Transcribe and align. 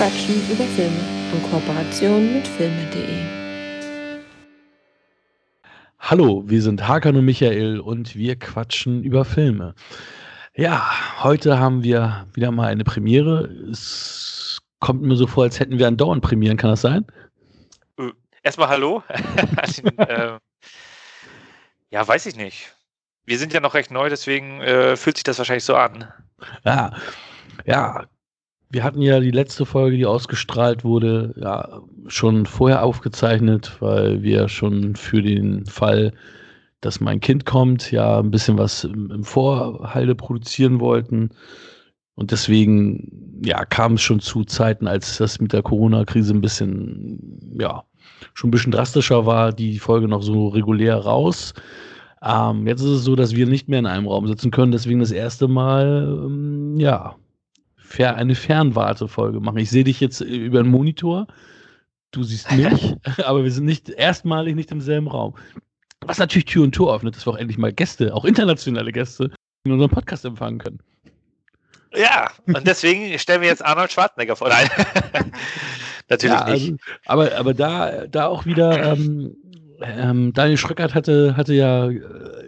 Quatschen 0.00 0.36
über 0.50 0.64
Filme 0.64 0.98
in 1.30 1.42
Kooperation 1.50 2.32
mit 2.32 2.48
filme.de. 2.48 3.18
Hallo, 5.98 6.42
wir 6.46 6.62
sind 6.62 6.88
Hakan 6.88 7.16
und 7.16 7.26
Michael 7.26 7.80
und 7.80 8.16
wir 8.16 8.38
quatschen 8.38 9.04
über 9.04 9.26
Filme. 9.26 9.74
Ja, 10.54 10.90
heute 11.22 11.58
haben 11.58 11.82
wir 11.82 12.26
wieder 12.32 12.50
mal 12.50 12.68
eine 12.68 12.82
Premiere. 12.82 13.44
Es 13.70 14.62
kommt 14.78 15.02
mir 15.02 15.16
so 15.16 15.26
vor, 15.26 15.44
als 15.44 15.60
hätten 15.60 15.78
wir 15.78 15.86
einen 15.86 15.98
Dauernd 15.98 16.22
Premieren, 16.22 16.56
kann 16.56 16.70
das 16.70 16.80
sein? 16.80 17.06
Äh, 17.98 18.12
erstmal 18.42 18.68
hallo. 18.68 19.02
äh, 19.98 20.38
ja, 21.90 22.08
weiß 22.08 22.24
ich 22.24 22.36
nicht. 22.36 22.74
Wir 23.26 23.38
sind 23.38 23.52
ja 23.52 23.60
noch 23.60 23.74
recht 23.74 23.90
neu, 23.90 24.08
deswegen 24.08 24.62
äh, 24.62 24.96
fühlt 24.96 25.18
sich 25.18 25.24
das 25.24 25.36
wahrscheinlich 25.36 25.64
so 25.64 25.76
an. 25.76 26.10
Ja, 26.64 26.96
ja. 27.66 28.06
Wir 28.72 28.84
hatten 28.84 29.02
ja 29.02 29.18
die 29.18 29.32
letzte 29.32 29.66
Folge, 29.66 29.96
die 29.96 30.06
ausgestrahlt 30.06 30.84
wurde, 30.84 31.34
ja, 31.36 31.80
schon 32.06 32.46
vorher 32.46 32.84
aufgezeichnet, 32.84 33.76
weil 33.80 34.22
wir 34.22 34.48
schon 34.48 34.94
für 34.94 35.22
den 35.22 35.66
Fall, 35.66 36.12
dass 36.80 37.00
mein 37.00 37.20
Kind 37.20 37.44
kommt, 37.46 37.90
ja, 37.90 38.20
ein 38.20 38.30
bisschen 38.30 38.58
was 38.58 38.84
im, 38.84 39.10
im 39.10 39.24
Vorhalde 39.24 40.14
produzieren 40.14 40.78
wollten. 40.78 41.30
Und 42.14 42.30
deswegen, 42.30 43.40
ja, 43.44 43.64
kam 43.64 43.94
es 43.94 44.02
schon 44.02 44.20
zu 44.20 44.44
Zeiten, 44.44 44.86
als 44.86 45.18
das 45.18 45.40
mit 45.40 45.52
der 45.52 45.62
Corona-Krise 45.62 46.32
ein 46.32 46.40
bisschen, 46.40 47.56
ja, 47.58 47.82
schon 48.34 48.48
ein 48.48 48.52
bisschen 48.52 48.72
drastischer 48.72 49.26
war, 49.26 49.52
die 49.52 49.78
Folge 49.80 50.06
noch 50.06 50.22
so 50.22 50.48
regulär 50.48 50.96
raus. 50.96 51.54
Ähm, 52.22 52.66
jetzt 52.68 52.82
ist 52.82 52.90
es 52.90 53.04
so, 53.04 53.16
dass 53.16 53.34
wir 53.34 53.46
nicht 53.46 53.68
mehr 53.68 53.80
in 53.80 53.86
einem 53.86 54.06
Raum 54.06 54.26
sitzen 54.28 54.50
können, 54.50 54.72
deswegen 54.72 55.00
das 55.00 55.10
erste 55.10 55.48
Mal, 55.48 56.06
ähm, 56.26 56.76
ja, 56.78 57.16
eine 57.98 58.34
Fernwartefolge 58.34 59.40
machen. 59.40 59.58
Ich 59.58 59.70
sehe 59.70 59.84
dich 59.84 60.00
jetzt 60.00 60.20
über 60.20 60.62
den 60.62 60.70
Monitor, 60.70 61.26
du 62.12 62.22
siehst 62.22 62.50
mich, 62.52 62.96
aber 63.24 63.44
wir 63.44 63.50
sind 63.50 63.64
nicht 63.64 63.88
erstmalig 63.88 64.54
nicht 64.54 64.70
im 64.70 64.80
selben 64.80 65.08
Raum. 65.08 65.34
Was 66.00 66.18
natürlich 66.18 66.46
Tür 66.46 66.64
und 66.64 66.74
Tor 66.74 66.94
öffnet, 66.94 67.16
dass 67.16 67.26
wir 67.26 67.32
auch 67.32 67.38
endlich 67.38 67.58
mal 67.58 67.72
Gäste, 67.72 68.14
auch 68.14 68.24
internationale 68.24 68.92
Gäste, 68.92 69.30
in 69.64 69.72
unserem 69.72 69.90
Podcast 69.90 70.24
empfangen 70.24 70.58
können. 70.58 70.78
Ja, 71.94 72.30
und 72.46 72.66
deswegen 72.66 73.18
stellen 73.18 73.42
wir 73.42 73.48
jetzt 73.48 73.64
Arnold 73.64 73.92
Schwarzenegger 73.92 74.36
vor. 74.36 74.48
Nein. 74.48 74.68
Natürlich 76.08 76.36
ja, 76.36 76.50
nicht. 76.50 76.70
Also, 76.70 76.76
aber, 77.06 77.36
aber 77.36 77.54
da, 77.54 78.06
da 78.06 78.26
auch 78.26 78.46
wieder, 78.46 78.92
ähm, 78.92 79.36
ähm, 79.82 80.32
Daniel 80.32 80.56
Schröckert 80.56 80.94
hatte, 80.94 81.36
hatte 81.36 81.54
ja 81.54 81.88
äh, 81.88 82.39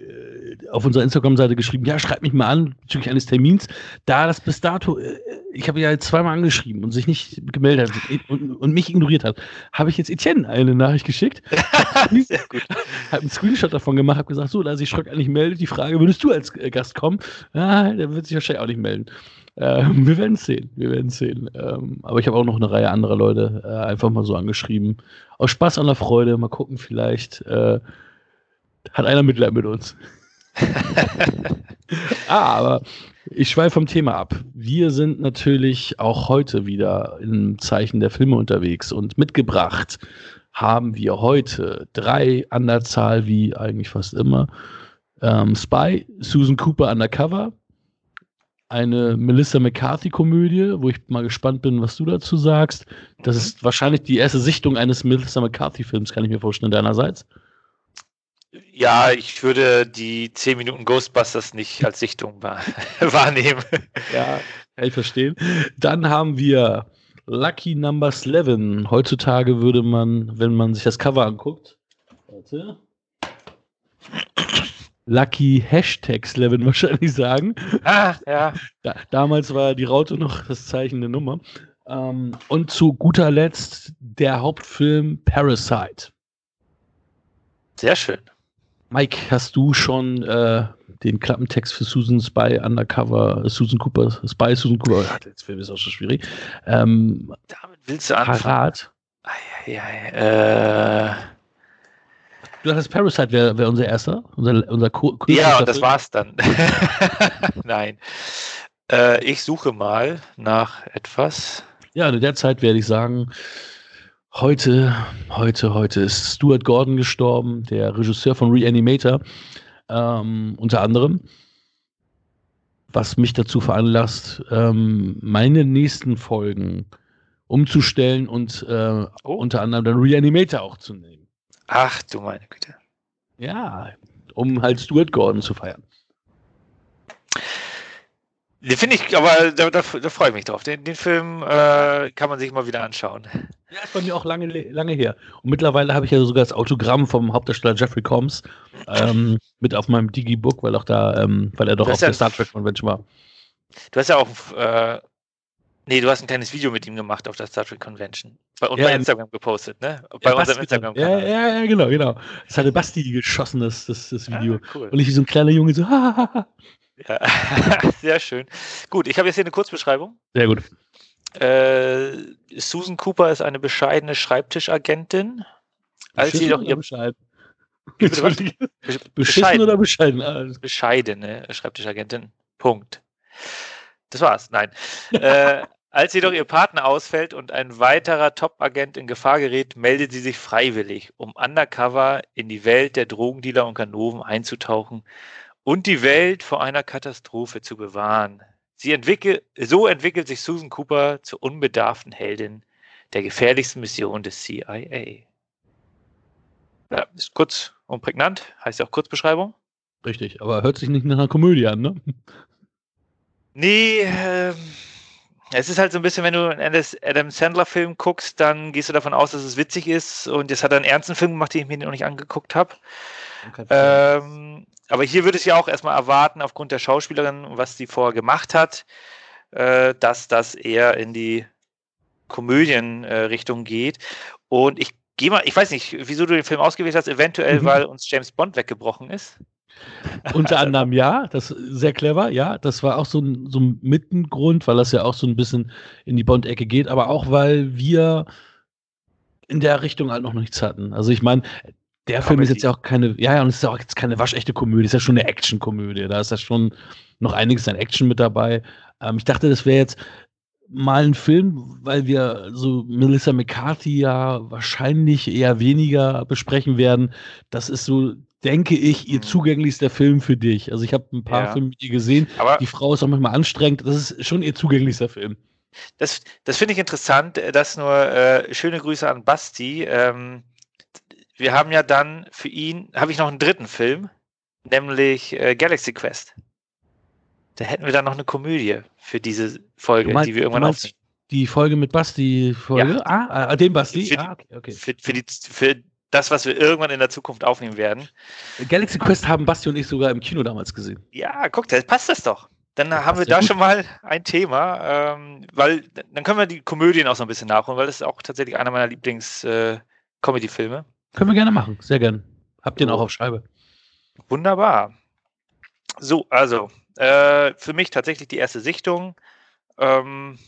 auf 0.73 0.87
unserer 0.87 1.03
Instagram-Seite 1.03 1.55
geschrieben, 1.55 1.85
ja, 1.85 1.99
schreib 1.99 2.23
mich 2.23 2.33
mal 2.33 2.47
an 2.47 2.75
bezüglich 2.81 3.11
eines 3.11 3.27
Termins. 3.27 3.67
Da 4.07 4.27
das 4.27 4.41
bis 4.41 4.61
dato, 4.61 4.99
äh, 4.99 5.19
ich 5.53 5.69
habe 5.69 5.81
ja 5.81 5.97
zweimal 5.99 6.35
angeschrieben 6.35 6.83
und 6.83 6.93
sich 6.93 7.07
nicht 7.07 7.43
gemeldet 7.53 7.93
hat 7.93 8.21
und, 8.29 8.53
und 8.53 8.73
mich 8.73 8.89
ignoriert 8.89 9.23
hat, 9.23 9.37
habe 9.73 9.91
ich 9.91 9.99
jetzt 9.99 10.11
Etienne 10.11 10.49
eine 10.49 10.75
Nachricht 10.75 11.05
geschickt. 11.05 11.43
Habe 11.95 12.25
einen 13.11 13.29
Screenshot 13.29 13.73
davon 13.73 13.97
gemacht, 13.97 14.17
habe 14.17 14.29
gesagt, 14.29 14.51
so, 14.51 14.63
da 14.63 14.77
sich 14.77 14.89
Schröck 14.89 15.15
nicht 15.15 15.29
meldet, 15.29 15.61
die 15.61 15.67
Frage, 15.67 16.01
würdest 16.01 16.25
du 16.25 16.33
als 16.33 16.55
äh, 16.57 16.71
Gast 16.71 16.95
kommen? 16.95 17.19
Ja, 17.53 17.93
der 17.93 18.13
wird 18.15 18.27
sich 18.27 18.35
wahrscheinlich 18.35 18.63
auch 18.63 18.67
nicht 18.67 18.81
melden. 18.81 19.07
Ähm, 19.57 20.07
wir 20.07 20.17
werden 20.17 20.37
sehen, 20.37 20.71
wir 20.77 20.91
werden 20.91 21.11
sehen. 21.11 21.51
Ähm, 21.55 21.99
aber 22.03 22.19
ich 22.19 22.27
habe 22.27 22.37
auch 22.37 22.45
noch 22.45 22.57
eine 22.57 22.71
Reihe 22.71 22.91
anderer 22.91 23.17
Leute 23.17 23.63
äh, 23.65 23.87
einfach 23.87 24.09
mal 24.11 24.25
so 24.25 24.35
angeschrieben. 24.35 24.97
Aus 25.39 25.51
Spaß 25.51 25.79
an 25.79 25.87
der 25.87 25.95
Freude, 25.95 26.37
mal 26.39 26.49
gucken, 26.49 26.79
vielleicht 26.79 27.43
äh, 27.43 27.79
hat 28.93 29.07
einer 29.07 29.23
Mitleid 29.23 29.53
mit 29.53 29.67
uns. 29.67 29.97
ah, 32.29 32.55
aber 32.55 32.83
ich 33.27 33.51
schweife 33.51 33.75
vom 33.75 33.87
Thema 33.87 34.15
ab. 34.15 34.35
Wir 34.55 34.91
sind 34.91 35.21
natürlich 35.21 35.99
auch 35.99 36.29
heute 36.29 36.67
wieder 36.67 37.19
im 37.21 37.59
Zeichen 37.59 38.01
der 38.01 38.11
Filme 38.11 38.37
unterwegs 38.37 38.93
und 38.93 39.17
mitgebracht 39.17 39.99
haben 40.53 40.97
wir 40.97 41.21
heute 41.21 41.89
drei 41.95 42.45
an 42.51 42.67
der 42.67 42.83
Zahl, 42.83 43.27
wie 43.27 43.57
eigentlich 43.57 43.89
fast 43.89 44.15
immer. 44.15 44.49
Ähm, 45.23 45.55
Spy, 45.55 46.07
Susan 46.21 46.57
Cooper 46.57 46.91
Undercover, 46.91 47.53
eine 48.69 49.17
Melissa 49.17 49.61
McCarthy-Komödie, 49.61 50.75
wo 50.79 50.89
ich 50.89 50.97
mal 51.09 51.23
gespannt 51.23 51.63
bin, 51.63 51.81
was 51.81 51.97
du 51.97 52.05
dazu 52.05 52.37
sagst. 52.37 52.87
Das 53.23 53.37
ist 53.37 53.63
wahrscheinlich 53.63 54.03
die 54.03 54.17
erste 54.17 54.41
Sichtung 54.41 54.77
eines 54.77 55.05
Melissa 55.05 55.41
McCarthy-Films, 55.41 56.13
kann 56.13 56.25
ich 56.25 56.31
mir 56.31 56.41
vorstellen, 56.41 56.73
deinerseits. 56.73 57.27
Ja, 58.73 59.11
ich 59.13 59.43
würde 59.43 59.87
die 59.87 60.33
10 60.33 60.59
Minuten 60.59 60.85
Ghostbusters 60.85 61.55
nicht 61.55 61.85
als 61.85 62.01
Sichtung 62.01 62.43
wahrnehmen. 63.01 63.65
Ja, 64.13 64.41
kann 64.77 64.87
ich 64.87 64.93
verstehen. 64.93 65.35
Dann 65.79 66.09
haben 66.09 66.37
wir 66.37 66.87
Lucky 67.27 67.75
Number 67.75 68.09
11. 68.09 68.91
Heutzutage 68.91 69.63
würde 69.63 69.83
man, 69.83 70.39
wenn 70.39 70.55
man 70.55 70.75
sich 70.75 70.85
das 70.85 70.99
Cover 70.99 71.25
anguckt, 71.25 71.79
warte, 72.27 72.79
Lucky 75.07 75.63
Hashtags 75.67 76.37
Levin 76.37 76.65
wahrscheinlich 76.67 77.13
sagen. 77.13 77.55
Ah, 77.85 78.17
ja. 78.27 78.55
Da, 78.83 78.95
damals 79.11 79.53
war 79.53 79.75
die 79.75 79.85
Raute 79.85 80.17
noch 80.17 80.47
das 80.47 80.67
Zeichen 80.67 81.01
der 81.01 81.11
Nummer. 81.11 81.41
Ähm, 81.87 82.37
und 82.49 82.71
zu 82.71 82.93
guter 82.93 83.31
Letzt 83.31 83.93
der 83.99 84.41
Hauptfilm 84.41 85.21
Parasite. 85.25 86.13
Sehr 87.77 87.97
schön. 87.97 88.19
Mike, 88.93 89.17
hast 89.31 89.57
du 89.57 89.73
schon 89.73 90.23
äh, 90.23 90.67
den 91.03 91.19
Klappentext 91.19 91.73
für 91.73 91.85
Susan 91.85 92.21
Spy 92.21 92.61
Undercover, 92.63 93.43
Susan 93.49 93.79
Cooper, 93.79 94.11
Spy 94.27 94.55
Susan 94.55 94.79
Cooper, 94.79 95.05
jetzt 95.25 95.45
Film 95.45 95.59
ist 95.61 95.71
auch 95.71 95.79
schon 95.79 95.93
schwierig. 95.93 96.27
Ähm, 96.67 97.35
Damit 97.49 97.79
willst 97.87 98.11
du 98.11 98.19
anfangen? 98.19 98.41
Parat? 98.41 98.91
Ei, 99.25 99.31
ei, 99.67 99.81
ei, 99.81 101.11
äh 101.11 101.15
Du 102.63 102.69
dachtest, 102.69 102.91
Parasite 102.91 103.33
wäre 103.33 103.59
wär 103.59 103.69
unser 103.69 103.87
erster? 103.87 104.23
Unser, 104.37 104.69
unser 104.69 104.89
Ko 104.89 105.19
ja, 105.27 105.59
und 105.59 105.67
das 105.67 105.81
war's 105.81 106.09
dann. 106.11 106.37
Nein. 107.65 107.99
Äh, 108.91 109.25
ich 109.25 109.43
suche 109.43 109.73
mal 109.73 110.21
nach 110.37 110.87
etwas. 110.87 111.65
Ja, 111.95 112.09
in 112.09 112.21
der 112.21 112.35
Zeit 112.37 112.63
werde 112.63 112.79
ich 112.79 112.87
sagen, 112.87 113.33
heute, 114.35 114.95
heute, 115.31 115.75
heute 115.75 116.01
ist 116.01 116.35
Stuart 116.35 116.65
Gordon 116.65 116.97
gestorben, 116.97 117.63
der 117.65 117.97
Regisseur 117.97 118.35
von 118.35 118.51
Reanimator, 118.51 119.21
ähm, 119.89 120.55
unter 120.59 120.81
anderem. 120.81 121.21
Was 122.89 123.17
mich 123.17 123.33
dazu 123.33 123.61
veranlasst, 123.61 124.43
ähm, 124.51 125.17
meine 125.23 125.65
nächsten 125.65 126.17
Folgen 126.17 126.87
umzustellen 127.47 128.29
und 128.29 128.67
äh, 128.69 129.07
oh. 129.25 129.35
unter 129.35 129.63
anderem 129.63 129.85
dann 129.85 129.99
Reanimator 129.99 130.61
auch 130.61 130.77
zu 130.77 130.95
nehmen. 130.95 131.27
Ach 131.69 132.03
du 132.03 132.21
meine 132.21 132.47
Güte. 132.49 132.75
Ja, 133.39 133.93
um 134.35 134.61
halt 134.61 134.81
Stuart 134.81 135.13
Gordon 135.13 135.43
zu 135.43 135.55
feiern. 135.55 135.83
Den 138.65 138.77
finde 138.77 138.95
ich, 138.97 139.17
aber 139.17 139.51
da, 139.51 139.71
da, 139.71 139.83
da 139.83 140.09
freue 140.09 140.29
ich 140.29 140.35
mich 140.35 140.45
drauf. 140.45 140.63
Den, 140.63 140.85
den 140.85 140.95
Film 140.95 141.43
äh, 141.43 142.13
kann 142.13 142.31
man 142.31 142.39
sich 142.39 142.53
mal 142.53 142.67
wieder 142.67 142.85
anschauen. 142.85 143.27
Ja, 143.71 143.81
ist 143.83 143.93
bei 143.93 144.01
mir 144.03 144.15
auch 144.15 144.25
lange, 144.25 144.47
lange 144.71 144.93
her. 144.93 145.17
Und 145.43 145.51
mittlerweile 145.51 145.93
habe 145.95 146.07
ich 146.07 146.13
ja 146.13 146.21
sogar 146.25 146.45
das 146.45 146.53
Autogramm 146.53 147.07
vom 147.09 147.33
Hauptdarsteller 147.33 147.75
Jeffrey 147.75 148.03
Combs 148.03 148.43
ähm, 148.87 149.39
mit 149.59 149.75
auf 149.75 149.89
meinem 149.89 150.13
Digibook, 150.13 150.63
weil 150.63 150.77
auch 150.77 150.85
da, 150.85 151.23
ähm, 151.23 151.53
weil 151.57 151.69
er 151.69 151.77
doch 151.77 151.89
auf 151.89 152.01
ja, 152.01 152.07
der 152.07 152.15
Star 152.15 152.31
Trek 152.31 152.53
Convention 152.53 152.89
war. 152.89 153.05
Du 153.91 153.99
hast 153.99 154.09
ja 154.09 154.17
auch 154.19 154.29
äh, 154.57 155.01
Nee, 155.87 156.01
du 156.01 156.09
hast 156.09 156.21
ein 156.21 156.29
kleines 156.29 156.53
Video 156.53 156.71
mit 156.71 156.87
ihm 156.87 156.95
gemacht 156.95 157.27
auf 157.27 157.37
der 157.37 157.49
Star 157.49 157.65
Trek 157.65 157.81
Convention. 157.81 158.39
Und 158.61 158.79
ja, 158.79 158.85
bei 158.85 158.95
Instagram 158.95 159.29
gepostet, 159.33 159.81
ne? 159.81 160.05
Bei 160.23 160.31
ja, 160.31 160.37
unserem 160.37 160.61
instagram 160.61 160.95
ja, 160.95 161.19
ja, 161.19 161.49
ja, 161.59 161.67
genau, 161.67 161.89
genau. 161.89 162.15
Das 162.47 162.57
hatte 162.57 162.71
Basti 162.71 163.03
geschossen, 163.11 163.61
das, 163.61 163.87
das, 163.87 164.11
das 164.11 164.31
Video. 164.31 164.55
Ah, 164.55 164.69
cool. 164.75 164.89
Und 164.91 164.99
ich 165.01 165.09
wie 165.09 165.11
so 165.11 165.23
ein 165.23 165.27
kleiner 165.27 165.51
Junge 165.51 165.75
so, 165.75 165.85
ha, 165.89 166.47
Ja, 167.09 167.21
sehr 168.01 168.21
schön. 168.21 168.47
Gut, 168.91 169.09
ich 169.09 169.19
habe 169.19 169.29
jetzt 169.29 169.37
hier 169.37 169.45
eine 169.45 169.51
Kurzbeschreibung. 169.51 170.19
Sehr 170.35 170.47
gut. 170.47 170.63
Äh, 171.41 172.13
Susan 172.57 172.97
Cooper 172.97 173.31
ist 173.31 173.41
eine 173.41 173.59
bescheidene 173.59 174.15
Schreibtischagentin. 174.15 175.45
Als 176.15 176.33
sie 176.33 176.49
doch 176.49 176.63
ihr. 176.63 176.77
Bescheiden. 176.77 177.17
Beschissen 177.99 179.11
bescheiden. 179.15 179.61
oder 179.63 179.77
bescheiden? 179.77 180.23
Ah, 180.23 180.47
Bescheidene 180.61 181.47
Schreibtischagentin. 181.51 182.31
Punkt. 182.59 183.03
Das 184.11 184.21
war's. 184.21 184.51
Nein. 184.51 184.71
äh, 185.13 185.63
als 185.91 186.13
jedoch 186.13 186.33
ihr 186.33 186.45
Partner 186.45 186.85
ausfällt 186.85 187.35
und 187.35 187.51
ein 187.51 187.79
weiterer 187.79 188.35
Top-Agent 188.35 188.97
in 188.97 189.07
Gefahr 189.07 189.41
gerät, 189.41 189.77
meldet 189.77 190.13
sie 190.13 190.21
sich 190.21 190.39
freiwillig, 190.39 191.13
um 191.17 191.33
undercover 191.33 192.23
in 192.35 192.49
die 192.49 192.65
Welt 192.65 192.97
der 192.97 193.07
Drogendealer 193.07 193.67
und 193.67 193.75
Ganoven 193.75 194.23
einzutauchen 194.23 195.03
und 195.65 195.87
die 195.87 196.03
Welt 196.03 196.43
vor 196.43 196.63
einer 196.63 196.83
Katastrophe 196.83 197.61
zu 197.61 197.77
bewahren. 197.77 198.43
Sie 198.77 198.93
entwickelt, 198.93 199.45
so 199.57 199.87
entwickelt 199.87 200.27
sich 200.27 200.41
Susan 200.41 200.71
Cooper 200.71 201.23
zur 201.23 201.43
unbedarften 201.43 202.13
Heldin 202.13 202.65
der 203.13 203.23
gefährlichsten 203.23 203.81
Mission 203.81 204.23
des 204.23 204.43
CIA. 204.43 205.25
Ja, 206.91 207.07
ist 207.15 207.35
kurz 207.35 207.73
und 207.87 208.01
prägnant, 208.03 208.55
heißt 208.65 208.81
ja 208.81 208.87
auch 208.87 208.91
Kurzbeschreibung. 208.91 209.55
Richtig, 210.05 210.43
aber 210.43 210.63
hört 210.63 210.79
sich 210.79 210.89
nicht 210.89 211.05
nach 211.05 211.17
einer 211.17 211.29
Komödie 211.29 211.67
an, 211.67 211.81
ne? 211.81 211.95
Nee, 213.55 214.01
äh, 214.01 214.55
Es 215.55 215.69
ist 215.69 215.79
halt 215.79 215.93
so 215.93 215.99
ein 215.99 216.03
bisschen, 216.03 216.25
wenn 216.25 216.33
du 216.33 216.49
einen 216.49 216.85
Adam 217.03 217.31
Sandler-Film 217.31 217.97
guckst, 217.99 218.41
dann 218.41 218.73
gehst 218.73 218.89
du 218.89 218.93
davon 218.95 219.13
aus, 219.13 219.33
dass 219.33 219.45
es 219.45 219.57
witzig 219.57 219.87
ist. 219.87 220.27
Und 220.27 220.51
jetzt 220.51 220.65
hat 220.65 220.73
er 220.73 220.77
einen 220.77 220.87
ernsten 220.87 221.15
Film 221.15 221.33
gemacht, 221.33 221.53
den 221.53 221.63
ich 221.63 221.69
mir 221.69 221.77
noch 221.79 221.91
nicht 221.91 222.07
angeguckt 222.07 222.55
habe. 222.55 222.75
Ähm, 223.69 224.67
aber 224.89 225.05
hier 225.05 225.25
würde 225.25 225.39
es 225.39 225.45
ja 225.45 225.59
auch 225.59 225.69
erstmal 225.69 225.97
erwarten, 225.97 226.43
aufgrund 226.43 226.73
der 226.73 226.79
Schauspielerin, 226.79 227.47
was 227.51 227.77
die 227.77 227.87
vorher 227.87 228.13
gemacht 228.13 228.55
hat, 228.55 228.85
äh, 229.53 229.95
dass 229.99 230.29
das 230.29 230.55
eher 230.55 230.97
in 230.97 231.13
die 231.13 231.47
Komödienrichtung 232.29 233.61
äh, 233.61 233.65
geht. 233.65 233.99
Und 234.49 234.79
ich 234.81 234.91
gehe 235.17 235.31
mal, 235.31 235.43
ich 235.45 235.55
weiß 235.55 235.71
nicht, 235.71 235.97
wieso 236.09 236.27
du 236.27 236.35
den 236.35 236.45
Film 236.45 236.61
ausgewählt 236.61 236.95
hast, 236.95 237.09
eventuell, 237.09 237.61
mhm. 237.61 237.65
weil 237.65 237.85
uns 237.85 238.11
James 238.11 238.33
Bond 238.33 238.57
weggebrochen 238.57 239.11
ist. 239.11 239.39
Unter 240.35 240.59
anderem 240.59 240.93
ja, 240.93 241.27
das 241.29 241.51
ist 241.51 241.81
sehr 241.81 241.93
clever, 241.93 242.31
ja. 242.31 242.59
Das 242.59 242.83
war 242.83 242.99
auch 242.99 243.07
so 243.07 243.21
ein, 243.21 243.49
so 243.49 243.61
ein 243.61 243.79
Mittengrund, 243.83 244.67
weil 244.67 244.77
das 244.77 244.93
ja 244.93 245.03
auch 245.03 245.15
so 245.15 245.27
ein 245.27 245.37
bisschen 245.37 245.71
in 246.05 246.17
die 246.17 246.25
Bond-Ecke 246.25 246.67
geht, 246.67 246.89
aber 246.89 247.09
auch 247.09 247.31
weil 247.31 247.77
wir 247.77 248.27
in 249.49 249.61
der 249.61 249.83
Richtung 249.83 250.11
halt 250.11 250.23
noch 250.23 250.35
nichts 250.35 250.63
hatten. 250.63 250.93
Also 250.93 251.11
ich 251.11 251.23
meine, 251.23 251.43
der 252.09 252.21
Comedy. 252.21 252.29
Film 252.29 252.41
ist 252.43 252.49
jetzt 252.51 252.63
ja 252.63 252.71
auch 252.71 252.83
keine, 252.83 253.15
ja, 253.19 253.35
ja, 253.37 253.43
und 253.43 253.49
es 253.49 253.57
ist 253.57 253.63
ja 253.63 253.71
auch 253.71 253.79
jetzt 253.79 253.97
keine 253.97 254.19
waschechte 254.19 254.53
Komödie, 254.53 254.87
ist 254.87 254.93
ja 254.93 255.01
schon 255.01 255.19
eine 255.19 255.29
Action-Komödie. 255.29 256.09
Da 256.09 256.21
ist 256.21 256.31
ja 256.31 256.37
schon 256.37 256.75
noch 257.21 257.33
einiges 257.33 257.69
an 257.69 257.77
Action 257.77 258.09
mit 258.09 258.19
dabei. 258.19 258.63
Ähm, 259.01 259.17
ich 259.19 259.25
dachte, 259.25 259.49
das 259.49 259.65
wäre 259.65 259.79
jetzt 259.79 259.97
mal 260.69 261.05
ein 261.05 261.15
Film, 261.15 261.79
weil 261.83 262.07
wir 262.07 262.49
so 262.53 262.85
Melissa 262.89 263.33
McCarthy 263.33 263.99
ja 263.99 264.41
wahrscheinlich 264.51 265.29
eher 265.29 265.61
weniger 265.61 266.25
besprechen 266.25 266.77
werden. 266.79 267.13
Das 267.51 267.69
ist 267.69 267.85
so 267.85 268.15
denke 268.45 268.75
ich, 268.75 269.09
ihr 269.09 269.19
mhm. 269.19 269.23
zugänglichster 269.23 269.91
Film 269.91 270.21
für 270.21 270.37
dich. 270.37 270.73
Also 270.73 270.85
ich 270.85 270.93
habe 270.93 271.07
ein 271.13 271.25
paar 271.25 271.45
ja. 271.45 271.53
Filme 271.53 271.69
mit 271.69 271.83
ihr 271.83 271.91
gesehen. 271.91 272.27
Aber 272.39 272.57
die 272.59 272.67
Frau 272.67 272.95
ist 272.95 273.03
auch 273.03 273.09
manchmal 273.09 273.35
anstrengend. 273.35 273.87
Das 273.87 274.11
ist 274.11 274.27
schon 274.27 274.43
ihr 274.43 274.55
zugänglichster 274.55 275.09
Film. 275.09 275.37
Das, 275.99 276.21
das 276.45 276.59
finde 276.59 276.73
ich 276.73 276.79
interessant. 276.79 277.41
Das 277.53 277.77
nur 277.77 277.93
äh, 277.93 278.53
schöne 278.53 278.79
Grüße 278.79 279.09
an 279.09 279.25
Basti. 279.25 279.85
Ähm, 279.85 280.43
wir 281.43 281.53
haben 281.53 281.73
ja 281.73 281.83
dann 281.83 282.27
für 282.31 282.49
ihn, 282.49 282.91
habe 282.95 283.13
ich 283.13 283.19
noch 283.19 283.29
einen 283.29 283.39
dritten 283.39 283.67
Film, 283.67 284.09
nämlich 284.65 285.39
äh, 285.39 285.55
Galaxy 285.55 285.93
Quest. 285.93 286.35
Da 287.57 287.65
hätten 287.65 287.85
wir 287.85 287.93
dann 287.93 288.07
noch 288.07 288.13
eine 288.13 288.25
Komödie 288.25 288.81
für 288.97 289.21
diese 289.21 289.61
Folge, 289.77 290.13
meinst, 290.13 290.29
die 290.29 290.35
wir 290.35 290.43
irgendwann 290.43 290.65
aufnehmen. 290.65 290.95
Die 291.31 291.47
Folge 291.47 291.77
mit 291.77 291.93
Basti-Folge? 291.93 292.95
Ja. 292.95 293.03
Ah, 293.05 293.47
ah, 293.49 293.57
den 293.57 293.73
Basti? 293.73 294.07
Für, 294.07 294.19
ah, 294.19 294.33
okay, 294.33 294.47
okay. 294.57 294.73
Für, 294.73 294.95
für, 295.01 295.13
die, 295.13 295.25
für 295.49 295.77
das, 296.11 296.31
was 296.31 296.45
wir 296.45 296.59
irgendwann 296.59 296.91
in 296.91 296.99
der 296.99 297.09
Zukunft 297.09 297.45
aufnehmen 297.45 297.77
werden. 297.77 298.09
Galaxy 298.69 298.99
Quest 298.99 299.27
haben 299.27 299.45
Basti 299.45 299.69
und 299.69 299.77
ich 299.77 299.87
sogar 299.87 300.11
im 300.11 300.21
Kino 300.21 300.43
damals 300.43 300.73
gesehen. 300.73 301.05
Ja, 301.11 301.49
guck, 301.49 301.69
da 301.69 301.81
passt 301.83 302.09
das 302.09 302.23
doch. 302.23 302.49
Dann 302.75 302.91
das 302.91 303.05
haben 303.05 303.19
wir 303.19 303.27
da 303.27 303.41
gut. 303.41 303.49
schon 303.49 303.59
mal 303.59 303.85
ein 304.03 304.25
Thema, 304.25 305.15
ähm, 305.15 305.47
weil 305.53 305.85
dann 306.13 306.25
können 306.25 306.39
wir 306.39 306.47
die 306.47 306.61
Komödien 306.61 307.07
auch 307.07 307.17
so 307.17 307.25
ein 307.25 307.29
bisschen 307.29 307.49
nachholen, 307.49 307.79
weil 307.79 307.87
das 307.87 307.97
ist 307.97 308.03
auch 308.03 308.23
tatsächlich 308.23 308.57
einer 308.57 308.71
meiner 308.71 308.87
Lieblings-Comedy-Filme. 308.87 310.77
Äh, 310.77 310.92
können 311.13 311.31
wir 311.31 311.35
gerne 311.35 311.51
machen, 311.51 311.79
sehr 311.81 311.99
gern. 311.99 312.25
Habt 312.63 312.81
ihr 312.81 312.87
ihn 312.87 312.93
auch 312.93 313.01
auf 313.01 313.11
Scheibe. 313.11 313.45
Wunderbar. 314.29 314.95
So, 315.99 316.27
also, 316.31 316.71
äh, 316.97 317.55
für 317.57 317.73
mich 317.73 317.91
tatsächlich 317.91 318.29
die 318.29 318.39
erste 318.39 318.61
Sichtung. 318.61 319.15
Ähm, 319.79 320.39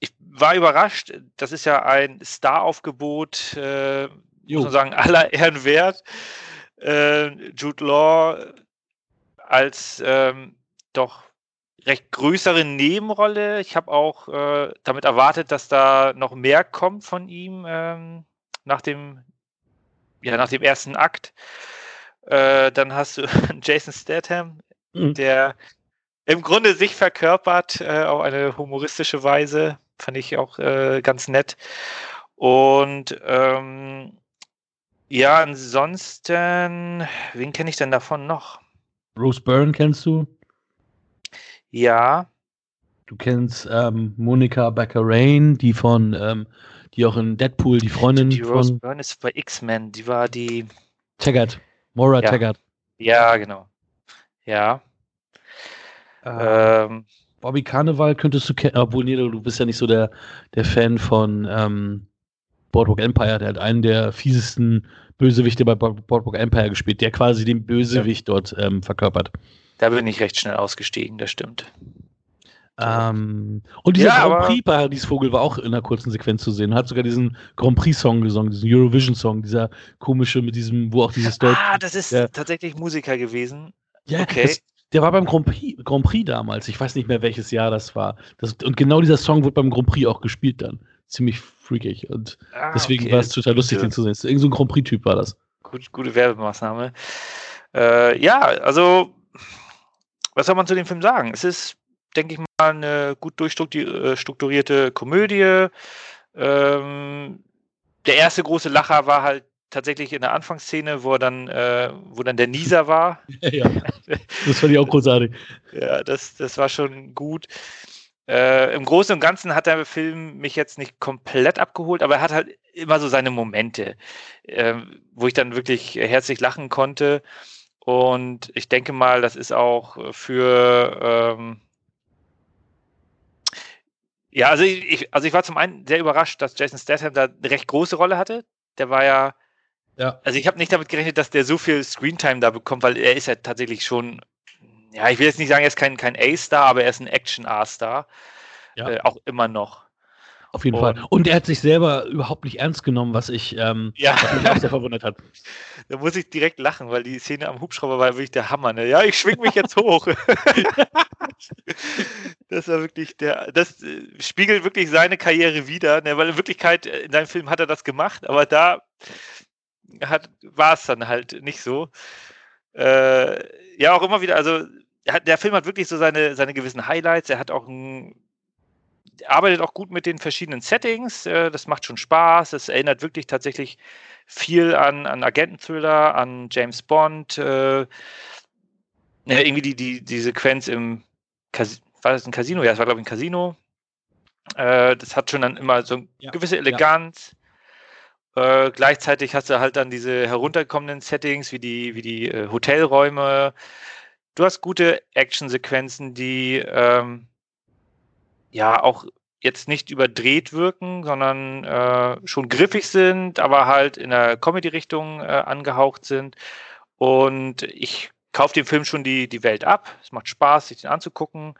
ich 0.00 0.12
war 0.18 0.54
überrascht. 0.54 1.12
Das 1.36 1.52
ist 1.52 1.64
ja 1.64 1.82
ein 1.82 2.20
Star-Aufgebot 2.22 3.56
äh, 3.56 4.08
muss 4.56 4.64
man 4.64 4.72
sagen, 4.72 4.94
aller 4.94 5.32
Ehren 5.32 5.64
wert. 5.64 6.02
Äh, 6.80 7.28
Jude 7.52 7.84
Law 7.84 8.38
als 9.36 10.02
ähm, 10.04 10.56
doch 10.92 11.24
recht 11.84 12.10
größere 12.12 12.64
Nebenrolle. 12.64 13.60
Ich 13.60 13.76
habe 13.76 13.90
auch 13.90 14.28
äh, 14.28 14.72
damit 14.84 15.04
erwartet, 15.04 15.50
dass 15.52 15.68
da 15.68 16.12
noch 16.14 16.34
mehr 16.34 16.64
kommt 16.64 17.04
von 17.04 17.28
ihm 17.28 17.64
ähm, 17.66 18.24
nach 18.64 18.80
dem 18.80 19.24
ja 20.22 20.36
nach 20.36 20.48
dem 20.48 20.62
ersten 20.62 20.96
Akt. 20.96 21.32
Äh, 22.26 22.72
dann 22.72 22.92
hast 22.92 23.18
du 23.18 23.22
Jason 23.62 23.92
Statham, 23.92 24.60
mhm. 24.92 25.14
der 25.14 25.54
im 26.26 26.42
Grunde 26.42 26.74
sich 26.74 26.94
verkörpert 26.94 27.80
äh, 27.80 28.04
auf 28.04 28.20
eine 28.20 28.56
humoristische 28.56 29.22
Weise. 29.22 29.78
Fand 29.98 30.16
ich 30.16 30.36
auch 30.36 30.58
äh, 30.58 31.00
ganz 31.02 31.26
nett. 31.28 31.56
Und 32.36 33.18
ähm, 33.24 34.12
ja, 35.08 35.42
ansonsten, 35.42 37.08
wen 37.32 37.52
kenne 37.52 37.70
ich 37.70 37.76
denn 37.76 37.90
davon 37.90 38.26
noch? 38.26 38.60
Bruce 39.14 39.40
Byrne 39.40 39.72
kennst 39.72 40.04
du? 40.04 40.26
Ja. 41.70 42.30
Du 43.06 43.16
kennst 43.16 43.66
ähm, 43.70 44.12
Monica 44.18 44.68
Baccarin, 44.68 45.56
die 45.56 45.72
von, 45.72 46.12
ähm, 46.12 46.46
die 46.94 47.04
auch 47.06 47.16
in 47.16 47.36
Deadpool, 47.36 47.78
die 47.78 47.88
Freundin 47.88 48.30
die 48.30 48.42
von. 48.42 48.52
Rose 48.52 48.72
Byrne 48.74 49.00
ist 49.00 49.20
bei 49.20 49.30
X-Men, 49.34 49.92
die 49.92 50.06
war 50.06 50.28
die. 50.28 50.66
Taggart. 51.18 51.60
Maura 51.94 52.22
ja. 52.22 52.30
Taggart. 52.30 52.58
Ja, 52.98 53.36
genau. 53.36 53.66
Ja. 54.44 54.82
Äh, 56.24 56.84
ähm, 56.84 57.04
Bobby 57.40 57.62
Carnival 57.62 58.14
könntest 58.14 58.48
du 58.48 58.54
kennen, 58.54 58.76
obwohl 58.76 59.04
nee, 59.04 59.16
du 59.16 59.40
bist 59.40 59.58
ja 59.58 59.66
nicht 59.66 59.76
so 59.76 59.86
der, 59.86 60.10
der 60.54 60.64
Fan 60.64 60.98
von 60.98 61.46
ähm, 61.48 62.06
Boardwalk 62.72 63.00
Empire, 63.00 63.38
der 63.38 63.48
hat 63.48 63.58
einen 63.58 63.82
der 63.82 64.12
fiesesten 64.12 64.86
Bösewichte 65.18 65.64
bei 65.64 65.74
Boardwalk 65.74 66.36
Empire 66.36 66.70
gespielt, 66.70 67.00
der 67.00 67.10
quasi 67.10 67.44
den 67.44 67.64
Bösewicht 67.64 68.28
ja. 68.28 68.34
dort 68.34 68.54
ähm, 68.58 68.82
verkörpert. 68.82 69.30
Da 69.78 69.90
bin 69.90 70.06
ich 70.06 70.20
recht 70.20 70.38
schnell 70.38 70.56
ausgestiegen, 70.56 71.18
das 71.18 71.30
stimmt. 71.30 71.72
Ähm, 72.78 73.62
und 73.82 73.96
dieser 73.96 74.08
ja, 74.08 74.28
Grand 74.28 74.46
Prix 74.46 74.62
Paradiesvogel 74.62 75.32
war 75.32 75.40
auch 75.40 75.58
in 75.58 75.66
einer 75.66 75.82
kurzen 75.82 76.10
Sequenz 76.10 76.44
zu 76.44 76.52
sehen. 76.52 76.74
Hat 76.74 76.88
sogar 76.88 77.02
diesen 77.02 77.36
Grand 77.56 77.76
Prix 77.76 77.98
Song 77.98 78.20
gesungen, 78.20 78.52
diesen 78.52 78.72
Eurovision 78.72 79.14
Song, 79.14 79.42
dieser 79.42 79.68
komische 79.98 80.42
mit 80.42 80.54
diesem, 80.54 80.92
wo 80.92 81.02
auch 81.02 81.12
dieses 81.12 81.38
Deutsch. 81.38 81.58
Ah, 81.58 81.78
das 81.78 81.94
ist 81.94 82.12
der, 82.12 82.30
tatsächlich 82.30 82.76
Musiker 82.76 83.18
gewesen. 83.18 83.72
Ja, 84.06 84.20
okay. 84.20 84.42
Das, 84.42 84.60
der 84.92 85.02
war 85.02 85.12
beim 85.12 85.24
Grand 85.24 85.46
Prix, 85.46 85.82
Grand 85.84 86.04
Prix 86.04 86.24
damals. 86.24 86.68
Ich 86.68 86.78
weiß 86.78 86.94
nicht 86.94 87.08
mehr, 87.08 87.20
welches 87.20 87.50
Jahr 87.50 87.70
das 87.70 87.96
war. 87.96 88.16
Das, 88.38 88.54
und 88.64 88.76
genau 88.76 89.00
dieser 89.00 89.16
Song 89.16 89.42
wurde 89.42 89.54
beim 89.54 89.70
Grand 89.70 89.88
Prix 89.88 90.06
auch 90.06 90.20
gespielt 90.20 90.62
dann. 90.62 90.78
Ziemlich 91.08 91.40
freakig. 91.40 92.08
Und 92.10 92.38
ah, 92.54 92.72
deswegen 92.72 93.04
okay. 93.04 93.12
war 93.12 93.20
es 93.20 93.30
total 93.30 93.54
lustig, 93.54 93.80
den 93.80 93.90
zu 93.90 94.02
sehen. 94.02 94.14
Irgend 94.28 94.40
so 94.40 94.46
ein 94.46 94.50
Grand 94.50 94.70
Prix-Typ 94.70 95.04
war 95.04 95.16
das. 95.16 95.36
Gut, 95.62 95.90
gute 95.92 96.14
Werbemaßnahme. 96.14 96.92
Äh, 97.74 98.22
ja, 98.22 98.40
also, 98.40 99.14
was 100.34 100.46
soll 100.46 100.54
man 100.54 100.66
zu 100.66 100.74
dem 100.74 100.86
Film 100.86 101.02
sagen? 101.02 101.30
Es 101.32 101.44
ist, 101.44 101.77
denke 102.18 102.34
ich 102.34 102.40
mal, 102.40 102.46
eine 102.58 103.16
gut 103.20 103.38
durchstrukturierte 103.38 104.86
äh, 104.86 104.90
Komödie. 104.90 105.68
Ähm, 106.34 107.44
der 108.06 108.16
erste 108.16 108.42
große 108.42 108.68
Lacher 108.68 109.06
war 109.06 109.22
halt 109.22 109.44
tatsächlich 109.70 110.12
in 110.12 110.22
der 110.22 110.32
Anfangsszene, 110.32 111.04
wo 111.04 111.16
dann, 111.18 111.48
äh, 111.48 111.92
wo 112.10 112.22
dann 112.22 112.36
der 112.36 112.48
Nieser 112.48 112.88
war. 112.88 113.22
ja, 113.40 113.70
das 114.46 114.58
fand 114.58 114.72
ich 114.72 114.78
auch 114.78 114.88
großartig. 114.88 115.32
ja, 115.72 116.02
das, 116.02 116.34
das 116.36 116.58
war 116.58 116.68
schon 116.68 117.14
gut. 117.14 117.46
Äh, 118.26 118.74
Im 118.74 118.84
Großen 118.84 119.14
und 119.14 119.20
Ganzen 119.20 119.54
hat 119.54 119.66
der 119.66 119.86
Film 119.86 120.38
mich 120.38 120.56
jetzt 120.56 120.76
nicht 120.76 121.00
komplett 121.00 121.58
abgeholt, 121.58 122.02
aber 122.02 122.16
er 122.16 122.20
hat 122.20 122.32
halt 122.32 122.58
immer 122.74 123.00
so 123.00 123.08
seine 123.08 123.30
Momente, 123.30 123.96
äh, 124.42 124.74
wo 125.12 125.26
ich 125.28 125.34
dann 125.34 125.54
wirklich 125.54 125.94
herzlich 125.94 126.40
lachen 126.40 126.68
konnte. 126.68 127.22
Und 127.78 128.50
ich 128.54 128.68
denke 128.68 128.92
mal, 128.92 129.22
das 129.22 129.34
ist 129.36 129.52
auch 129.52 130.14
für 130.14 131.36
ähm, 131.38 131.60
ja, 134.38 134.48
also 134.48 134.64
ich, 134.64 135.12
also 135.12 135.26
ich 135.26 135.32
war 135.32 135.42
zum 135.42 135.56
einen 135.56 135.86
sehr 135.86 135.98
überrascht, 135.98 136.40
dass 136.40 136.58
Jason 136.58 136.78
Statham 136.78 137.12
da 137.12 137.24
eine 137.24 137.50
recht 137.50 137.66
große 137.66 137.96
Rolle 137.96 138.16
hatte. 138.16 138.44
Der 138.78 138.90
war 138.90 139.04
ja, 139.04 139.34
ja. 139.96 140.20
also 140.24 140.38
ich 140.38 140.46
habe 140.46 140.58
nicht 140.58 140.72
damit 140.72 140.88
gerechnet, 140.88 141.18
dass 141.18 141.30
der 141.30 141.44
so 141.44 141.58
viel 141.58 141.82
Screentime 141.84 142.40
da 142.40 142.50
bekommt, 142.50 142.82
weil 142.82 142.96
er 142.96 143.16
ist 143.16 143.26
ja 143.26 143.34
tatsächlich 143.34 143.84
schon 143.84 144.20
ja, 144.92 145.08
ich 145.10 145.18
will 145.18 145.26
jetzt 145.26 145.38
nicht 145.38 145.48
sagen, 145.48 145.62
er 145.62 145.68
ist 145.68 145.76
kein, 145.76 145.96
kein 145.96 146.16
A-Star, 146.16 146.66
aber 146.66 146.82
er 146.82 146.90
ist 146.90 147.00
ein 147.00 147.06
Action-A-Star. 147.06 148.06
Ja. 148.76 148.88
Äh, 148.88 149.00
auch 149.02 149.16
immer 149.24 149.48
noch. 149.48 149.87
Auf 150.52 150.64
jeden 150.64 150.76
und, 150.76 150.82
Fall. 150.82 151.04
Und 151.10 151.26
er 151.26 151.36
hat 151.36 151.46
sich 151.46 151.60
selber 151.60 152.06
überhaupt 152.06 152.44
nicht 152.44 152.60
ernst 152.60 152.82
genommen, 152.82 153.12
was 153.12 153.28
ich 153.28 153.56
ähm, 153.58 153.92
ja. 153.96 154.16
was 154.20 154.34
mich 154.34 154.48
auch 154.48 154.56
sehr 154.56 154.70
verwundert 154.70 155.04
hat. 155.04 155.16
Da 155.90 155.96
muss 155.96 156.16
ich 156.16 156.28
direkt 156.28 156.58
lachen, 156.58 156.90
weil 156.90 157.02
die 157.02 157.18
Szene 157.18 157.48
am 157.48 157.62
Hubschrauber 157.62 157.98
war 157.98 158.12
wirklich 158.12 158.30
der 158.30 158.50
Hammer. 158.50 158.74
Ne? 158.74 158.86
Ja, 158.86 159.02
ich 159.04 159.18
schwing 159.18 159.40
mich 159.40 159.54
jetzt 159.54 159.74
hoch. 159.74 160.06
das 162.50 162.68
war 162.68 162.82
wirklich 162.82 163.16
der, 163.16 163.50
das 163.52 163.82
äh, 163.82 164.02
spiegelt 164.20 164.64
wirklich 164.64 164.90
seine 164.90 165.16
Karriere 165.16 165.66
wieder, 165.66 166.02
ne? 166.02 166.18
weil 166.18 166.28
in 166.28 166.36
Wirklichkeit 166.36 166.84
äh, 166.84 167.04
in 167.04 167.12
seinem 167.12 167.26
Film 167.26 167.48
hat 167.48 167.60
er 167.60 167.66
das 167.66 167.84
gemacht, 167.84 168.28
aber 168.28 168.44
da 168.44 168.82
war 170.42 170.74
es 170.74 170.84
dann 170.84 171.08
halt 171.08 171.42
nicht 171.42 171.62
so. 171.62 171.88
Äh, 172.74 173.38
ja, 173.78 173.94
auch 173.94 174.02
immer 174.02 174.20
wieder, 174.20 174.36
also 174.36 174.66
der 175.26 175.38
Film 175.38 175.54
hat 175.54 175.64
wirklich 175.64 175.88
so 175.88 175.96
seine, 175.96 176.34
seine 176.34 176.54
gewissen 176.54 176.86
Highlights. 176.86 177.30
Er 177.30 177.38
hat 177.38 177.50
auch 177.50 177.66
ein, 177.66 178.14
arbeitet 179.26 179.60
auch 179.60 179.74
gut 179.74 179.90
mit 179.90 180.06
den 180.06 180.18
verschiedenen 180.18 180.60
Settings. 180.60 181.26
Äh, 181.26 181.50
das 181.50 181.66
macht 181.66 181.84
schon 181.84 181.96
Spaß. 181.96 182.52
Es 182.52 182.68
erinnert 182.68 183.02
wirklich 183.02 183.26
tatsächlich 183.26 183.78
viel 184.26 184.74
an, 184.74 185.06
an 185.06 185.22
Agenten-Thriller, 185.22 186.14
an 186.14 186.48
James 186.50 186.82
Bond. 186.82 187.38
Äh, 187.38 187.86
irgendwie 189.24 189.62
die, 189.62 189.76
die, 189.76 190.04
die 190.04 190.20
Sequenz 190.20 190.68
im 190.68 191.02
Cas 191.52 191.80
war 192.02 192.12
das 192.12 192.26
ein 192.26 192.32
Casino? 192.32 192.62
Ja, 192.62 192.72
es 192.72 192.78
war, 192.78 192.86
glaube 192.86 193.00
ich, 193.00 193.06
ein 193.06 193.08
Casino. 193.08 193.56
Äh, 194.56 194.96
das 194.96 195.16
hat 195.16 195.30
schon 195.30 195.42
dann 195.42 195.56
immer 195.56 195.82
so 195.82 195.96
eine 195.96 196.08
Ja, 196.18 196.30
gewisse 196.30 196.56
Eleganz. 196.56 197.36
Äh, 198.36 198.70
gleichzeitig 198.70 199.34
hast 199.34 199.50
du 199.50 199.58
halt 199.58 199.76
dann 199.76 199.90
diese 199.90 200.26
herunterkommenden 200.26 201.00
Settings 201.00 201.52
wie 201.52 201.58
die, 201.58 201.94
wie 201.94 202.02
die 202.02 202.28
äh, 202.28 202.48
Hotelräume. 202.48 203.52
Du 204.34 204.44
hast 204.44 204.60
gute 204.60 205.02
Actionsequenzen, 205.14 206.14
die 206.14 206.62
ähm, 206.64 207.27
ja 208.50 208.82
auch 208.82 209.04
jetzt 209.40 209.68
nicht 209.68 209.90
überdreht 209.90 210.52
wirken, 210.52 211.04
sondern 211.04 211.64
äh, 211.64 212.16
schon 212.24 212.48
griffig 212.48 212.88
sind, 212.88 213.38
aber 213.38 213.66
halt 213.66 213.96
in 213.96 214.10
der 214.10 214.36
Comedy-Richtung 214.36 215.20
äh, 215.20 215.24
angehaucht 215.24 216.04
sind. 216.04 216.36
Und 216.96 217.62
ich 217.62 218.10
kaufe 218.32 218.54
dem 218.54 218.66
Film 218.66 218.84
schon 218.84 219.04
die, 219.04 219.28
die 219.28 219.42
Welt 219.44 219.64
ab. 219.64 219.88
Es 220.02 220.12
macht 220.12 220.28
Spaß, 220.28 220.68
sich 220.68 220.80
den 220.82 220.90
anzugucken. 220.90 221.54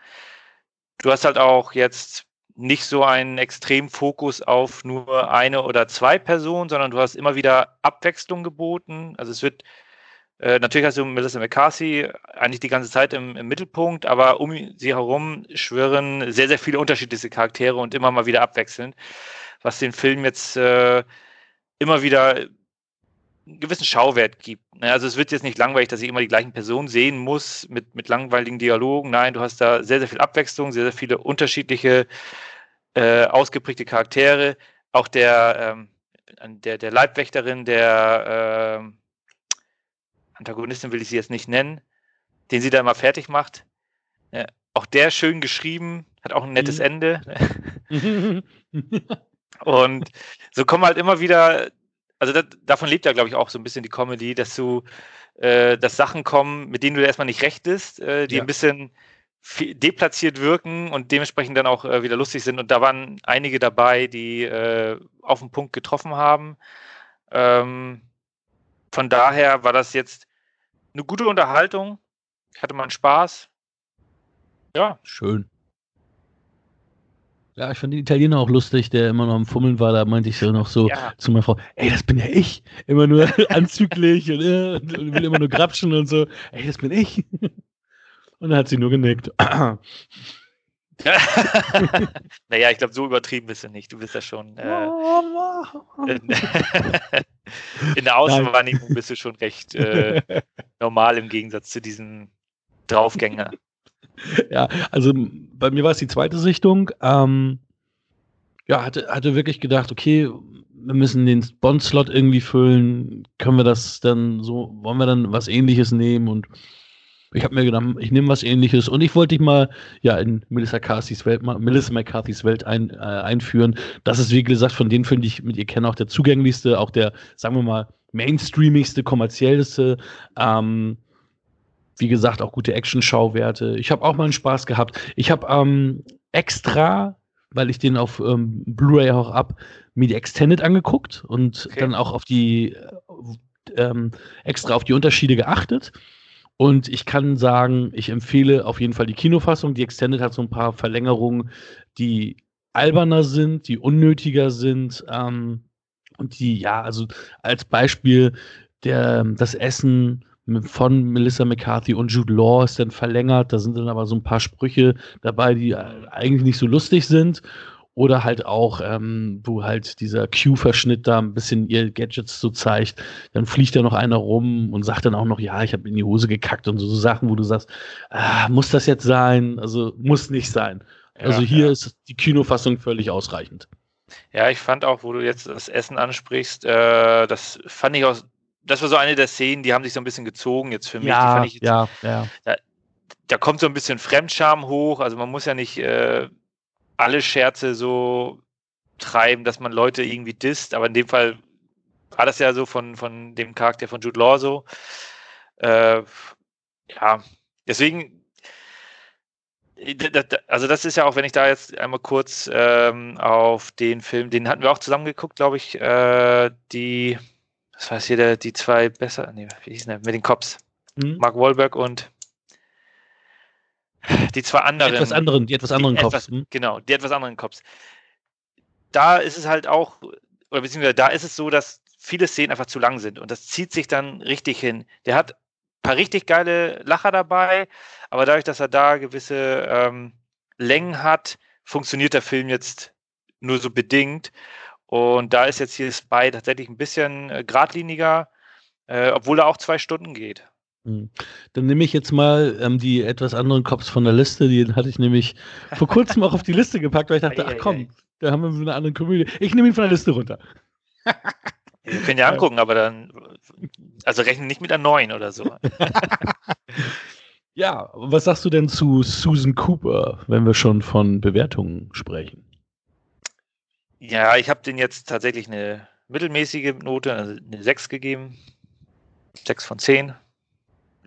Du 0.99 1.11
hast 1.13 1.25
halt 1.25 1.39
auch 1.39 1.73
jetzt 1.73 2.25
nicht 2.57 2.85
so 2.85 3.05
einen 3.05 3.39
extremen 3.39 3.89
Fokus 3.89 4.43
auf 4.43 4.83
nur 4.83 5.33
eine 5.33 5.63
oder 5.63 5.87
zwei 5.87 6.19
Personen, 6.19 6.69
sondern 6.69 6.91
du 6.91 6.99
hast 6.99 7.15
immer 7.15 7.37
wieder 7.37 7.79
Abwechslung 7.83 8.43
geboten. 8.43 9.15
Also 9.17 9.31
es 9.31 9.43
wird 9.45 9.63
äh, 10.41 10.59
natürlich 10.61 10.87
hast 10.87 10.97
du 10.99 11.05
Melissa 11.05 11.41
McCarthy 11.41 12.09
eigentlich 12.35 12.61
die 12.61 12.69
ganze 12.69 12.91
Zeit 12.91 13.13
im, 13.13 13.37
im, 13.37 13.49
Mittelpunkt, 13.49 14.07
aber 14.07 14.41
um 14.41 14.53
sie 14.77 14.95
herum 14.95 15.45
schwirren 15.55 16.31
sehr, 16.33 16.49
sehr 16.49 16.59
viele 16.59 16.79
unterschiedliche 16.79 17.29
Charaktere 17.29 17.77
und 17.77 17.95
immer 17.95 18.11
mal 18.13 18.27
wieder 18.27 18.43
abwechselnd, 18.43 18.95
was 19.63 19.81
den 19.81 19.93
Film 19.93 20.25
jetzt 20.25 20.57
äh, 20.57 21.03
immer 21.81 22.03
wieder 22.03 22.49
einen 23.49 23.61
gewissen 23.61 23.85
Schauwert 23.85 24.39
gibt. 24.41 24.63
Ne, 24.77 24.93
also 24.93 25.07
es 25.07 25.17
wird 25.17 25.33
jetzt 25.33 25.43
nicht 25.43 25.59
langweilig, 25.59 25.89
dass 25.89 26.03
ich 26.03 26.09
immer 26.09 26.21
die 26.21 26.29
gleichen 26.29 26.53
Personen 26.53 26.89
sehen 26.89 27.19
muss 27.19 27.69
mit, 27.69 27.95
mit 27.95 28.09
langweiligen 28.09 28.59
Dialogen. 28.59 29.11
Nein, 29.11 29.35
du 29.35 29.41
hast 29.41 29.61
da 29.61 29.83
sehr, 29.83 29.99
sehr 29.99 30.09
viel 30.09 30.21
Abwechslung, 30.21 30.73
sehr, 30.73 30.85
sehr 30.85 30.93
viele 30.93 31.19
unterschiedliche, 31.19 32.07
äh, 32.95 33.25
ausgeprägte 33.25 33.85
Charaktere. 33.85 34.57
Auch 34.93 35.09
der, 35.09 35.77
ähm, 36.41 36.61
der, 36.61 36.79
der 36.79 36.93
Leibwächterin, 36.93 37.65
der 37.65 38.83
äh, 38.85 39.08
Antagonistin 40.39 40.93
will 40.93 41.03
ich 41.03 41.09
sie 41.09 41.17
jetzt 41.17 41.31
nicht 41.31 41.49
nennen, 41.49 41.81
den 42.51 42.63
sie 42.63 42.71
da 42.71 42.81
immer 42.81 42.95
fertig 42.95 43.29
macht. 43.29 43.65
Ja, 44.33 44.47
auch 44.75 44.87
der 44.87 45.11
schön 45.11 45.41
geschrieben, 45.41 46.07
hat 46.23 46.33
auch 46.33 46.45
ein 46.45 46.53
nettes 46.53 46.79
mhm. 46.79 46.85
Ende. 46.85 47.21
und 49.65 50.11
so 50.53 50.65
kommen 50.65 50.85
halt 50.85 50.99
immer 50.99 51.21
wieder, 51.21 51.71
also 52.19 52.33
das, 52.33 52.45
davon 52.63 52.89
lebt 52.89 53.05
ja, 53.05 53.13
glaube 53.13 53.29
ich, 53.29 53.35
auch 53.35 53.49
so 53.49 53.59
ein 53.59 53.65
bisschen 53.65 53.83
die 53.83 53.89
Comedy, 53.89 54.35
dass 54.35 54.55
du, 54.55 54.85
äh, 55.39 55.77
dass 55.79 55.97
Sachen 55.97 56.25
kommen, 56.25 56.69
mit 56.69 56.83
denen 56.83 56.97
du 56.97 57.05
erstmal 57.05 57.27
nicht 57.27 57.43
rechtest, 57.43 58.01
äh, 58.01 58.27
die 58.29 58.37
ja. 58.37 58.43
ein 58.43 58.47
bisschen 58.47 58.91
deplatziert 59.61 60.41
wirken 60.41 60.93
und 60.93 61.11
dementsprechend 61.11 61.57
dann 61.57 61.67
auch 61.67 61.85
äh, 61.85 62.03
wieder 62.03 62.17
lustig 62.17 62.45
sind. 62.45 62.59
Und 62.59 62.71
da 62.71 62.81
waren 62.81 63.19
einige 63.23 63.59
dabei, 63.59 64.07
die 64.07 64.43
äh, 64.45 64.99
auf 65.23 65.41
den 65.41 65.51
Punkt 65.51 65.73
getroffen 65.73 66.15
haben. 66.15 66.57
Ähm, 67.31 68.03
von 68.93 69.09
daher 69.09 69.65
war 69.65 69.73
das 69.73 69.93
jetzt 69.93 70.28
eine 70.99 71.05
gute 71.05 71.27
Unterhaltung. 71.27 71.99
Hatte 72.61 72.75
man 72.75 72.91
Spaß. 72.91 73.49
Ja. 74.75 74.99
Schön. 75.05 75.49
Ja, 77.55 77.71
ich 77.73 77.79
fand 77.79 77.93
den 77.93 78.01
Italiener 78.01 78.39
auch 78.39 78.51
lustig, 78.51 78.91
der 78.91 79.09
immer 79.09 79.27
noch 79.27 79.35
am 79.35 79.47
Fummeln 79.47 79.81
war. 79.81 79.93
Da 79.93 80.05
meinte 80.05 80.29
ich 80.29 80.39
so 80.39 80.51
noch 80.53 80.67
so 80.67 80.89
ja. 80.89 81.13
zu 81.19 81.31
meiner 81.31 81.43
Frau: 81.43 81.57
Ey, 81.77 81.91
das 81.91 82.03
bin 82.03 82.19
ja 82.19 82.27
ich. 82.27 82.63
Immer 82.87 83.07
nur 83.07 83.29
anzüglich 83.51 84.31
und, 84.31 84.43
äh, 84.43 84.75
und 84.77 85.15
will 85.15 85.25
immer 85.25 85.39
nur 85.39 85.49
grapschen 85.49 85.93
und 85.93 86.07
so. 86.07 86.27
Ey, 86.53 86.67
das 86.67 86.79
bin 86.79 86.91
ich. 86.91 87.25
Und 88.41 88.51
dann 88.51 88.59
hat 88.61 88.69
sie 88.69 88.77
nur 88.77 88.91
genickt. 88.91 89.33
naja, 92.49 92.71
ich 92.71 92.79
glaube, 92.79 92.93
so 92.93 93.07
übertrieben 93.07 93.47
bist 93.47 93.65
du 93.65 93.69
nicht. 93.69 93.93
Du 93.93 93.99
bist 93.99 94.15
ja 94.15 94.21
schon. 94.21 94.57
Äh, 94.57 94.89
in 97.97 98.05
der 98.05 98.19
Außenwahrnehmung 98.19 98.95
bist 98.95 99.11
du 99.11 99.17
schon 99.17 99.37
recht 99.37 99.75
äh, 99.75 100.23
normal 100.81 101.19
im 101.19 101.29
Gegensatz 101.29 101.71
zu 101.71 101.81
diesem 101.81 102.29
Draufgänger. 102.89 103.51
Ja, 104.51 104.69
also 104.91 105.13
bei 105.15 105.71
mir 105.71 105.85
war 105.85 105.93
es 105.93 105.99
die 105.99 106.09
zweite 106.09 106.39
Sichtung. 106.39 106.91
Ähm, 107.01 107.61
ja, 108.67 108.85
hatte, 108.85 109.07
hatte 109.09 109.37
wirklich 109.37 109.61
gedacht, 109.61 109.93
okay, 109.93 110.29
wir 110.29 110.95
müssen 110.95 111.27
den 111.27 111.45
Bond-Slot 111.61 112.09
irgendwie 112.09 112.41
füllen. 112.41 113.27
Können 113.39 113.57
wir 113.57 113.65
das 113.65 114.01
dann 114.01 114.43
so, 114.43 114.75
wollen 114.81 114.99
wir 114.99 115.07
dann 115.07 115.31
was 115.33 115.47
ähnliches 115.47 115.93
nehmen 115.93 116.29
und 116.29 116.47
ich 117.33 117.45
habe 117.45 117.55
mir 117.55 117.65
gedacht, 117.65 117.85
ich 117.99 118.11
nehme 118.11 118.29
was 118.29 118.43
ähnliches 118.43 118.89
und 118.89 119.03
ich 119.03 119.15
wollte 119.15 119.37
dich 119.37 119.45
mal 119.45 119.69
ja 120.01 120.17
in 120.17 120.45
Melissa 120.49 120.77
McCarthy's 120.77 121.27
Welt, 121.27 121.43
Melissa 121.43 121.93
McCarthy's 121.93 122.43
Welt 122.45 122.65
ein, 122.65 122.91
äh, 122.91 122.97
einführen. 122.97 123.77
Das 124.05 124.19
ist, 124.19 124.31
wie 124.31 124.43
gesagt, 124.43 124.73
von 124.73 124.89
den 124.89 125.05
Filmen, 125.05 125.23
die 125.23 125.29
ich 125.29 125.43
mit 125.43 125.57
ihr 125.57 125.67
kenne, 125.67 125.89
auch 125.89 125.95
der 125.95 126.07
zugänglichste, 126.07 126.79
auch 126.79 126.91
der, 126.91 127.13
sagen 127.37 127.55
wir 127.55 127.63
mal, 127.63 127.89
mainstreamigste, 128.13 129.03
kommerziellste. 129.03 129.99
Ähm, 130.39 130.97
wie 131.99 132.09
gesagt, 132.09 132.41
auch 132.41 132.53
gute 132.53 132.75
Action-Schauwerte. 132.75 133.77
Ich 133.77 133.91
habe 133.91 134.03
auch 134.03 134.17
mal 134.17 134.25
einen 134.25 134.33
Spaß 134.33 134.67
gehabt. 134.67 134.99
Ich 135.17 135.31
habe 135.31 135.47
ähm, 135.51 136.05
extra, 136.33 137.17
weil 137.51 137.71
ich 137.71 137.79
den 137.79 137.97
auf 137.97 138.21
ähm, 138.21 138.63
Blu-ray 138.67 139.11
auch 139.11 139.31
ab, 139.31 139.57
mir 139.95 140.09
die 140.09 140.15
Extended 140.15 140.63
angeguckt 140.63 141.25
und 141.27 141.67
okay. 141.71 141.81
dann 141.81 141.95
auch 141.95 142.13
auf 142.13 142.25
die 142.25 142.73
äh, 142.73 143.77
ähm, 143.77 144.13
extra 144.45 144.75
auf 144.75 144.85
die 144.85 144.93
Unterschiede 144.93 145.37
geachtet. 145.37 145.93
Und 146.59 146.89
ich 146.89 147.07
kann 147.07 147.37
sagen, 147.37 147.93
ich 147.95 148.09
empfehle 148.11 148.67
auf 148.67 148.81
jeden 148.81 148.93
Fall 148.93 149.07
die 149.07 149.15
Kinofassung. 149.15 149.75
Die 149.75 149.83
Extended 149.85 150.21
hat 150.21 150.35
so 150.35 150.43
ein 150.43 150.51
paar 150.51 150.73
Verlängerungen, 150.73 151.51
die 151.99 152.37
alberner 152.73 153.23
sind, 153.23 153.69
die 153.69 153.79
unnötiger 153.79 154.51
sind. 154.51 155.05
Ähm, 155.09 155.63
und 156.19 156.39
die, 156.41 156.59
ja, 156.59 156.83
also 156.83 157.07
als 157.43 157.65
Beispiel, 157.65 158.33
der, 158.83 159.23
das 159.23 159.55
Essen 159.55 160.25
von 160.63 161.05
Melissa 161.05 161.45
McCarthy 161.45 161.95
und 161.95 162.11
Jude 162.11 162.33
Law 162.33 162.65
ist 162.65 162.81
dann 162.81 162.91
verlängert. 162.91 163.53
Da 163.53 163.61
sind 163.61 163.77
dann 163.77 163.89
aber 163.89 164.07
so 164.07 164.17
ein 164.17 164.25
paar 164.25 164.41
Sprüche 164.41 164.97
dabei, 165.21 165.55
die 165.55 165.77
eigentlich 165.77 166.43
nicht 166.43 166.59
so 166.59 166.67
lustig 166.67 167.07
sind. 167.07 167.41
Oder 167.99 168.23
halt 168.23 168.47
auch, 168.47 168.81
ähm, 168.81 169.41
wo 169.43 169.65
halt 169.65 169.99
dieser 169.99 170.29
Q-Verschnitt 170.29 171.09
da 171.09 171.19
ein 171.19 171.35
bisschen 171.35 171.69
ihr 171.69 171.91
Gadgets 171.91 172.41
so 172.41 172.49
zeigt. 172.49 172.95
Dann 173.33 173.45
fliegt 173.45 173.75
da 173.75 173.83
noch 173.83 173.93
einer 173.93 174.15
rum 174.15 174.73
und 174.73 174.85
sagt 174.85 175.05
dann 175.05 175.17
auch 175.17 175.25
noch, 175.25 175.41
ja, 175.41 175.65
ich 175.65 175.73
habe 175.73 175.89
in 175.89 175.97
die 175.97 176.05
Hose 176.05 176.29
gekackt 176.29 176.69
und 176.69 176.79
so, 176.79 176.87
so, 176.87 176.95
Sachen, 176.95 177.29
wo 177.29 177.35
du 177.35 177.43
sagst, 177.43 177.69
ah, 178.11 178.49
muss 178.51 178.71
das 178.71 178.87
jetzt 178.87 179.03
sein? 179.03 179.59
Also 179.59 179.95
muss 179.99 180.31
nicht 180.31 180.49
sein. 180.49 180.85
Ja, 181.19 181.25
also 181.25 181.41
hier 181.41 181.67
ja. 181.67 181.73
ist 181.73 181.97
die 182.07 182.15
Kinofassung 182.15 182.79
völlig 182.79 183.11
ausreichend. 183.11 183.67
Ja, 184.33 184.49
ich 184.49 184.61
fand 184.61 184.85
auch, 184.85 185.03
wo 185.03 185.13
du 185.13 185.19
jetzt 185.19 185.49
das 185.49 185.69
Essen 185.69 185.99
ansprichst, 185.99 186.65
äh, 186.67 187.27
das 187.27 187.59
fand 187.67 187.97
ich 187.97 188.05
auch, 188.05 188.17
das 188.63 188.81
war 188.81 188.89
so 188.89 188.97
eine 188.97 189.17
der 189.17 189.27
Szenen, 189.27 189.65
die 189.65 189.75
haben 189.75 189.83
sich 189.83 189.93
so 189.93 190.01
ein 190.01 190.05
bisschen 190.05 190.25
gezogen 190.25 190.71
jetzt 190.71 190.89
für 190.89 191.01
mich. 191.01 191.09
Ja, 191.09 191.43
jetzt, 191.43 191.63
ja, 191.65 191.89
ja. 192.03 192.29
Da, 192.45 192.55
da, 193.27 193.39
kommt 193.39 193.59
so 193.59 193.67
ein 193.67 193.75
bisschen 193.75 193.99
Fremdscham 193.99 194.69
hoch. 194.69 195.01
Also 195.01 195.17
man 195.17 195.29
muss 195.29 195.47
ja 195.47 195.55
nicht 195.55 195.79
äh, 195.79 196.29
alle 196.99 197.23
Scherze 197.23 197.75
so 197.75 198.43
treiben, 198.99 199.45
dass 199.45 199.61
man 199.61 199.73
Leute 199.73 200.03
irgendwie 200.03 200.35
disst, 200.35 200.75
aber 200.75 200.87
in 200.87 200.95
dem 200.95 201.09
Fall 201.09 201.39
war 202.11 202.27
das 202.27 202.39
ja 202.39 202.53
so 202.53 202.67
von, 202.67 202.97
von 202.97 203.35
dem 203.35 203.55
Charakter 203.55 203.89
von 203.89 204.01
Jude 204.01 204.19
Law 204.19 204.39
so. 204.39 204.65
Äh, 205.57 206.03
ja, 206.91 207.23
deswegen, 207.67 208.25
also 210.49 210.67
das 210.67 210.85
ist 210.85 210.97
ja 210.97 211.05
auch, 211.05 211.15
wenn 211.15 211.25
ich 211.25 211.33
da 211.33 211.47
jetzt 211.47 211.79
einmal 211.79 212.01
kurz 212.01 212.51
ähm, 212.53 213.17
auf 213.19 213.71
den 213.73 214.01
Film, 214.01 214.31
den 214.31 214.49
hatten 214.49 214.63
wir 214.63 214.73
auch 214.73 214.79
zusammen 214.79 215.05
geguckt, 215.05 215.37
glaube 215.37 215.57
ich, 215.57 215.81
äh, 215.81 216.51
die, 216.73 217.19
was 217.75 217.91
weiß 217.91 218.07
hier, 218.07 218.37
die 218.37 218.53
zwei 218.53 218.89
besser, 218.89 219.33
nee, 219.33 219.47
wie 219.65 219.73
hieß 219.73 219.87
der, 219.87 219.99
mit 219.99 220.15
den 220.15 220.23
Cops. 220.23 220.59
Mhm. 220.97 221.19
Mark 221.19 221.37
Wahlberg 221.37 221.77
und 221.77 222.11
die 224.35 224.43
zwei 224.43 224.61
anderen. 224.61 224.93
Die 224.93 224.97
etwas 224.97 225.13
anderen, 225.13 225.47
die 225.47 225.55
etwas 225.55 225.73
anderen 225.73 225.97
die 225.97 226.03
Cops. 226.03 226.15
Etwas, 226.15 226.29
hm? 226.29 226.47
Genau, 226.51 226.81
die 226.81 226.93
etwas 226.93 227.13
anderen 227.13 227.37
Cops. 227.37 227.63
Da 228.93 229.17
ist 229.19 229.37
es 229.37 229.47
halt 229.47 229.67
auch, 229.67 230.01
oder 230.51 230.63
beziehungsweise 230.63 230.95
da 230.95 231.09
ist 231.09 231.25
es 231.25 231.37
so, 231.37 231.51
dass 231.51 231.83
viele 231.99 232.27
Szenen 232.27 232.51
einfach 232.51 232.67
zu 232.67 232.79
lang 232.79 232.99
sind 232.99 233.19
und 233.19 233.31
das 233.31 233.47
zieht 233.47 233.73
sich 233.73 233.87
dann 233.87 234.23
richtig 234.23 234.61
hin. 234.61 234.87
Der 235.05 235.15
hat 235.15 235.33
ein 235.33 235.83
paar 235.83 235.97
richtig 235.97 236.27
geile 236.27 236.83
Lacher 236.85 237.13
dabei, 237.13 237.69
aber 238.11 238.25
dadurch, 238.25 238.45
dass 238.45 238.61
er 238.61 238.69
da 238.69 238.97
gewisse 238.97 239.67
ähm, 239.69 240.15
Längen 240.57 241.03
hat, 241.03 241.39
funktioniert 241.65 242.15
der 242.15 242.23
Film 242.23 242.49
jetzt 242.49 242.95
nur 243.41 243.59
so 243.59 243.71
bedingt. 243.71 244.33
Und 244.87 245.35
da 245.35 245.45
ist 245.45 245.61
jetzt 245.61 245.75
hier 245.75 245.93
Spy 245.93 246.31
tatsächlich 246.31 246.69
ein 246.69 246.79
bisschen 246.79 247.31
äh, 247.31 247.45
geradliniger, 247.45 248.31
äh, 248.87 249.11
obwohl 249.11 249.41
er 249.41 249.47
auch 249.47 249.59
zwei 249.59 249.77
Stunden 249.77 250.15
geht. 250.15 250.49
Hm. 250.89 251.11
Dann 251.53 251.67
nehme 251.67 251.85
ich 251.85 251.93
jetzt 251.93 252.13
mal 252.13 252.57
ähm, 252.61 252.79
die 252.79 253.03
etwas 253.03 253.35
anderen 253.35 253.63
Cops 253.63 253.91
von 253.91 254.05
der 254.05 254.15
Liste. 254.15 254.49
Die 254.49 254.73
hatte 254.73 254.89
ich 254.89 254.99
nämlich 254.99 255.35
vor 255.75 255.87
kurzem 255.87 256.23
auch 256.23 256.33
auf 256.33 256.43
die 256.43 256.55
Liste 256.55 256.81
gepackt, 256.81 257.11
weil 257.11 257.19
ich 257.19 257.23
dachte, 257.23 257.47
ach 257.47 257.57
komm, 257.59 257.89
da 258.21 258.31
haben 258.31 258.43
wir 258.43 258.49
eine 258.49 258.75
andere 258.75 258.95
Komödie. 258.95 259.31
Ich 259.39 259.55
nehme 259.55 259.69
ihn 259.69 259.75
von 259.75 259.83
der 259.83 259.91
Liste 259.91 260.13
runter. 260.13 260.39
Wir 261.85 262.03
können 262.03 262.19
ja 262.19 262.29
angucken, 262.29 262.59
aber 262.59 262.75
dann, 262.75 263.11
also 264.05 264.21
rechnen 264.21 264.47
nicht 264.47 264.61
mit 264.61 264.71
einer 264.71 264.83
neuen 264.83 265.11
oder 265.11 265.33
so. 265.33 265.45
ja, 267.55 267.89
was 267.95 268.25
sagst 268.25 268.45
du 268.45 268.51
denn 268.51 268.69
zu 268.69 269.03
Susan 269.03 269.55
Cooper, 269.55 270.19
wenn 270.27 270.45
wir 270.45 270.53
schon 270.53 270.83
von 270.83 271.23
Bewertungen 271.23 271.89
sprechen? 271.93 272.45
Ja, 274.01 274.37
ich 274.37 274.51
habe 274.51 274.61
den 274.63 274.77
jetzt 274.77 275.09
tatsächlich 275.09 275.47
eine 275.47 275.89
mittelmäßige 276.09 276.75
Note, 276.83 277.15
also 277.15 277.37
eine 277.51 277.63
6 277.63 277.89
gegeben. 277.89 278.37
6 279.47 279.65
von 279.65 279.79
10. 279.79 280.13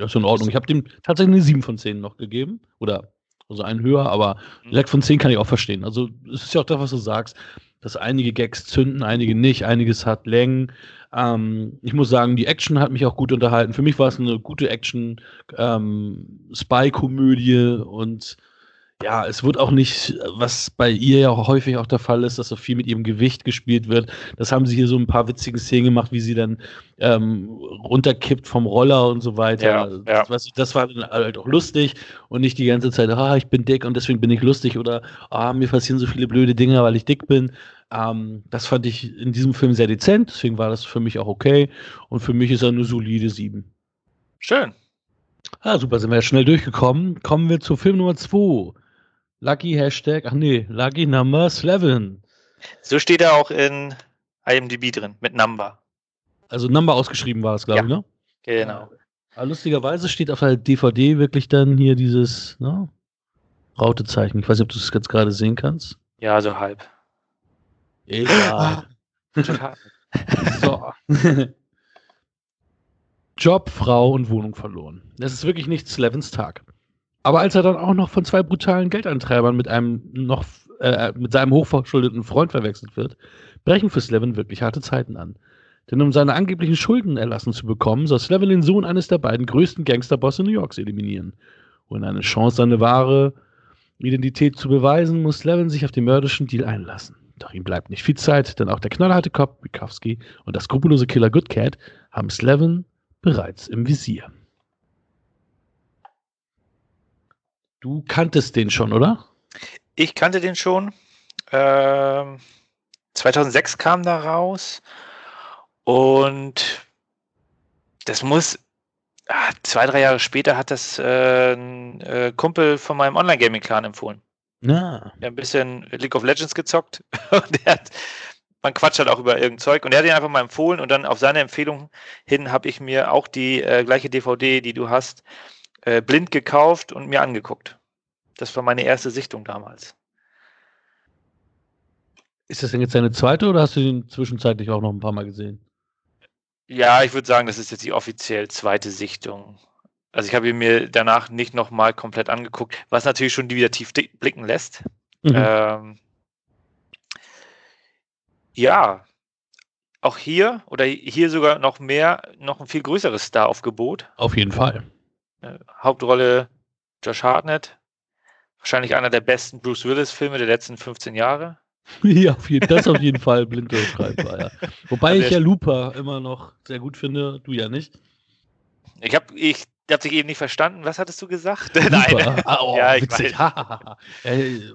Ja, 0.01 0.07
ist 0.07 0.15
in 0.15 0.25
Ordnung. 0.25 0.49
Ich 0.49 0.55
habe 0.55 0.65
dem 0.65 0.83
tatsächlich 1.03 1.35
eine 1.35 1.43
7 1.43 1.61
von 1.61 1.77
10 1.77 2.01
noch 2.01 2.17
gegeben. 2.17 2.59
Oder 2.79 3.13
also 3.47 3.61
einen 3.61 3.81
höher, 3.81 4.09
aber 4.09 4.37
Mhm. 4.65 4.73
6 4.73 4.89
von 4.89 5.01
10 5.03 5.19
kann 5.19 5.29
ich 5.29 5.37
auch 5.37 5.45
verstehen. 5.45 5.83
Also 5.83 6.09
es 6.33 6.43
ist 6.43 6.53
ja 6.55 6.61
auch 6.61 6.65
das, 6.65 6.79
was 6.79 6.89
du 6.89 6.97
sagst, 6.97 7.35
dass 7.81 7.95
einige 7.95 8.33
Gags 8.33 8.65
zünden, 8.65 9.03
einige 9.03 9.35
nicht, 9.35 9.65
einiges 9.65 10.05
hat 10.07 10.25
Längen. 10.25 10.71
Ähm, 11.13 11.77
ich 11.83 11.93
muss 11.93 12.09
sagen, 12.09 12.35
die 12.35 12.47
Action 12.47 12.79
hat 12.79 12.91
mich 12.91 13.05
auch 13.05 13.15
gut 13.15 13.31
unterhalten. 13.31 13.73
Für 13.73 13.81
mich 13.83 13.99
war 13.99 14.07
es 14.07 14.19
eine 14.19 14.39
gute 14.39 14.69
Action, 14.69 15.21
ähm, 15.57 16.39
Spy-Komödie 16.53 17.83
und 17.85 18.37
ja, 19.03 19.25
es 19.25 19.43
wird 19.43 19.57
auch 19.57 19.71
nicht, 19.71 20.15
was 20.35 20.69
bei 20.69 20.89
ihr 20.89 21.19
ja 21.19 21.35
häufig 21.35 21.77
auch 21.77 21.85
der 21.85 21.99
Fall 21.99 22.23
ist, 22.23 22.39
dass 22.39 22.49
so 22.49 22.55
viel 22.55 22.75
mit 22.75 22.87
ihrem 22.87 23.03
Gewicht 23.03 23.45
gespielt 23.45 23.87
wird. 23.87 24.11
Das 24.37 24.51
haben 24.51 24.65
sie 24.65 24.75
hier 24.75 24.87
so 24.87 24.97
ein 24.97 25.07
paar 25.07 25.27
witzige 25.27 25.59
Szenen 25.59 25.85
gemacht, 25.85 26.11
wie 26.11 26.19
sie 26.19 26.35
dann 26.35 26.57
ähm, 26.99 27.49
runterkippt 27.83 28.47
vom 28.47 28.65
Roller 28.65 29.07
und 29.07 29.21
so 29.21 29.37
weiter. 29.37 29.67
Ja, 29.67 30.13
ja. 30.13 30.23
Das, 30.25 30.47
das 30.55 30.75
war 30.75 30.87
dann 30.87 31.03
halt 31.03 31.37
auch 31.37 31.47
lustig 31.47 31.95
und 32.29 32.41
nicht 32.41 32.57
die 32.57 32.65
ganze 32.65 32.91
Zeit, 32.91 33.09
ah, 33.09 33.35
ich 33.35 33.47
bin 33.47 33.65
dick 33.65 33.85
und 33.85 33.95
deswegen 33.95 34.21
bin 34.21 34.29
ich 34.29 34.41
lustig 34.41 34.77
oder 34.77 35.01
ah, 35.29 35.53
mir 35.53 35.67
passieren 35.67 35.99
so 35.99 36.07
viele 36.07 36.27
blöde 36.27 36.55
Dinge, 36.55 36.81
weil 36.83 36.95
ich 36.95 37.05
dick 37.05 37.27
bin. 37.27 37.51
Ähm, 37.91 38.43
das 38.49 38.67
fand 38.67 38.85
ich 38.85 39.17
in 39.17 39.33
diesem 39.33 39.53
Film 39.53 39.73
sehr 39.73 39.87
dezent, 39.87 40.29
deswegen 40.29 40.57
war 40.57 40.69
das 40.69 40.85
für 40.85 40.99
mich 40.99 41.19
auch 41.19 41.27
okay 41.27 41.69
und 42.09 42.19
für 42.19 42.33
mich 42.33 42.51
ist 42.51 42.61
er 42.61 42.69
eine 42.69 42.85
solide 42.85 43.29
7. 43.29 43.65
Schön. 44.39 44.73
Ah, 45.59 45.77
super, 45.77 45.99
sind 45.99 46.09
wir 46.09 46.15
ja 46.15 46.21
schnell 46.21 46.45
durchgekommen. 46.45 47.21
Kommen 47.21 47.49
wir 47.49 47.59
zu 47.59 47.75
Film 47.75 47.97
Nummer 47.97 48.15
2. 48.15 48.73
Lucky 49.41 49.73
Hashtag, 49.73 50.25
ach 50.27 50.33
nee, 50.33 50.67
Lucky 50.69 51.07
Number 51.07 51.45
11. 51.45 52.17
So 52.83 52.99
steht 52.99 53.21
er 53.21 53.33
auch 53.33 53.49
in 53.49 53.93
IMDb 54.45 54.91
drin, 54.91 55.15
mit 55.19 55.33
Number. 55.33 55.79
Also 56.49 56.67
Number 56.67 56.93
ausgeschrieben 56.93 57.41
war 57.41 57.55
es, 57.55 57.65
glaube 57.65 57.79
Ja. 57.79 57.83
ich, 57.85 57.89
ne? 57.89 58.05
Genau. 58.43 58.89
Aber 59.35 59.45
lustigerweise 59.47 60.09
steht 60.09 60.29
auf 60.29 60.41
der 60.41 60.57
DVD 60.57 61.17
wirklich 61.17 61.47
dann 61.47 61.77
hier 61.77 61.95
dieses 61.95 62.59
ne, 62.59 62.87
Rautezeichen. 63.79 64.39
Ich 64.39 64.47
weiß 64.47 64.59
nicht, 64.59 64.63
ob 64.65 64.69
du 64.69 64.77
es 64.77 64.91
jetzt 64.93 65.09
gerade 65.09 65.31
sehen 65.31 65.55
kannst. 65.55 65.97
Ja, 66.19 66.39
so 66.39 66.59
halb. 66.59 66.87
Egal. 68.05 68.85
Total. 69.33 69.75
so. 70.61 70.91
Job, 73.37 73.69
Frau 73.71 74.11
und 74.11 74.29
Wohnung 74.29 74.53
verloren. 74.53 75.01
Das 75.17 75.33
ist 75.33 75.45
wirklich 75.45 75.65
nicht 75.67 75.87
Slevens 75.87 76.29
Tag. 76.29 76.63
Aber 77.23 77.39
als 77.39 77.55
er 77.55 77.63
dann 77.63 77.75
auch 77.75 77.93
noch 77.93 78.09
von 78.09 78.25
zwei 78.25 78.41
brutalen 78.43 78.89
Geldeintreibern 78.89 79.55
mit 79.55 79.67
einem 79.67 80.01
noch 80.13 80.45
äh, 80.79 81.13
mit 81.15 81.31
seinem 81.31 81.51
hochverschuldeten 81.51 82.23
Freund 82.23 82.51
verwechselt 82.51 82.97
wird, 82.97 83.15
brechen 83.63 83.89
für 83.89 84.01
Slevin 84.01 84.35
wirklich 84.35 84.63
harte 84.63 84.81
Zeiten 84.81 85.15
an. 85.17 85.35
Denn 85.89 86.01
um 86.01 86.11
seine 86.11 86.33
angeblichen 86.33 86.75
Schulden 86.75 87.17
erlassen 87.17 87.53
zu 87.53 87.65
bekommen, 87.65 88.07
soll 88.07 88.19
Slevin 88.19 88.49
den 88.49 88.61
Sohn 88.63 88.85
eines 88.85 89.07
der 89.07 89.17
beiden 89.17 89.45
größten 89.45 89.85
Gangsterbosse 89.85 90.43
New 90.43 90.51
Yorks 90.51 90.77
eliminieren. 90.77 91.33
Und 91.87 92.03
eine 92.03 92.21
Chance, 92.21 92.57
seine 92.57 92.79
wahre 92.79 93.33
Identität 93.99 94.55
zu 94.55 94.69
beweisen, 94.69 95.21
muss 95.21 95.39
Slevin 95.39 95.69
sich 95.69 95.85
auf 95.85 95.91
den 95.91 96.05
mörderischen 96.05 96.47
Deal 96.47 96.65
einlassen. 96.65 97.15
Doch 97.37 97.53
ihm 97.53 97.63
bleibt 97.63 97.89
nicht 97.89 98.03
viel 98.03 98.15
Zeit, 98.15 98.59
denn 98.59 98.69
auch 98.69 98.79
der 98.79 98.89
knallharte 98.89 99.29
Cop 99.29 99.61
Bukowski 99.61 100.19
und 100.45 100.55
der 100.55 100.61
skrupellose 100.61 101.07
Killer 101.07 101.29
Goodcat 101.29 101.77
haben 102.11 102.29
Slevin 102.29 102.85
bereits 103.21 103.67
im 103.67 103.87
Visier. 103.87 104.31
Du 107.81 108.03
kanntest 108.07 108.55
den 108.55 108.69
schon, 108.69 108.93
oder? 108.93 109.25
Ich 109.95 110.13
kannte 110.13 110.39
den 110.39 110.55
schon. 110.55 110.93
Ähm, 111.51 112.39
2006 113.15 113.77
kam 113.79 114.03
da 114.03 114.19
raus. 114.19 114.83
Und 115.83 116.85
das 118.05 118.21
muss, 118.21 118.59
ah, 119.27 119.51
zwei, 119.63 119.87
drei 119.87 120.01
Jahre 120.01 120.19
später 120.19 120.55
hat 120.57 120.69
das 120.69 120.99
äh, 120.99 121.53
ein 121.53 122.01
äh, 122.01 122.31
Kumpel 122.35 122.77
von 122.77 122.97
meinem 122.97 123.15
Online-Gaming-Clan 123.15 123.83
empfohlen. 123.83 124.21
Na, 124.61 125.11
Der 125.19 125.27
hat 125.27 125.33
ein 125.33 125.35
bisschen 125.35 125.81
League 125.89 126.15
of 126.15 126.23
Legends 126.23 126.53
gezockt. 126.53 127.03
Und 127.31 127.65
der 127.65 127.73
hat, 127.73 127.89
man 128.61 128.75
quatscht 128.75 128.99
halt 128.99 129.09
auch 129.09 129.17
über 129.17 129.37
irgendein 129.37 129.57
Zeug. 129.57 129.85
Und 129.85 129.91
er 129.91 129.99
hat 129.99 130.05
ihn 130.05 130.11
einfach 130.11 130.29
mal 130.29 130.41
empfohlen. 130.41 130.79
Und 130.79 130.91
dann 130.91 131.07
auf 131.07 131.17
seine 131.17 131.39
Empfehlung 131.39 131.89
hin 132.25 132.51
habe 132.51 132.69
ich 132.69 132.79
mir 132.79 133.11
auch 133.11 133.27
die 133.27 133.63
äh, 133.63 133.83
gleiche 133.83 134.11
DVD, 134.11 134.61
die 134.61 134.73
du 134.73 134.87
hast, 134.87 135.21
äh, 135.21 135.60
blind 136.05 136.31
gekauft 136.31 136.91
und 136.91 137.07
mir 137.07 137.21
angeguckt. 137.21 137.79
Das 138.37 138.55
war 138.55 138.63
meine 138.63 138.83
erste 138.83 139.11
Sichtung 139.11 139.43
damals. 139.43 139.95
ist 142.47 142.63
das 142.63 142.71
denn 142.71 142.81
jetzt 142.81 142.95
deine 142.95 143.11
zweite 143.11 143.47
oder 143.47 143.61
hast 143.61 143.75
du 143.75 143.81
den 143.81 144.07
zwischenzeitlich 144.09 144.69
auch 144.69 144.81
noch 144.81 144.91
ein 144.91 144.99
paar 144.99 145.11
Mal 145.11 145.25
gesehen? 145.25 145.65
Ja, 146.67 147.03
ich 147.03 147.13
würde 147.13 147.27
sagen, 147.27 147.47
das 147.47 147.57
ist 147.57 147.71
jetzt 147.71 147.83
die 147.83 147.93
offiziell 147.93 148.47
zweite 148.47 148.91
Sichtung. 148.91 149.59
Also 150.11 150.27
ich 150.27 150.35
habe 150.35 150.49
ihn 150.49 150.57
mir 150.57 150.89
danach 150.89 151.29
nicht 151.29 151.53
nochmal 151.53 151.93
komplett 151.93 152.29
angeguckt, 152.29 152.75
was 152.89 153.05
natürlich 153.05 153.33
schon 153.33 153.49
wieder 153.49 153.71
tief 153.71 153.93
blicken 153.93 154.45
lässt. 154.45 154.83
Mhm. 155.21 155.33
Ähm, 155.35 155.99
ja, 158.53 159.05
auch 160.01 160.17
hier 160.17 160.63
oder 160.65 160.85
hier 160.85 161.29
sogar 161.29 161.59
noch 161.59 161.79
mehr, 161.79 162.21
noch 162.39 162.59
ein 162.59 162.67
viel 162.67 162.81
größeres 162.81 163.23
Star-Aufgebot. 163.23 164.09
Auf 164.17 164.35
jeden 164.35 164.51
Fall. 164.51 164.83
Äh, 165.41 165.59
Hauptrolle 165.81 166.49
Josh 167.03 167.23
Hartnett, 167.23 167.77
wahrscheinlich 168.59 168.95
einer 168.95 169.09
der 169.09 169.21
besten 169.21 169.59
Bruce 169.59 169.85
Willis-Filme 169.85 170.37
der 170.37 170.47
letzten 170.47 170.77
15 170.77 171.15
Jahre. 171.15 171.57
ja, 172.03 172.33
auf 172.33 172.49
jeden, 172.49 172.67
das 172.67 172.87
auf 172.87 173.01
jeden 173.01 173.19
Fall 173.19 173.45
blind 173.45 173.71
durchschreibbar, 173.71 174.39
ja. 174.39 174.51
Wobei 174.89 175.11
Also 175.11 175.23
ich 175.23 175.29
ja 175.31 175.39
Looper 175.39 175.93
immer 175.95 176.19
noch 176.19 176.53
sehr 176.67 176.79
gut 176.79 176.95
finde, 176.95 177.39
du 177.43 177.53
ja 177.53 177.69
nicht. 177.69 177.99
Ich 179.01 179.15
habe 179.15 179.25
ich 179.35 179.63
hab 179.89 179.99
dich 180.01 180.11
eben 180.13 180.27
nicht 180.27 180.37
verstanden. 180.37 180.85
Was 180.85 180.99
hattest 180.99 181.21
du 181.21 181.27
gesagt? 181.27 181.71
Nein. 181.89 182.11
Looper. 182.11 182.35
Ah, 182.45 182.59
oh, 182.61 182.77
Ja, 182.77 182.95
ich 182.95 183.03
witzig. 183.03 183.31
weiß. 183.33 183.39
Hahaha. 183.39 183.97
Da 184.23 184.29
wir 184.37 184.73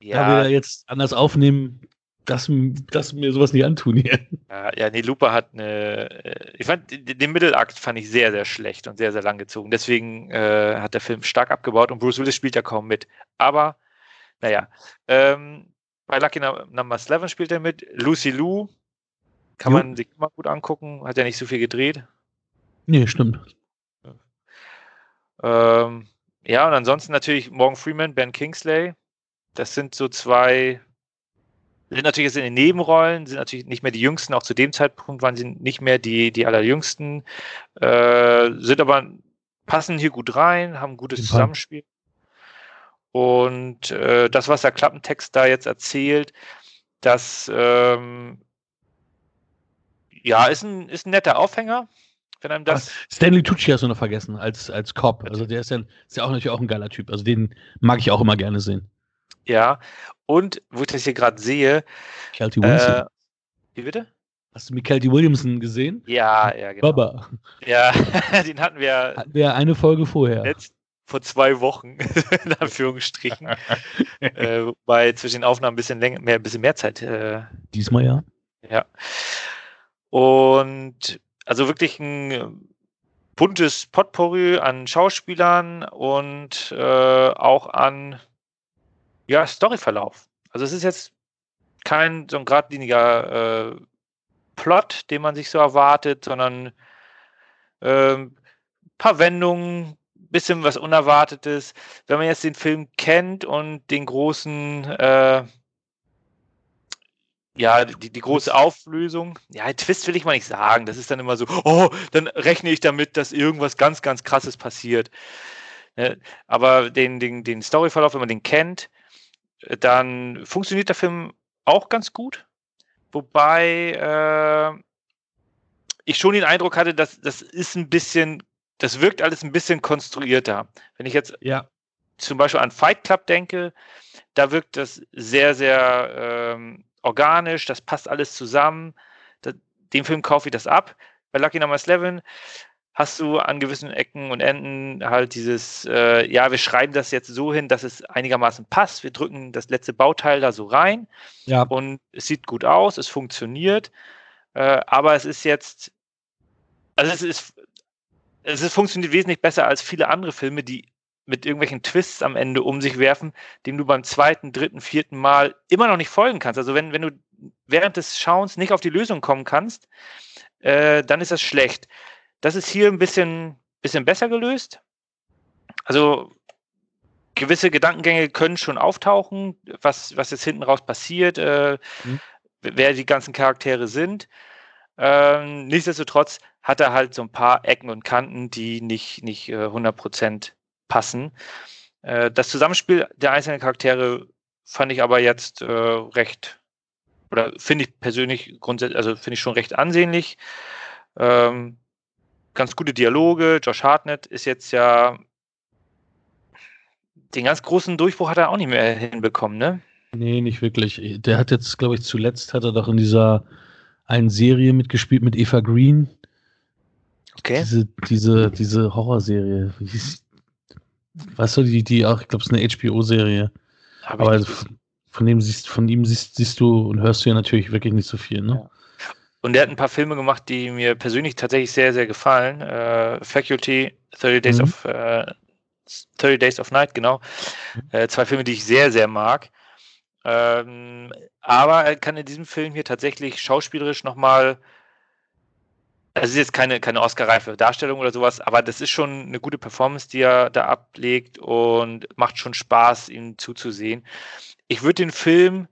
Ja, 0.00 0.42
ja 0.42 0.48
jetzt 0.48 0.88
anders 0.88 1.12
aufnehmen, 1.12 1.80
das, 2.24 2.50
das 2.92 3.12
mir 3.12 3.32
sowas 3.32 3.52
nicht 3.52 3.64
antun 3.64 3.96
hier. 3.96 4.20
Ja, 4.48 4.70
ja, 4.76 4.90
nee, 4.90 5.00
Looper 5.00 5.32
hat 5.32 5.52
eine. 5.52 6.24
äh, 6.24 6.52
Ich 6.58 6.66
fand 6.66 6.90
den 6.90 7.32
Mittelakt 7.32 7.78
fand 7.78 7.98
ich 7.98 8.10
sehr, 8.10 8.30
sehr 8.30 8.44
schlecht 8.44 8.86
und 8.86 8.98
sehr, 8.98 9.12
sehr 9.12 9.22
lang 9.22 9.38
gezogen. 9.38 9.70
Deswegen 9.70 10.30
äh, 10.30 10.76
hat 10.78 10.94
der 10.94 11.00
Film 11.00 11.22
stark 11.22 11.50
abgebaut 11.50 11.90
und 11.90 11.98
Bruce 11.98 12.18
Willis 12.18 12.34
spielt 12.34 12.56
ja 12.56 12.62
kaum 12.62 12.86
mit. 12.86 13.06
Aber, 13.38 13.76
naja. 14.40 14.68
Ähm, 15.08 15.72
bei 16.06 16.18
Lucky 16.18 16.40
Num- 16.40 16.70
Number 16.72 16.96
11 16.96 17.28
spielt 17.28 17.52
er 17.52 17.60
mit. 17.60 17.86
Lucy 17.92 18.30
Lou 18.30 18.68
kann 19.58 19.72
man 19.72 19.96
sich 19.96 20.08
immer 20.16 20.28
gut 20.34 20.46
angucken. 20.46 21.02
Hat 21.04 21.16
ja 21.18 21.24
nicht 21.24 21.36
so 21.36 21.46
viel 21.46 21.58
gedreht. 21.58 22.02
Nee, 22.86 23.06
stimmt. 23.06 23.38
Ähm, 25.42 26.06
ja, 26.44 26.66
und 26.66 26.74
ansonsten 26.74 27.12
natürlich 27.12 27.50
Morgan 27.50 27.76
Freeman, 27.76 28.14
Ben 28.14 28.32
Kingsley. 28.32 28.94
Das 29.54 29.74
sind 29.74 29.94
so 29.94 30.08
zwei, 30.08 30.80
sind 31.90 32.04
natürlich 32.04 32.26
jetzt 32.26 32.36
in 32.36 32.44
den 32.44 32.54
Nebenrollen, 32.54 33.26
sind 33.26 33.36
natürlich 33.36 33.66
nicht 33.66 33.82
mehr 33.82 33.92
die 33.92 34.00
jüngsten, 34.00 34.32
auch 34.34 34.44
zu 34.44 34.54
dem 34.54 34.72
Zeitpunkt 34.72 35.22
waren 35.22 35.36
sie 35.36 35.44
nicht 35.44 35.80
mehr 35.80 35.98
die, 35.98 36.32
die 36.32 36.46
allerjüngsten, 36.46 37.24
äh, 37.80 38.50
sind 38.58 38.80
aber, 38.80 39.10
passen 39.66 39.98
hier 39.98 40.10
gut 40.10 40.34
rein, 40.36 40.80
haben 40.80 40.92
ein 40.92 40.96
gutes. 40.96 41.26
Zusammenspiel. 41.26 41.84
Und 43.12 43.90
äh, 43.90 44.30
das, 44.30 44.46
was 44.46 44.62
der 44.62 44.70
Klappentext 44.70 45.34
da 45.34 45.46
jetzt 45.46 45.66
erzählt, 45.66 46.32
das 47.00 47.50
ähm, 47.52 48.40
ja, 50.22 50.46
ist 50.46 50.62
ein, 50.62 50.88
ist 50.88 51.06
ein 51.06 51.10
netter 51.10 51.38
Aufhänger, 51.38 51.88
wenn 52.40 52.52
einem 52.52 52.64
das. 52.64 52.92
Stanley 53.12 53.42
Tucci 53.42 53.72
hast 53.72 53.82
du 53.82 53.88
noch 53.88 53.96
vergessen, 53.96 54.36
als, 54.36 54.70
als 54.70 54.94
Cop. 54.94 55.24
Also 55.28 55.44
der 55.44 55.60
ist 55.60 55.70
ja, 55.70 55.78
ist 56.06 56.16
ja 56.16 56.22
auch 56.22 56.28
natürlich 56.28 56.50
auch 56.50 56.60
ein 56.60 56.68
geiler 56.68 56.88
Typ. 56.88 57.10
Also 57.10 57.24
den 57.24 57.54
mag 57.80 57.98
ich 57.98 58.12
auch 58.12 58.20
immer 58.20 58.36
gerne 58.36 58.60
sehen. 58.60 58.88
Ja, 59.46 59.78
und 60.26 60.62
wo 60.70 60.82
ich 60.82 60.86
das 60.88 61.04
hier 61.04 61.14
gerade 61.14 61.40
sehe, 61.40 61.84
Kelty 62.32 62.62
Wilson. 62.62 62.94
äh, 62.94 63.04
wie 63.74 63.82
bitte? 63.82 64.06
Hast 64.54 64.70
du 64.70 64.74
Kelty 64.82 65.10
Williamson 65.10 65.60
gesehen? 65.60 66.02
Ja, 66.06 66.54
ja, 66.56 66.72
genau. 66.72 66.92
Baba. 66.92 67.28
Ja, 67.64 67.92
den 68.44 68.60
hatten 68.60 68.78
wir 68.80 69.14
Hatten 69.16 69.34
wir 69.34 69.54
eine 69.54 69.74
Folge 69.74 70.06
vorher. 70.06 70.42
letzt, 70.42 70.74
vor 71.06 71.20
zwei 71.22 71.60
Wochen, 71.60 71.98
in 72.44 72.52
Anführungsstrichen. 72.54 73.48
äh, 74.20 74.66
wobei 74.66 75.12
zwischen 75.12 75.40
den 75.40 75.44
Aufnahmen 75.44 75.74
ein 75.74 75.76
bisschen 75.76 76.00
länger, 76.00 76.20
mehr, 76.20 76.36
ein 76.36 76.42
bisschen 76.42 76.60
mehr 76.60 76.76
Zeit. 76.76 77.02
Äh, 77.02 77.42
Diesmal 77.74 78.04
ja. 78.04 78.22
ja. 78.68 78.84
Und 80.10 81.20
also 81.46 81.66
wirklich 81.68 81.98
ein 82.00 82.68
buntes 83.36 83.86
Potpourri 83.86 84.58
an 84.58 84.86
Schauspielern 84.86 85.84
und 85.84 86.72
äh, 86.76 87.28
auch 87.30 87.68
an 87.68 88.20
ja, 89.30 89.46
Storyverlauf. 89.46 90.28
Also 90.50 90.64
es 90.64 90.72
ist 90.72 90.82
jetzt 90.82 91.12
kein 91.84 92.28
so 92.28 92.36
ein 92.36 92.44
geradliniger 92.44 93.70
äh, 93.70 93.76
Plot, 94.56 95.08
den 95.08 95.22
man 95.22 95.36
sich 95.36 95.48
so 95.48 95.58
erwartet, 95.58 96.24
sondern 96.24 96.72
ähm, 97.80 98.36
paar 98.98 99.20
Wendungen, 99.20 99.96
bisschen 100.14 100.64
was 100.64 100.76
Unerwartetes. 100.76 101.74
Wenn 102.08 102.18
man 102.18 102.26
jetzt 102.26 102.42
den 102.42 102.56
Film 102.56 102.88
kennt 102.96 103.44
und 103.44 103.88
den 103.92 104.04
großen, 104.04 104.84
äh, 104.98 105.44
ja, 107.56 107.84
die, 107.84 108.10
die 108.10 108.20
große 108.20 108.52
Auflösung. 108.52 109.38
Ja, 109.50 109.72
Twist 109.72 110.08
will 110.08 110.16
ich 110.16 110.24
mal 110.24 110.32
nicht 110.32 110.46
sagen. 110.46 110.86
Das 110.86 110.96
ist 110.96 111.08
dann 111.08 111.20
immer 111.20 111.36
so, 111.36 111.46
oh, 111.64 111.88
dann 112.10 112.26
rechne 112.26 112.70
ich 112.70 112.80
damit, 112.80 113.16
dass 113.16 113.30
irgendwas 113.30 113.76
ganz, 113.76 114.02
ganz 114.02 114.24
krasses 114.24 114.56
passiert. 114.56 115.08
Ne? 115.94 116.18
Aber 116.48 116.90
den, 116.90 117.20
den, 117.20 117.44
den 117.44 117.62
Storyverlauf, 117.62 118.14
wenn 118.14 118.20
man 118.20 118.28
den 118.28 118.42
kennt, 118.42 118.90
dann 119.80 120.44
funktioniert 120.46 120.88
der 120.88 120.96
Film 120.96 121.32
auch 121.64 121.88
ganz 121.88 122.12
gut. 122.12 122.46
Wobei 123.12 123.92
äh, 123.92 124.82
ich 126.04 126.18
schon 126.18 126.34
den 126.34 126.44
Eindruck 126.44 126.76
hatte, 126.76 126.94
dass 126.94 127.20
das 127.20 127.42
ist 127.42 127.76
ein 127.76 127.90
bisschen, 127.90 128.42
das 128.78 129.00
wirkt 129.00 129.22
alles 129.22 129.42
ein 129.42 129.52
bisschen 129.52 129.82
konstruierter. 129.82 130.68
Wenn 130.96 131.06
ich 131.06 131.12
jetzt 131.12 131.34
ja. 131.40 131.68
zum 132.18 132.38
Beispiel 132.38 132.60
an 132.60 132.70
Fight 132.70 133.04
Club 133.04 133.26
denke, 133.26 133.72
da 134.34 134.50
wirkt 134.50 134.76
das 134.76 135.02
sehr, 135.12 135.54
sehr 135.54 136.54
ähm, 136.54 136.84
organisch, 137.02 137.66
das 137.66 137.80
passt 137.80 138.08
alles 138.08 138.34
zusammen. 138.34 138.94
Da, 139.42 139.52
dem 139.92 140.04
Film 140.04 140.22
kaufe 140.22 140.48
ich 140.48 140.52
das 140.52 140.66
ab. 140.66 140.96
Bei 141.32 141.38
Lucky 141.38 141.58
Number 141.58 141.76
11 141.76 142.22
hast 143.00 143.18
du 143.18 143.38
an 143.38 143.60
gewissen 143.60 143.90
Ecken 143.90 144.30
und 144.30 144.40
Enden 144.40 145.02
halt 145.08 145.34
dieses, 145.34 145.86
äh, 145.86 146.30
ja, 146.30 146.50
wir 146.50 146.58
schreiben 146.58 146.92
das 146.92 147.10
jetzt 147.12 147.28
so 147.28 147.52
hin, 147.52 147.66
dass 147.66 147.82
es 147.82 148.04
einigermaßen 148.04 148.66
passt. 148.66 149.02
Wir 149.02 149.10
drücken 149.10 149.52
das 149.52 149.70
letzte 149.70 149.94
Bauteil 149.94 150.42
da 150.42 150.52
so 150.52 150.66
rein 150.66 151.08
ja. 151.46 151.62
und 151.62 151.98
es 152.12 152.26
sieht 152.26 152.46
gut 152.46 152.62
aus, 152.62 152.98
es 152.98 153.08
funktioniert, 153.08 153.90
äh, 154.52 154.82
aber 154.86 155.14
es 155.14 155.24
ist 155.24 155.44
jetzt, 155.44 155.92
also 156.94 157.10
es 157.10 157.22
ist, 157.22 157.54
es 158.42 158.60
ist, 158.60 158.74
funktioniert 158.74 159.14
wesentlich 159.14 159.40
besser 159.40 159.66
als 159.66 159.80
viele 159.80 160.08
andere 160.08 160.32
Filme, 160.32 160.62
die 160.62 160.84
mit 161.24 161.46
irgendwelchen 161.46 161.80
Twists 161.80 162.22
am 162.22 162.36
Ende 162.36 162.62
um 162.62 162.82
sich 162.82 162.98
werfen, 162.98 163.32
dem 163.64 163.78
du 163.78 163.86
beim 163.86 164.04
zweiten, 164.04 164.52
dritten, 164.52 164.82
vierten 164.82 165.16
Mal 165.16 165.54
immer 165.70 165.88
noch 165.88 165.96
nicht 165.96 166.10
folgen 166.10 166.38
kannst. 166.38 166.58
Also 166.58 166.74
wenn, 166.74 166.92
wenn 166.92 167.02
du 167.02 167.10
während 167.66 167.96
des 167.96 168.18
Schauens 168.18 168.58
nicht 168.58 168.72
auf 168.72 168.82
die 168.82 168.90
Lösung 168.90 169.22
kommen 169.22 169.44
kannst, 169.44 169.88
äh, 170.58 171.02
dann 171.02 171.22
ist 171.22 171.30
das 171.30 171.40
schlecht. 171.40 171.88
Das 172.40 172.54
ist 172.54 172.68
hier 172.68 172.88
ein 172.88 172.98
bisschen, 172.98 173.56
bisschen 173.82 174.04
besser 174.04 174.28
gelöst. 174.28 174.80
Also 175.84 176.34
gewisse 177.34 177.70
Gedankengänge 177.70 178.28
können 178.28 178.56
schon 178.56 178.78
auftauchen, 178.78 179.56
was, 179.80 180.16
was 180.16 180.30
jetzt 180.30 180.44
hinten 180.44 180.62
raus 180.62 180.84
passiert, 180.84 181.38
äh, 181.38 181.78
mhm. 182.04 182.20
wer 182.62 182.92
die 182.92 183.06
ganzen 183.06 183.32
Charaktere 183.32 183.88
sind. 183.88 184.28
Ähm, 184.98 185.66
nichtsdestotrotz 185.66 186.38
hat 186.62 186.80
er 186.80 186.92
halt 186.92 187.14
so 187.14 187.22
ein 187.22 187.32
paar 187.32 187.64
Ecken 187.64 187.88
und 187.88 188.04
Kanten, 188.04 188.50
die 188.50 188.82
nicht, 188.82 189.24
nicht 189.24 189.48
äh, 189.48 189.66
100% 189.66 190.52
passen. 190.88 191.32
Äh, 192.02 192.30
das 192.30 192.48
Zusammenspiel 192.48 193.08
der 193.16 193.32
einzelnen 193.32 193.60
Charaktere 193.60 194.26
fand 194.64 194.92
ich 194.92 195.02
aber 195.02 195.20
jetzt 195.20 195.62
äh, 195.62 195.66
recht, 195.66 196.60
oder 197.30 197.52
finde 197.56 197.84
ich 197.84 197.98
persönlich 198.00 198.60
grundsätzlich, 198.60 198.96
also 198.96 199.16
finde 199.16 199.34
ich 199.34 199.40
schon 199.40 199.54
recht 199.54 199.78
ansehnlich. 199.78 200.36
Ähm, 201.18 201.78
ganz 202.54 202.76
gute 202.76 202.94
Dialoge. 202.94 203.60
Josh 203.62 203.82
Hartnett 203.82 204.26
ist 204.26 204.44
jetzt 204.44 204.72
ja 204.72 205.18
den 207.34 207.44
ganz 207.44 207.62
großen 207.62 207.96
Durchbruch 207.96 208.30
hat 208.30 208.38
er 208.38 208.50
auch 208.50 208.56
nicht 208.56 208.68
mehr 208.68 208.96
hinbekommen, 208.96 209.58
ne? 209.58 209.80
Nee, 210.12 210.40
nicht 210.40 210.62
wirklich. 210.62 211.00
Der 211.20 211.38
hat 211.38 211.50
jetzt, 211.50 211.78
glaube 211.78 211.94
ich, 211.94 212.02
zuletzt 212.02 212.52
hat 212.52 212.64
er 212.64 212.72
doch 212.72 212.88
in 212.88 212.96
dieser 212.96 213.44
einen 214.06 214.30
Serie 214.30 214.72
mitgespielt 214.72 215.22
mit 215.22 215.36
Eva 215.36 215.60
Green. 215.60 216.08
Okay. 217.38 217.60
Diese, 217.60 217.86
diese, 218.08 218.50
diese 218.50 218.94
Horrorserie. 218.94 219.72
Weißt 221.36 221.56
du, 221.56 221.62
die, 221.62 221.84
die 221.84 222.04
auch, 222.04 222.20
ich 222.20 222.28
glaube, 222.28 222.42
es 222.42 222.50
ist 222.50 222.52
eine 222.52 222.68
HBO-Serie. 222.68 223.52
Aber 224.04 224.44
von 225.10 225.26
dem 225.26 225.40
siehst, 225.40 225.68
von 225.68 225.88
ihm 225.88 226.04
siehst, 226.04 226.36
siehst 226.36 226.58
du 226.58 226.88
und 226.88 227.00
hörst 227.00 227.24
du 227.24 227.28
ja 227.28 227.34
natürlich 227.34 227.70
wirklich 227.70 227.94
nicht 227.94 228.08
so 228.08 228.16
viel, 228.16 228.40
ne? 228.40 228.62
Ja. 228.64 228.70
Und 229.42 229.56
er 229.56 229.62
hat 229.62 229.70
ein 229.70 229.76
paar 229.76 229.88
Filme 229.88 230.16
gemacht, 230.16 230.44
die 230.48 230.70
mir 230.70 230.94
persönlich 230.94 231.34
tatsächlich 231.34 231.72
sehr, 231.72 231.92
sehr 231.92 232.06
gefallen. 232.06 232.60
Äh, 232.60 233.24
Faculty, 233.24 233.96
30 234.18 234.42
Days 234.42 234.58
mhm. 234.58 234.64
of 234.64 234.84
äh, 234.84 235.26
30 236.18 236.38
Days 236.38 236.60
of 236.60 236.70
Night, 236.70 236.94
genau. 236.94 237.20
Mhm. 237.74 237.82
Äh, 237.92 238.08
zwei 238.08 238.26
Filme, 238.26 238.44
die 238.44 238.52
ich 238.52 238.64
sehr, 238.64 238.92
sehr 238.92 239.08
mag. 239.08 239.50
Ähm, 240.24 241.12
aber 241.40 241.84
er 241.84 241.96
kann 241.96 242.16
in 242.16 242.26
diesem 242.26 242.44
Film 242.44 242.74
hier 242.74 242.84
tatsächlich 242.84 243.40
schauspielerisch 243.40 244.04
nochmal, 244.04 244.58
also 246.12 246.26
es 246.26 246.30
ist 246.32 246.36
jetzt 246.36 246.52
keine, 246.52 246.78
keine 246.80 247.00
Oscar-reife 247.00 247.56
Darstellung 247.56 248.00
oder 248.00 248.12
sowas, 248.12 248.40
aber 248.40 248.60
das 248.60 248.82
ist 248.82 248.90
schon 248.90 249.28
eine 249.28 249.40
gute 249.40 249.56
Performance, 249.56 250.08
die 250.08 250.20
er 250.20 250.50
da 250.50 250.66
ablegt 250.66 251.38
und 251.38 252.06
macht 252.16 252.36
schon 252.36 252.52
Spaß, 252.52 253.08
ihm 253.08 253.38
zuzusehen. 253.38 254.04
Ich 254.68 254.82
würde 254.82 254.94
den 254.94 255.12
Film 255.12 255.68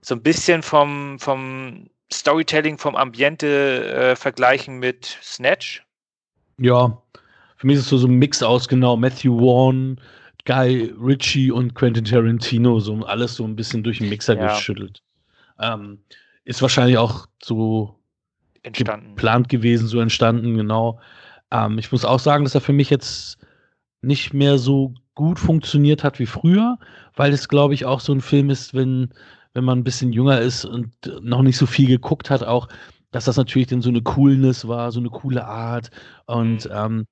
so 0.00 0.16
ein 0.16 0.22
bisschen 0.22 0.62
vom, 0.62 1.20
vom 1.20 1.88
Storytelling 2.12 2.78
vom 2.78 2.96
Ambiente 2.96 3.84
äh, 3.92 4.16
vergleichen 4.16 4.78
mit 4.78 5.18
Snatch? 5.22 5.84
Ja, 6.58 7.00
für 7.56 7.66
mich 7.66 7.76
ist 7.76 7.82
es 7.82 7.88
so, 7.88 7.98
so 7.98 8.08
ein 8.08 8.14
Mix 8.14 8.42
aus, 8.42 8.68
genau. 8.68 8.96
Matthew 8.96 9.38
Vaughn, 9.38 10.00
Guy 10.44 10.94
Ritchie 11.00 11.50
und 11.50 11.74
Quentin 11.74 12.04
Tarantino, 12.04 12.80
so 12.80 13.04
alles 13.04 13.34
so 13.34 13.44
ein 13.44 13.56
bisschen 13.56 13.82
durch 13.82 13.98
den 13.98 14.08
Mixer 14.08 14.36
ja. 14.36 14.54
geschüttelt. 14.54 15.02
Ähm, 15.60 15.98
ist 16.44 16.62
wahrscheinlich 16.62 16.96
auch 16.96 17.26
so 17.42 17.98
entstanden. 18.62 19.10
geplant 19.10 19.48
gewesen, 19.48 19.88
so 19.88 20.00
entstanden, 20.00 20.56
genau. 20.56 21.00
Ähm, 21.50 21.78
ich 21.78 21.92
muss 21.92 22.04
auch 22.04 22.20
sagen, 22.20 22.44
dass 22.44 22.54
er 22.54 22.60
für 22.60 22.72
mich 22.72 22.90
jetzt 22.90 23.38
nicht 24.00 24.32
mehr 24.32 24.58
so 24.58 24.94
gut 25.14 25.38
funktioniert 25.38 26.04
hat 26.04 26.18
wie 26.18 26.26
früher, 26.26 26.78
weil 27.16 27.32
es, 27.32 27.48
glaube 27.48 27.74
ich, 27.74 27.84
auch 27.84 28.00
so 28.00 28.12
ein 28.12 28.20
Film 28.20 28.50
ist, 28.50 28.72
wenn 28.72 29.10
wenn 29.58 29.64
man 29.64 29.80
ein 29.80 29.84
bisschen 29.84 30.12
jünger 30.12 30.40
ist 30.40 30.64
und 30.64 30.94
noch 31.20 31.42
nicht 31.42 31.56
so 31.56 31.66
viel 31.66 31.88
geguckt 31.88 32.30
hat, 32.30 32.44
auch, 32.44 32.68
dass 33.10 33.24
das 33.24 33.36
natürlich 33.36 33.66
dann 33.66 33.82
so 33.82 33.88
eine 33.88 34.02
Coolness 34.02 34.68
war, 34.68 34.92
so 34.92 35.00
eine 35.00 35.10
coole 35.10 35.44
Art. 35.44 35.90
Und 36.26 36.66
mhm. 36.66 36.72
ähm, 36.72 37.06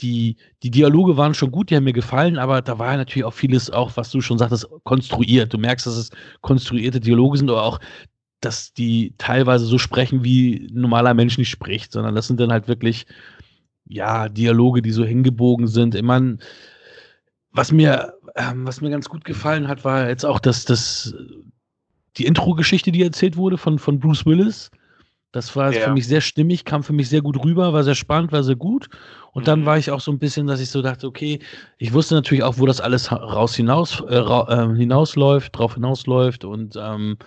die, 0.00 0.36
die 0.62 0.70
Dialoge 0.70 1.18
waren 1.18 1.34
schon 1.34 1.50
gut, 1.50 1.68
die 1.68 1.76
haben 1.76 1.84
mir 1.84 1.92
gefallen, 1.92 2.38
aber 2.38 2.62
da 2.62 2.78
war 2.78 2.96
natürlich 2.96 3.26
auch 3.26 3.34
vieles, 3.34 3.70
auch 3.70 3.98
was 3.98 4.10
du 4.10 4.22
schon 4.22 4.38
sagtest, 4.38 4.66
konstruiert. 4.84 5.52
Du 5.52 5.58
merkst, 5.58 5.86
dass 5.86 5.98
es 5.98 6.10
konstruierte 6.40 7.00
Dialoge 7.00 7.36
sind, 7.36 7.50
aber 7.50 7.64
auch, 7.64 7.78
dass 8.40 8.72
die 8.72 9.12
teilweise 9.18 9.66
so 9.66 9.76
sprechen, 9.76 10.24
wie 10.24 10.70
ein 10.70 10.80
normaler 10.80 11.12
Mensch 11.12 11.36
nicht 11.36 11.50
spricht, 11.50 11.92
sondern 11.92 12.14
das 12.14 12.28
sind 12.28 12.40
dann 12.40 12.50
halt 12.50 12.66
wirklich, 12.66 13.04
ja, 13.84 14.30
Dialoge, 14.30 14.80
die 14.80 14.92
so 14.92 15.04
hingebogen 15.04 15.66
sind. 15.66 15.94
Ich 15.94 16.02
meine, 16.02 16.38
was 17.50 17.72
mir, 17.72 18.14
ähm, 18.36 18.66
was 18.66 18.80
mir 18.80 18.88
ganz 18.88 19.10
gut 19.10 19.26
gefallen 19.26 19.68
hat, 19.68 19.84
war 19.84 20.08
jetzt 20.08 20.24
auch, 20.24 20.40
dass 20.40 20.64
das 20.64 21.14
die 22.16 22.26
Intro-Geschichte, 22.26 22.92
die 22.92 23.02
erzählt 23.02 23.36
wurde 23.36 23.58
von, 23.58 23.78
von 23.78 23.98
Bruce 23.98 24.26
Willis. 24.26 24.70
Das 25.32 25.56
war 25.56 25.72
ja. 25.72 25.80
für 25.80 25.92
mich 25.92 26.06
sehr 26.06 26.20
stimmig, 26.20 26.64
kam 26.64 26.84
für 26.84 26.92
mich 26.92 27.08
sehr 27.08 27.20
gut 27.20 27.44
rüber, 27.44 27.72
war 27.72 27.82
sehr 27.82 27.96
spannend, 27.96 28.30
war 28.30 28.44
sehr 28.44 28.54
gut. 28.54 28.88
Und 29.32 29.42
mhm. 29.42 29.46
dann 29.46 29.66
war 29.66 29.76
ich 29.78 29.90
auch 29.90 30.00
so 30.00 30.12
ein 30.12 30.20
bisschen, 30.20 30.46
dass 30.46 30.60
ich 30.60 30.70
so 30.70 30.80
dachte, 30.80 31.08
okay, 31.08 31.40
ich 31.76 31.92
wusste 31.92 32.14
natürlich 32.14 32.44
auch, 32.44 32.58
wo 32.58 32.66
das 32.66 32.80
alles 32.80 33.10
raus 33.10 33.56
hinaus, 33.56 34.00
äh, 34.08 34.14
äh, 34.14 34.76
hinausläuft, 34.76 35.58
drauf 35.58 35.74
hinausläuft. 35.74 36.44
Und 36.44 36.76
ähm, 36.80 37.18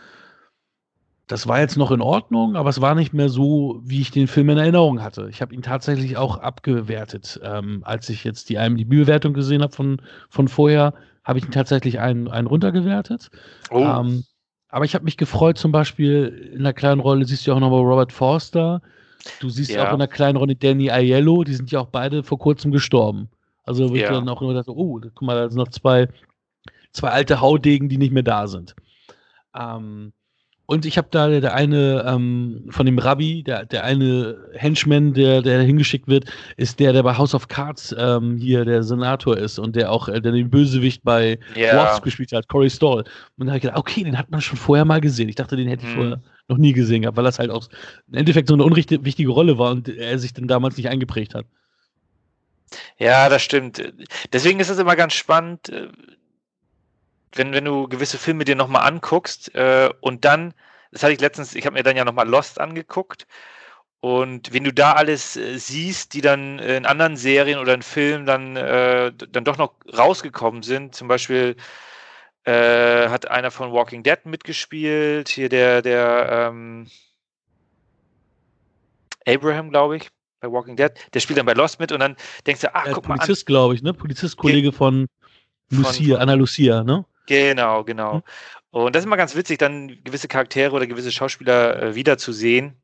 das 1.28 1.48
war 1.48 1.60
jetzt 1.60 1.76
noch 1.76 1.92
in 1.92 2.00
Ordnung, 2.00 2.56
aber 2.56 2.70
es 2.70 2.80
war 2.80 2.96
nicht 2.96 3.14
mehr 3.14 3.28
so, 3.28 3.82
wie 3.84 4.00
ich 4.00 4.12
den 4.12 4.28
Film 4.28 4.50
in 4.50 4.58
Erinnerung 4.58 5.04
hatte. 5.04 5.28
Ich 5.30 5.42
habe 5.42 5.54
ihn 5.54 5.62
tatsächlich 5.62 6.16
auch 6.16 6.38
abgewertet. 6.38 7.42
Ähm, 7.44 7.82
als 7.84 8.08
ich 8.08 8.24
jetzt 8.24 8.48
die 8.48 8.56
IMDb-Bewertung 8.56 9.34
gesehen 9.34 9.62
habe 9.62 9.76
von, 9.76 10.02
von 10.30 10.48
vorher, 10.48 10.94
habe 11.26 11.40
ich 11.40 11.46
ihn 11.46 11.52
tatsächlich 11.52 12.00
einen, 12.00 12.30
einen 12.30 12.48
runtergewertet. 12.48 13.30
Oh. 13.70 13.84
Ähm, 13.84 14.24
aber 14.78 14.86
ich 14.86 14.94
habe 14.94 15.06
mich 15.06 15.18
gefreut, 15.18 15.58
zum 15.58 15.72
Beispiel 15.72 16.52
in 16.54 16.60
einer 16.60 16.72
kleinen 16.72 17.02
Rolle 17.02 17.26
siehst 17.26 17.48
du 17.48 17.52
auch 17.52 17.60
nochmal 17.60 17.80
Robert 17.80 18.12
Forster. 18.12 18.84
Du 19.40 19.50
siehst 19.50 19.72
ja. 19.72 19.82
auch 19.82 19.88
in 19.88 19.96
einer 19.96 20.08
kleinen 20.08 20.38
Rolle 20.38 20.56
Danny 20.56 20.92
Aiello. 20.92 21.44
Die 21.44 21.56
sind 21.56 21.72
ja 21.72 21.80
auch 21.80 21.88
beide 21.88 22.22
vor 22.22 22.38
kurzem 22.38 22.72
gestorben. 22.72 23.28
Also 23.64 23.92
wird 23.92 24.04
ja. 24.04 24.12
dann 24.12 24.30
auch 24.30 24.40
immer 24.40 24.52
gedacht, 24.52 24.68
oh, 24.70 25.00
guck 25.02 25.22
mal, 25.24 25.34
da 25.34 25.50
sind 25.50 25.58
noch 25.58 25.70
zwei, 25.70 26.08
zwei 26.92 27.10
alte 27.10 27.42
Haudegen, 27.42 27.90
die 27.90 27.98
nicht 27.98 28.14
mehr 28.14 28.22
da 28.22 28.46
sind. 28.46 28.76
Ähm, 29.56 30.14
und 30.68 30.86
ich 30.86 30.98
habe 30.98 31.08
da 31.10 31.30
der 31.30 31.54
eine 31.54 32.04
ähm, 32.06 32.66
von 32.70 32.86
dem 32.86 33.00
Rabbi, 33.00 33.42
der, 33.42 33.66
der 33.66 33.86
eine 33.86 34.38
Henchman, 34.54 35.14
der, 35.14 35.42
der 35.42 35.62
hingeschickt 35.62 36.10
wird, 36.10 36.26
ist 36.58 36.82
der, 36.82 36.92
der 36.92 37.04
bei 37.04 37.18
House 37.18 37.34
of 37.34 37.48
Cards 37.48 37.96
ähm, 37.98 38.36
hier 38.36 38.66
der 38.66 38.84
Senator 38.84 39.38
ist 39.38 39.60
und 39.60 39.78
der 39.78 39.90
auch 39.90 40.10
äh, 40.10 40.20
der 40.20 40.34
den 40.34 40.50
Bösewicht 40.50 41.04
bei 41.06 41.40
yeah. 41.56 41.78
Wasp 41.78 42.04
gespielt 42.04 42.34
hat, 42.34 42.50
Corey 42.50 42.70
Stoll. 42.70 43.06
Und 43.38 43.46
da 43.46 43.52
habe 43.52 43.58
ich 43.58 43.62
gedacht, 43.62 43.80
okay, 43.80 44.04
den 44.04 44.18
hat 44.18 44.30
man 44.30 44.42
schon 44.42 44.58
vorher 44.58 44.84
mal 44.84 45.00
gesehen. 45.00 45.30
Ich 45.30 45.36
dachte, 45.36 45.56
den 45.56 45.70
hätte 45.70 45.84
ich 45.84 45.94
hm. 45.94 45.96
vorher 45.96 46.22
noch 46.50 46.58
nie 46.58 46.74
gesehen 46.74 47.04
gehabt, 47.04 47.16
weil 47.16 47.24
das 47.24 47.40
halt 47.40 47.50
auch 47.50 47.70
im 48.10 48.16
Endeffekt 48.16 48.50
so 48.50 48.54
eine 48.54 48.66
unwichtige 48.66 49.30
Rolle 49.30 49.58
war 49.58 49.72
und 49.72 49.88
er 49.88 50.20
sich 50.20 50.34
dann 50.34 50.50
damals 50.50 50.76
nicht 50.76 50.90
eingeprägt 50.90 51.34
hat. 51.34 51.46
Ja, 52.98 53.30
das 53.30 53.42
stimmt. 53.42 53.82
Deswegen 54.34 54.60
ist 54.60 54.70
es 54.70 54.80
immer 54.80 54.98
ganz 54.98 55.14
spannend, 55.14 55.70
äh, 55.70 55.88
wenn, 57.34 57.54
wenn 57.54 57.66
du 57.66 57.88
gewisse 57.88 58.18
Filme 58.18 58.46
dir 58.46 58.56
nochmal 58.56 58.88
anguckst 58.88 59.54
äh, 59.56 59.90
und 60.02 60.26
dann, 60.26 60.54
das 60.92 61.04
hatte 61.04 61.14
ich 61.14 61.20
letztens, 61.22 61.56
ich 61.56 61.66
habe 61.66 61.76
mir 61.76 61.84
dann 61.84 61.98
ja 61.98 62.06
nochmal 62.06 62.28
Lost 62.28 62.60
angeguckt 62.60 63.28
und 64.00 64.54
wenn 64.54 64.64
du 64.64 64.72
da 64.74 64.94
alles 64.94 65.36
äh, 65.38 65.58
siehst, 65.58 66.14
die 66.14 66.22
dann 66.22 66.60
in 66.60 66.86
anderen 66.86 67.18
Serien 67.18 67.60
oder 67.60 67.74
in 67.74 67.82
Filmen 67.82 68.26
dann, 68.26 68.56
äh, 68.56 69.12
dann 69.14 69.44
doch 69.44 69.58
noch 69.58 69.74
rausgekommen 69.98 70.64
sind, 70.64 70.96
zum 70.96 71.08
Beispiel 71.08 71.56
Äh, 72.46 73.10
hat 73.10 73.30
einer 73.30 73.52
von 73.52 73.74
Walking 73.74 74.04
Dead 74.04 74.26
mitgespielt. 74.26 75.28
Hier 75.28 75.50
der, 75.50 75.82
der 75.82 76.30
ähm, 76.50 76.88
Abraham, 79.28 79.70
glaube 79.70 79.98
ich, 79.98 80.10
bei 80.40 80.50
Walking 80.50 80.78
Dead. 80.78 80.92
Der 81.14 81.20
spielt 81.20 81.38
dann 81.40 81.46
bei 81.46 81.52
Lost 81.52 81.78
mit 81.82 81.92
und 81.92 82.00
dann 82.00 82.16
denkst 82.46 82.62
du, 82.62 82.74
ach, 82.74 82.88
guck 82.94 83.04
Polizist, 83.04 83.46
glaube 83.48 83.76
ich, 83.76 83.84
ne? 83.84 83.94
Polizistkollege 83.94 84.72
von 84.72 85.08
Von- 85.70 85.84
Lucia, 85.84 86.16
von- 86.16 86.22
Anna 86.22 86.34
Lucia, 86.36 86.84
ne? 86.86 87.04
Genau, 87.28 87.84
genau. 87.84 88.16
Hm. 88.16 88.22
Und 88.72 88.96
das 88.96 89.02
ist 89.02 89.06
immer 89.06 89.18
ganz 89.18 89.36
witzig, 89.36 89.60
dann 89.60 90.04
gewisse 90.04 90.28
Charaktere 90.28 90.74
oder 90.74 90.88
gewisse 90.88 91.12
Schauspieler 91.12 91.82
äh, 91.82 91.96
wiederzusehen. 91.96 92.76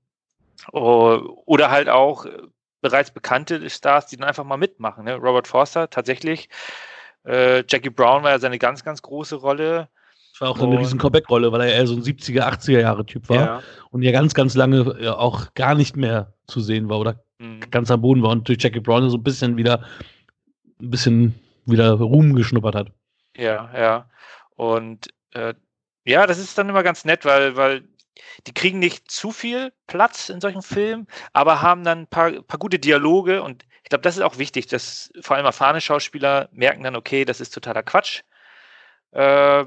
Oh, 0.71 1.41
oder 1.45 1.71
halt 1.71 1.89
auch 1.89 2.25
äh, 2.25 2.31
bereits 2.81 3.11
bekannte 3.11 3.69
Stars, 3.69 4.07
die 4.07 4.17
dann 4.17 4.27
einfach 4.27 4.43
mal 4.43 4.57
mitmachen. 4.57 5.05
Ne? 5.05 5.15
Robert 5.15 5.47
Forster, 5.47 5.89
tatsächlich. 5.89 6.49
Äh, 7.25 7.63
Jackie 7.67 7.89
Brown 7.89 8.23
war 8.23 8.31
ja 8.31 8.39
seine 8.39 8.59
ganz, 8.59 8.83
ganz 8.83 9.01
große 9.01 9.35
Rolle. 9.35 9.89
Das 10.31 10.41
war 10.41 10.49
auch 10.49 10.57
so 10.57 10.65
eine 10.65 10.79
riesen 10.79 10.99
Comeback-Rolle, 10.99 11.51
weil 11.51 11.61
er 11.61 11.73
eher 11.73 11.87
so 11.87 11.95
ein 11.95 12.01
70er, 12.01 12.41
80er 12.41 12.79
Jahre 12.79 13.05
Typ 13.05 13.29
war 13.29 13.35
Ja. 13.37 13.63
und 13.91 14.01
ja 14.01 14.11
ganz, 14.11 14.33
ganz 14.33 14.55
lange 14.55 14.79
äh, 14.99 15.07
auch 15.09 15.53
gar 15.53 15.75
nicht 15.75 15.95
mehr 15.95 16.33
zu 16.47 16.59
sehen 16.59 16.89
war 16.89 16.99
oder 16.99 17.23
Mhm. 17.39 17.59
ganz 17.71 17.91
am 17.91 18.01
Boden 18.01 18.23
war 18.23 18.29
und 18.29 18.47
durch 18.47 18.61
Jackie 18.61 18.79
Brown 18.79 19.09
so 19.09 19.17
ein 19.17 19.23
bisschen 19.23 19.57
wieder 19.57 19.83
ein 20.81 20.89
bisschen 20.89 21.35
wieder 21.65 21.91
Ruhm 21.93 22.35
geschnuppert 22.35 22.75
hat. 22.75 22.91
Ja, 23.35 23.71
ja. 23.75 24.09
Und 24.55 25.09
äh, 25.33 25.53
ja, 26.05 26.27
das 26.27 26.37
ist 26.37 26.57
dann 26.57 26.69
immer 26.69 26.83
ganz 26.83 27.05
nett, 27.05 27.25
weil, 27.25 27.55
weil 27.55 27.87
die 28.47 28.53
kriegen 28.53 28.79
nicht 28.79 29.09
zu 29.09 29.31
viel 29.31 29.73
Platz 29.87 30.29
in 30.29 30.41
solchen 30.41 30.61
Filmen, 30.61 31.07
aber 31.31 31.61
haben 31.61 31.83
dann 31.83 32.01
ein 32.01 32.07
paar, 32.07 32.31
paar 32.43 32.59
gute 32.59 32.79
Dialoge 32.79 33.41
und 33.41 33.65
ich 33.83 33.89
glaube, 33.89 34.03
das 34.03 34.15
ist 34.15 34.23
auch 34.23 34.37
wichtig, 34.37 34.67
dass 34.67 35.11
vor 35.21 35.35
allem 35.35 35.45
erfahrene 35.45 35.81
Schauspieler 35.81 36.49
merken 36.51 36.83
dann, 36.83 36.95
okay, 36.95 37.25
das 37.25 37.41
ist 37.41 37.53
totaler 37.53 37.83
Quatsch. 37.83 38.21
Äh, 39.11 39.65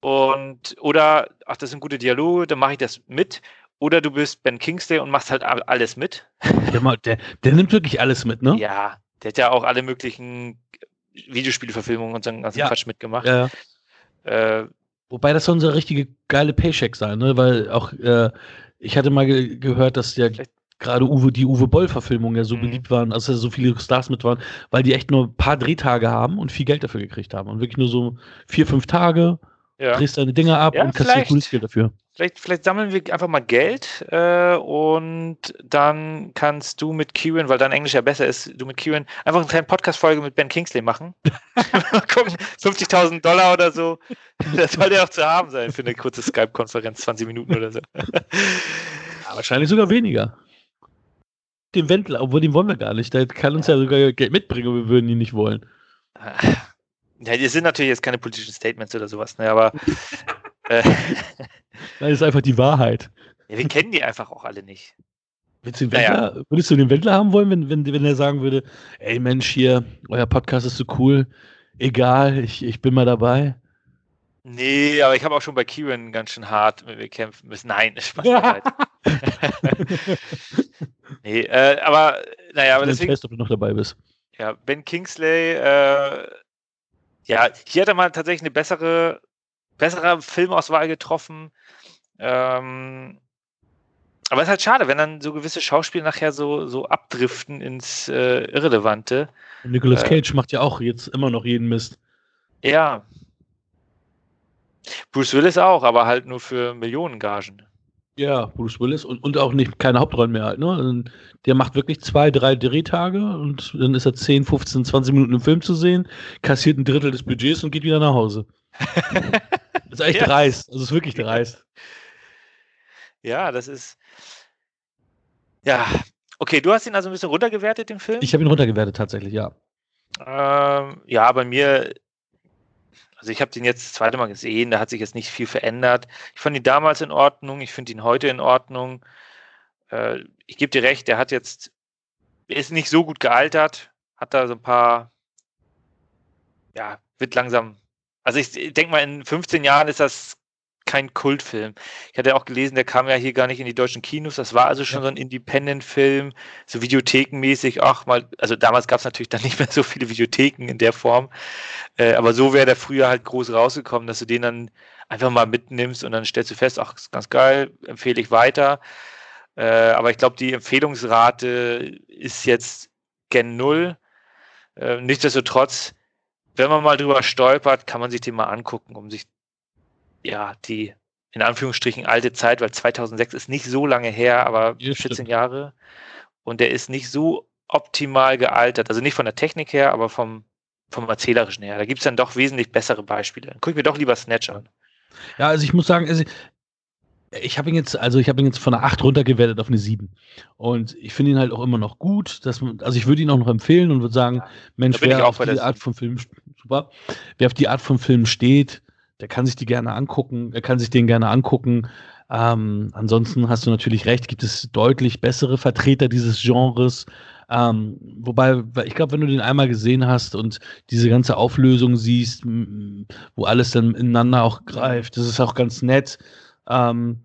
und 0.00 0.76
oder, 0.80 1.28
ach, 1.44 1.56
das 1.56 1.70
sind 1.70 1.80
gute 1.80 1.98
Dialoge, 1.98 2.46
dann 2.46 2.58
mache 2.58 2.72
ich 2.72 2.78
das 2.78 3.00
mit. 3.08 3.42
Oder 3.78 4.00
du 4.00 4.10
bist 4.10 4.42
Ben 4.42 4.58
Kingsley 4.58 4.98
und 4.98 5.10
machst 5.10 5.30
halt 5.30 5.42
alles 5.42 5.96
mit. 5.96 6.28
Der, 6.72 6.96
der, 6.96 7.18
der 7.44 7.52
nimmt 7.52 7.72
wirklich 7.72 8.00
alles 8.00 8.24
mit, 8.24 8.42
ne? 8.42 8.56
Ja, 8.56 8.98
der 9.22 9.28
hat 9.30 9.38
ja 9.38 9.50
auch 9.50 9.64
alle 9.64 9.82
möglichen 9.82 10.58
Videospielverfilmungen 11.28 12.14
und 12.14 12.24
so 12.24 12.30
einen 12.30 12.42
ganzen 12.42 12.58
Ja. 12.58 12.68
Quatsch 12.68 12.86
mitgemacht. 12.86 13.26
Ja. 13.26 13.48
Äh, 14.24 14.64
Wobei 15.10 15.32
das 15.32 15.46
soll 15.46 15.58
so 15.60 15.68
eine 15.68 15.76
richtige 15.76 16.06
geile 16.28 16.52
Paycheck 16.52 16.94
sein, 16.94 17.18
ne? 17.18 17.36
Weil 17.36 17.70
auch, 17.70 17.92
äh, 17.94 18.30
ich 18.78 18.96
hatte 18.98 19.10
mal 19.10 19.26
ge 19.26 19.56
gehört, 19.56 19.96
dass 19.96 20.16
ja 20.16 20.28
gerade 20.78 21.04
Uwe, 21.06 21.32
die 21.32 21.46
Uwe 21.46 21.66
Boll-Verfilmungen 21.66 22.36
ja 22.36 22.44
so 22.44 22.56
Mhm. 22.56 22.60
beliebt 22.60 22.90
waren, 22.90 23.12
also 23.12 23.34
so 23.34 23.50
viele 23.50 23.78
Stars 23.80 24.10
mit 24.10 24.22
waren, 24.22 24.38
weil 24.70 24.82
die 24.82 24.94
echt 24.94 25.10
nur 25.10 25.24
ein 25.28 25.34
paar 25.34 25.56
Drehtage 25.56 26.08
haben 26.10 26.38
und 26.38 26.52
viel 26.52 26.66
Geld 26.66 26.84
dafür 26.84 27.00
gekriegt 27.00 27.34
haben. 27.34 27.48
Und 27.48 27.60
wirklich 27.60 27.78
nur 27.78 27.88
so 27.88 28.16
vier, 28.46 28.66
fünf 28.66 28.86
Tage, 28.86 29.38
ja. 29.78 29.96
drehst 29.96 30.18
deine 30.18 30.32
Dinger 30.32 30.58
ab 30.58 30.74
Ja, 30.74 30.84
und 30.84 30.94
kassierst 30.94 31.28
gutes 31.28 31.50
Geld 31.50 31.64
dafür. 31.64 31.92
Vielleicht, 32.18 32.40
vielleicht 32.40 32.64
sammeln 32.64 32.92
wir 32.92 33.12
einfach 33.12 33.28
mal 33.28 33.38
Geld 33.38 34.04
äh, 34.08 34.56
und 34.56 35.38
dann 35.62 36.32
kannst 36.34 36.82
du 36.82 36.92
mit 36.92 37.14
Kieran, 37.14 37.48
weil 37.48 37.58
dein 37.58 37.70
Englisch 37.70 37.94
ja 37.94 38.00
besser 38.00 38.26
ist, 38.26 38.50
du 38.56 38.66
mit 38.66 38.76
Kieran 38.76 39.06
einfach 39.24 39.38
eine 39.38 39.48
kleine 39.48 39.66
Podcast-Folge 39.68 40.20
mit 40.20 40.34
Ben 40.34 40.48
Kingsley 40.48 40.82
machen. 40.82 41.14
mal 41.92 42.00
gucken, 42.12 42.34
50.000 42.60 43.20
Dollar 43.20 43.52
oder 43.52 43.70
so. 43.70 44.00
Das 44.56 44.72
soll 44.72 44.92
ja 44.92 45.04
auch 45.04 45.08
zu 45.10 45.24
haben 45.24 45.50
sein 45.50 45.70
für 45.70 45.82
eine 45.82 45.94
kurze 45.94 46.20
Skype-Konferenz, 46.20 47.02
20 47.02 47.28
Minuten 47.28 47.54
oder 47.54 47.70
so. 47.70 47.78
Ja, 47.94 49.36
wahrscheinlich 49.36 49.68
sogar 49.68 49.88
weniger. 49.88 50.36
Den 51.76 51.88
Wendler, 51.88 52.20
obwohl 52.20 52.40
den 52.40 52.52
wollen 52.52 52.66
wir 52.66 52.76
gar 52.76 52.94
nicht. 52.94 53.14
Der 53.14 53.28
kann 53.28 53.54
uns 53.54 53.68
ja 53.68 53.78
sogar 53.78 54.12
Geld 54.12 54.32
mitbringen, 54.32 54.74
wir 54.74 54.88
würden 54.88 55.08
ihn 55.08 55.18
nicht 55.18 55.34
wollen. 55.34 55.64
Ja, 57.20 57.36
das 57.36 57.52
sind 57.52 57.64
natürlich 57.64 57.90
jetzt 57.90 58.02
keine 58.02 58.18
politischen 58.18 58.52
Statements 58.52 58.94
oder 58.94 59.08
sowas, 59.08 59.38
ne, 59.38 59.50
aber 59.50 59.72
Nein, 60.68 61.44
das 62.00 62.12
ist 62.12 62.22
einfach 62.22 62.40
die 62.42 62.58
Wahrheit. 62.58 63.10
ja, 63.48 63.58
wir 63.58 63.68
kennen 63.68 63.92
die 63.92 64.02
einfach 64.02 64.30
auch 64.30 64.44
alle 64.44 64.62
nicht. 64.62 64.94
Den 65.64 65.88
Naja. 65.88 66.26
Wendler, 66.34 66.44
Würdest 66.50 66.70
du 66.70 66.76
den 66.76 66.88
Wendler 66.90 67.12
haben 67.14 67.32
wollen, 67.32 67.50
wenn, 67.50 67.68
wenn, 67.68 67.86
wenn 67.92 68.04
er 68.04 68.14
sagen 68.14 68.40
würde, 68.42 68.62
ey 69.00 69.18
Mensch, 69.18 69.48
hier, 69.48 69.84
euer 70.08 70.26
Podcast 70.26 70.64
ist 70.66 70.76
so 70.76 70.84
cool, 70.98 71.26
egal, 71.78 72.38
ich, 72.38 72.64
ich 72.64 72.80
bin 72.80 72.94
mal 72.94 73.04
dabei. 73.04 73.56
Nee, 74.44 75.02
aber 75.02 75.14
ich 75.16 75.24
habe 75.24 75.34
auch 75.34 75.42
schon 75.42 75.54
bei 75.56 75.64
Kieran 75.64 76.10
ganz 76.12 76.30
schön 76.30 76.48
hart 76.48 76.86
mit 76.86 76.96
mir 76.98 77.08
kämpfen 77.08 77.48
müssen. 77.48 77.68
Nein, 77.68 77.94
Spaß 77.98 78.24
beiseite. 78.24 78.70
nee, 81.22 81.40
äh, 81.42 81.80
aber 81.80 82.22
naja, 82.54 82.76
aber 82.76 82.84
Ich 82.84 82.90
deswegen, 82.90 83.10
fest, 83.12 83.24
ob 83.24 83.30
du 83.32 83.36
noch 83.36 83.48
dabei 83.48 83.72
bist. 83.74 83.96
ja, 84.38 84.52
Ben 84.64 84.84
Kingsley, 84.84 85.52
äh, 85.54 86.28
ja, 87.24 87.48
hier 87.66 87.82
hat 87.82 87.88
er 87.88 87.94
mal 87.94 88.10
tatsächlich 88.10 88.42
eine 88.42 88.50
bessere, 88.50 89.20
bessere 89.78 90.20
Filmauswahl 90.20 90.88
getroffen. 90.88 91.50
Ähm, 92.18 93.18
aber 94.30 94.42
es 94.42 94.46
ist 94.48 94.50
halt 94.50 94.62
schade, 94.62 94.88
wenn 94.88 94.98
dann 94.98 95.20
so 95.20 95.32
gewisse 95.32 95.60
Schauspieler 95.60 96.04
nachher 96.04 96.32
so, 96.32 96.66
so 96.66 96.86
abdriften 96.86 97.60
ins 97.60 98.08
äh, 98.08 98.44
Irrelevante. 98.50 99.28
Und 99.64 99.70
Nicolas 99.72 100.02
Äh. 100.02 100.08
Cage 100.08 100.34
macht 100.34 100.52
ja 100.52 100.60
auch 100.60 100.80
jetzt 100.80 101.08
immer 101.08 101.30
noch 101.30 101.44
jeden 101.44 101.68
Mist. 101.68 101.98
Ja. 102.62 103.04
Bruce 105.12 105.34
Willis 105.34 105.56
auch, 105.58 105.82
aber 105.82 106.06
halt 106.06 106.26
nur 106.26 106.40
für 106.40 106.74
Millionengagen. 106.74 107.62
Ja, 108.18 108.46
Bruce 108.46 108.80
Willis 108.80 109.04
und, 109.04 109.22
und 109.22 109.38
auch 109.38 109.52
nicht 109.52 109.78
keine 109.78 110.00
Hauptrollen 110.00 110.32
mehr 110.32 110.44
halt, 110.44 110.58
ne? 110.58 110.66
Und 110.66 111.10
Der 111.46 111.54
macht 111.54 111.74
wirklich 111.76 112.00
zwei, 112.00 112.30
drei 112.32 112.56
Drehtage 112.56 113.20
und 113.20 113.72
dann 113.78 113.94
ist 113.94 114.06
er 114.06 114.14
10, 114.14 114.44
15, 114.44 114.84
20 114.84 115.14
Minuten 115.14 115.34
im 115.34 115.40
Film 115.40 115.60
zu 115.62 115.74
sehen, 115.74 116.08
kassiert 116.42 116.78
ein 116.78 116.84
Drittel 116.84 117.12
des 117.12 117.22
Budgets 117.22 117.62
und 117.62 117.70
geht 117.70 117.84
wieder 117.84 118.00
nach 118.00 118.14
Hause. 118.14 118.44
Das 119.90 120.00
ist 120.00 120.06
echt 120.06 120.20
Ja. 120.20 120.26
dreist. 120.26 120.68
Also 120.68 120.80
es 120.80 120.88
ist 120.90 120.94
wirklich 120.94 121.14
dreist. 121.14 121.64
Ja, 123.22 123.50
das 123.52 123.68
ist. 123.68 123.96
Ja, 125.64 125.86
okay, 126.38 126.60
du 126.60 126.72
hast 126.72 126.86
ihn 126.86 126.94
also 126.94 127.08
ein 127.08 127.12
bisschen 127.12 127.30
runtergewertet, 127.30 127.88
den 127.88 127.98
Film? 128.00 128.20
Ich 128.22 128.32
habe 128.34 128.42
ihn 128.44 128.48
runtergewertet 128.48 128.96
tatsächlich, 128.96 129.32
ja. 129.32 129.52
Ähm, 130.24 131.02
ja, 131.06 131.30
bei 131.32 131.44
mir, 131.44 131.94
also 133.16 133.32
ich 133.32 133.40
habe 133.40 133.50
den 133.50 133.64
jetzt 133.64 133.84
das 133.84 133.92
zweite 133.94 134.16
Mal 134.18 134.26
gesehen, 134.28 134.70
da 134.70 134.78
hat 134.78 134.90
sich 134.90 135.00
jetzt 135.00 135.14
nicht 135.14 135.30
viel 135.30 135.46
verändert. 135.46 136.06
Ich 136.34 136.40
fand 136.40 136.56
ihn 136.56 136.62
damals 136.62 137.00
in 137.00 137.10
Ordnung, 137.10 137.60
ich 137.60 137.72
finde 137.72 137.92
ihn 137.92 138.02
heute 138.04 138.28
in 138.28 138.40
Ordnung. 138.40 139.04
Äh, 139.90 140.20
ich 140.46 140.56
gebe 140.56 140.70
dir 140.70 140.82
recht, 140.82 141.08
der 141.08 141.18
hat 141.18 141.30
jetzt, 141.30 141.72
ist 142.46 142.72
nicht 142.72 142.90
so 142.90 143.04
gut 143.04 143.20
gealtert, 143.20 143.90
hat 144.16 144.34
da 144.34 144.46
so 144.46 144.54
ein 144.54 144.62
paar, 144.62 145.12
ja, 146.74 147.00
wird 147.18 147.34
langsam, 147.34 147.76
also 148.28 148.40
ich 148.40 148.74
denke 148.74 148.90
mal, 148.90 148.98
in 149.02 149.24
15 149.24 149.64
Jahren 149.64 149.88
ist 149.88 150.00
das 150.00 150.36
kein 150.84 151.14
Kultfilm. 151.14 151.74
Ich 152.12 152.18
hatte 152.18 152.36
auch 152.36 152.44
gelesen, 152.44 152.74
der 152.74 152.84
kam 152.84 153.08
ja 153.08 153.14
hier 153.14 153.32
gar 153.32 153.46
nicht 153.46 153.58
in 153.58 153.64
die 153.64 153.74
deutschen 153.74 154.02
Kinos. 154.02 154.36
Das 154.36 154.52
war 154.52 154.66
also 154.66 154.84
schon 154.84 154.98
Ja. 154.98 155.04
so 155.04 155.08
ein 155.08 155.16
Independent-Film, 155.16 156.34
so 156.66 156.82
videothekenmäßig. 156.82 157.82
Ach, 157.82 158.04
mal, 158.04 158.28
also 158.38 158.54
damals 158.54 158.86
gab 158.86 158.98
es 158.98 159.04
natürlich 159.04 159.30
dann 159.30 159.40
nicht 159.44 159.58
mehr 159.58 159.68
so 159.70 159.82
viele 159.82 160.10
Videotheken 160.10 160.68
in 160.68 160.76
der 160.76 160.92
Form. 160.92 161.30
Äh, 161.96 162.14
aber 162.14 162.34
so 162.34 162.52
wäre 162.52 162.66
der 162.66 162.76
früher 162.76 163.08
halt 163.08 163.24
groß 163.24 163.50
rausgekommen, 163.52 164.06
dass 164.06 164.18
du 164.18 164.26
den 164.26 164.42
dann 164.42 164.70
einfach 165.08 165.30
mal 165.30 165.46
mitnimmst 165.46 166.04
und 166.04 166.12
dann 166.12 166.26
stellst 166.26 166.50
du 166.50 166.54
fest, 166.54 166.78
ach, 166.78 166.94
ist 166.96 167.12
ganz 167.12 167.30
geil, 167.30 167.70
empfehle 167.86 168.20
ich 168.20 168.30
weiter. 168.30 168.80
Äh, 169.56 169.92
aber 169.92 170.10
ich 170.10 170.18
glaube, 170.18 170.36
die 170.36 170.52
Empfehlungsrate 170.52 171.98
ist 172.08 172.44
jetzt 172.46 172.90
gen 173.30 173.56
Null. 173.56 173.96
Äh, 174.76 175.00
nichtsdestotrotz, 175.00 175.94
wenn 176.58 176.68
man 176.68 176.82
mal 176.82 176.96
drüber 176.96 177.22
stolpert, 177.22 177.86
kann 177.86 178.00
man 178.00 178.10
sich 178.10 178.20
den 178.20 178.34
mal 178.34 178.44
angucken, 178.44 178.96
um 178.96 179.10
sich 179.10 179.24
ja, 180.24 180.54
die 180.64 180.94
in 181.32 181.42
Anführungsstrichen 181.42 182.06
alte 182.06 182.32
Zeit, 182.32 182.60
weil 182.60 182.70
2006 182.70 183.34
ist 183.34 183.48
nicht 183.48 183.64
so 183.64 183.86
lange 183.86 184.08
her, 184.08 184.46
aber 184.46 184.76
Ja, 184.78 184.94
14 184.94 185.12
stimmt. 185.12 185.28
Jahre. 185.28 185.74
Und 186.42 186.60
der 186.60 186.70
ist 186.70 186.88
nicht 186.88 187.10
so 187.10 187.46
optimal 187.68 188.38
gealtert. 188.38 188.88
Also 188.88 189.00
nicht 189.00 189.14
von 189.14 189.26
der 189.26 189.34
Technik 189.34 189.72
her, 189.72 189.92
aber 189.92 190.08
vom, 190.08 190.44
vom 190.90 191.08
Erzählerischen 191.08 191.62
her. 191.62 191.78
Da 191.78 191.84
gibt 191.84 192.00
es 192.00 192.04
dann 192.04 192.16
doch 192.16 192.34
wesentlich 192.34 192.72
bessere 192.72 193.02
Beispiele. 193.02 193.56
Guck 193.60 193.72
ich 193.72 193.76
mir 193.76 193.82
doch 193.82 193.98
lieber 193.98 194.16
Snatch 194.16 194.48
an. 194.48 194.68
Ja, 195.38 195.48
also 195.48 195.64
ich 195.64 195.74
muss 195.74 195.86
sagen, 195.86 196.08
also 196.08 196.24
ich 197.30 197.58
habe 197.58 197.68
ihn 197.68 197.74
jetzt, 197.74 197.96
also 197.98 198.18
ich 198.18 198.28
habe 198.30 198.40
ihn 198.40 198.46
jetzt 198.46 198.58
von 198.58 198.72
einer 198.72 198.84
8 198.84 199.02
runtergewertet 199.02 199.60
auf 199.60 199.68
eine 199.68 199.76
7. 199.76 200.08
Und 200.56 200.96
ich 200.98 201.12
finde 201.12 201.32
ihn 201.32 201.38
halt 201.38 201.52
auch 201.52 201.62
immer 201.62 201.78
noch 201.78 201.98
gut. 201.98 202.46
Dass 202.46 202.62
man, 202.62 202.80
also 202.80 202.96
ich 202.96 203.06
würde 203.06 203.20
ihn 203.20 203.30
auch 203.30 203.38
noch 203.38 203.48
empfehlen 203.48 203.90
und 203.90 204.00
würde 204.00 204.14
sagen, 204.14 204.42
Mensch, 204.76 205.00
wer 205.02 205.24
auch 205.24 205.38
auf 205.38 205.46
diese 205.46 205.62
Art 205.62 205.76
7. 205.76 205.82
von 205.82 205.94
Film, 205.94 206.18
super, 206.60 206.90
wer 207.38 207.46
auf 207.46 207.54
die 207.54 207.68
Art 207.68 207.80
von 207.80 207.98
Film 207.98 208.26
steht, 208.26 208.82
der 209.20 209.28
kann 209.28 209.46
sich 209.46 209.56
die 209.56 209.66
gerne 209.66 209.92
angucken, 209.92 210.52
er 210.52 210.60
kann 210.60 210.78
sich 210.78 210.90
den 210.90 211.06
gerne 211.06 211.28
angucken. 211.28 211.88
Ähm, 212.30 212.90
ansonsten 212.92 213.48
hast 213.48 213.66
du 213.66 213.70
natürlich 213.70 214.04
recht, 214.06 214.28
gibt 214.28 214.42
es 214.42 214.68
deutlich 214.72 215.20
bessere 215.20 215.56
Vertreter 215.58 216.08
dieses 216.08 216.40
Genres. 216.42 217.06
Ähm, 217.50 217.96
wobei, 218.20 218.62
ich 218.84 218.94
glaube, 218.94 219.12
wenn 219.12 219.22
du 219.22 219.26
den 219.26 219.40
einmal 219.40 219.66
gesehen 219.68 220.06
hast 220.06 220.34
und 220.34 220.58
diese 220.90 221.08
ganze 221.08 221.36
Auflösung 221.38 221.96
siehst, 221.96 222.44
wo 222.44 223.44
alles 223.44 223.70
dann 223.70 223.94
ineinander 223.94 224.42
auch 224.44 224.66
greift, 224.66 225.16
das 225.16 225.26
ist 225.26 225.40
auch 225.40 225.54
ganz 225.54 225.80
nett. 225.80 226.18
Ähm, 226.68 227.20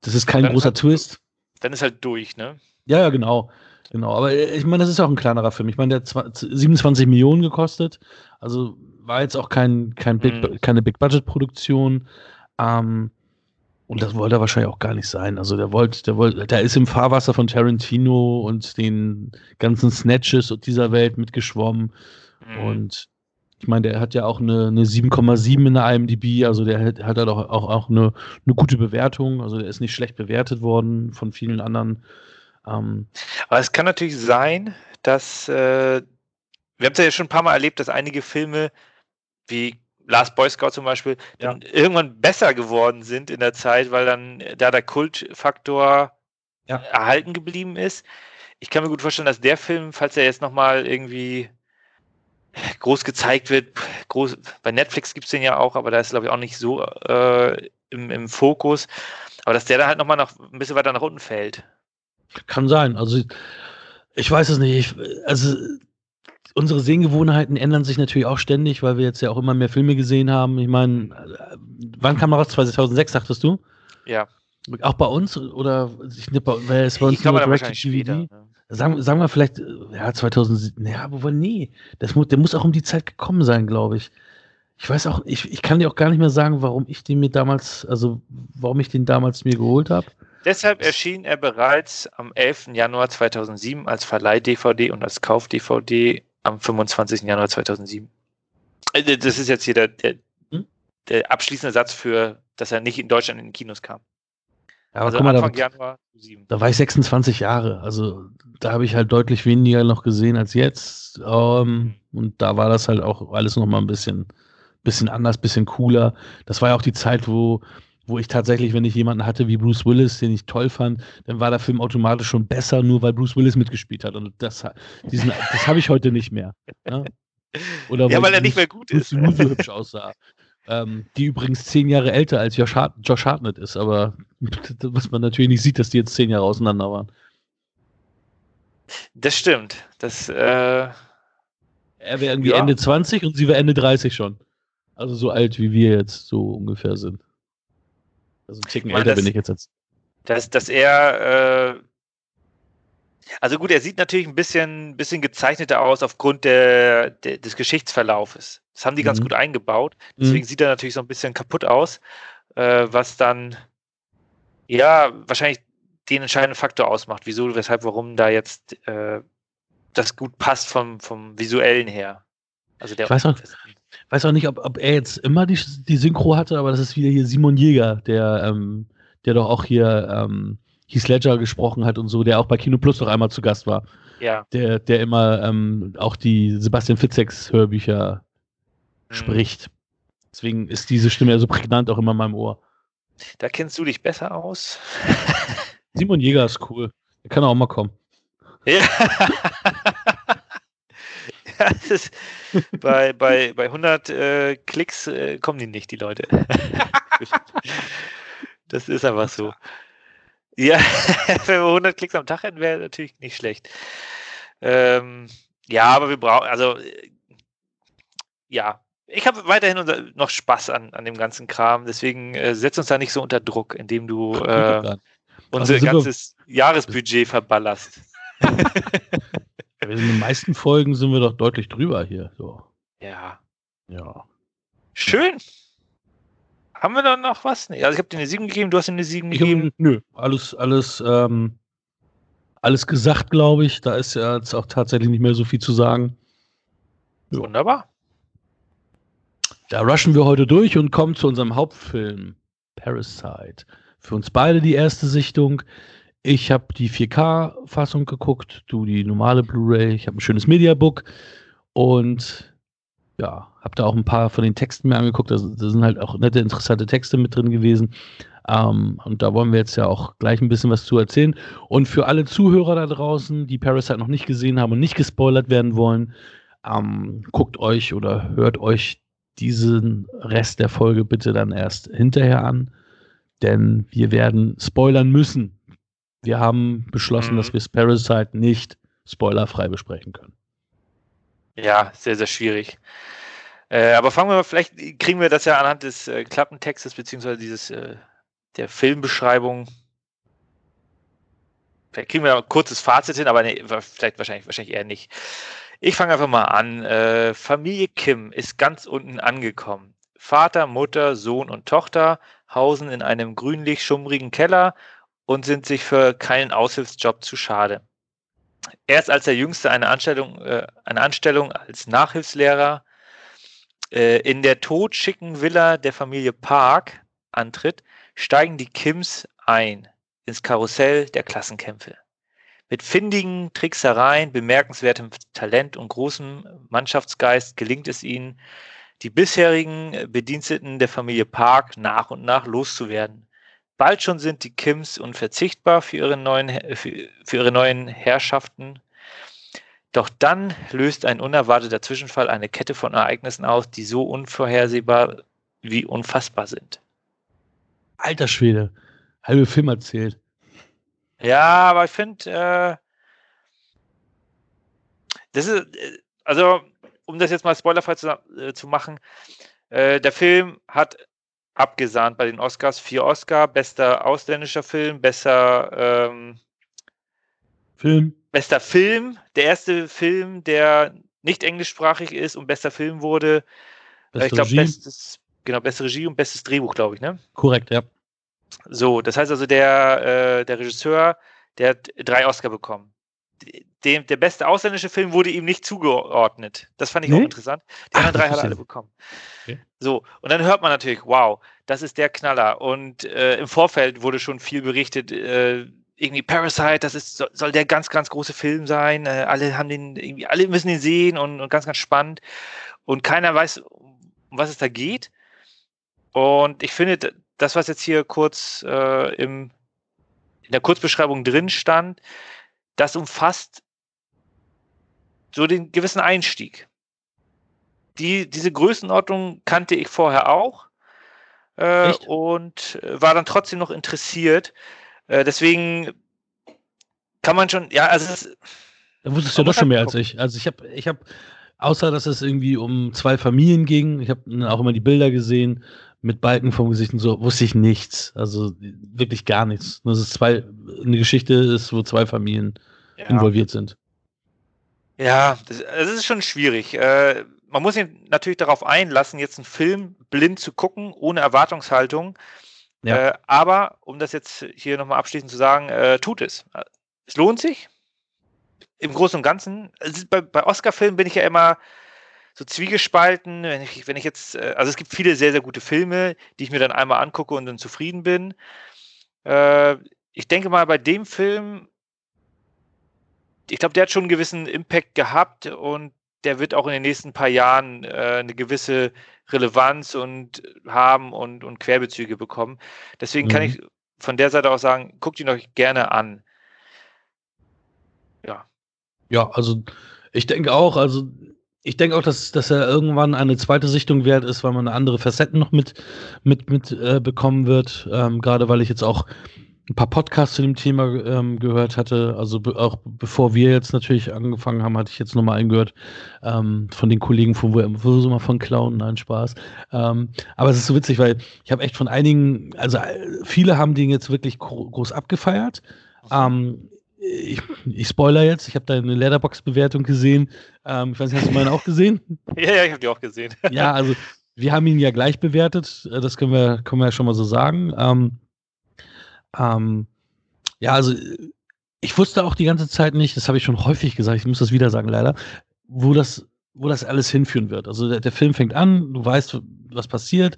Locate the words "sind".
43.02-43.30, 146.96-147.22, 229.96-230.06, 230.94-231.12, 265.38-265.82, 315.44-315.66, 344.18-344.42, 356.48-356.80, 453.50-453.76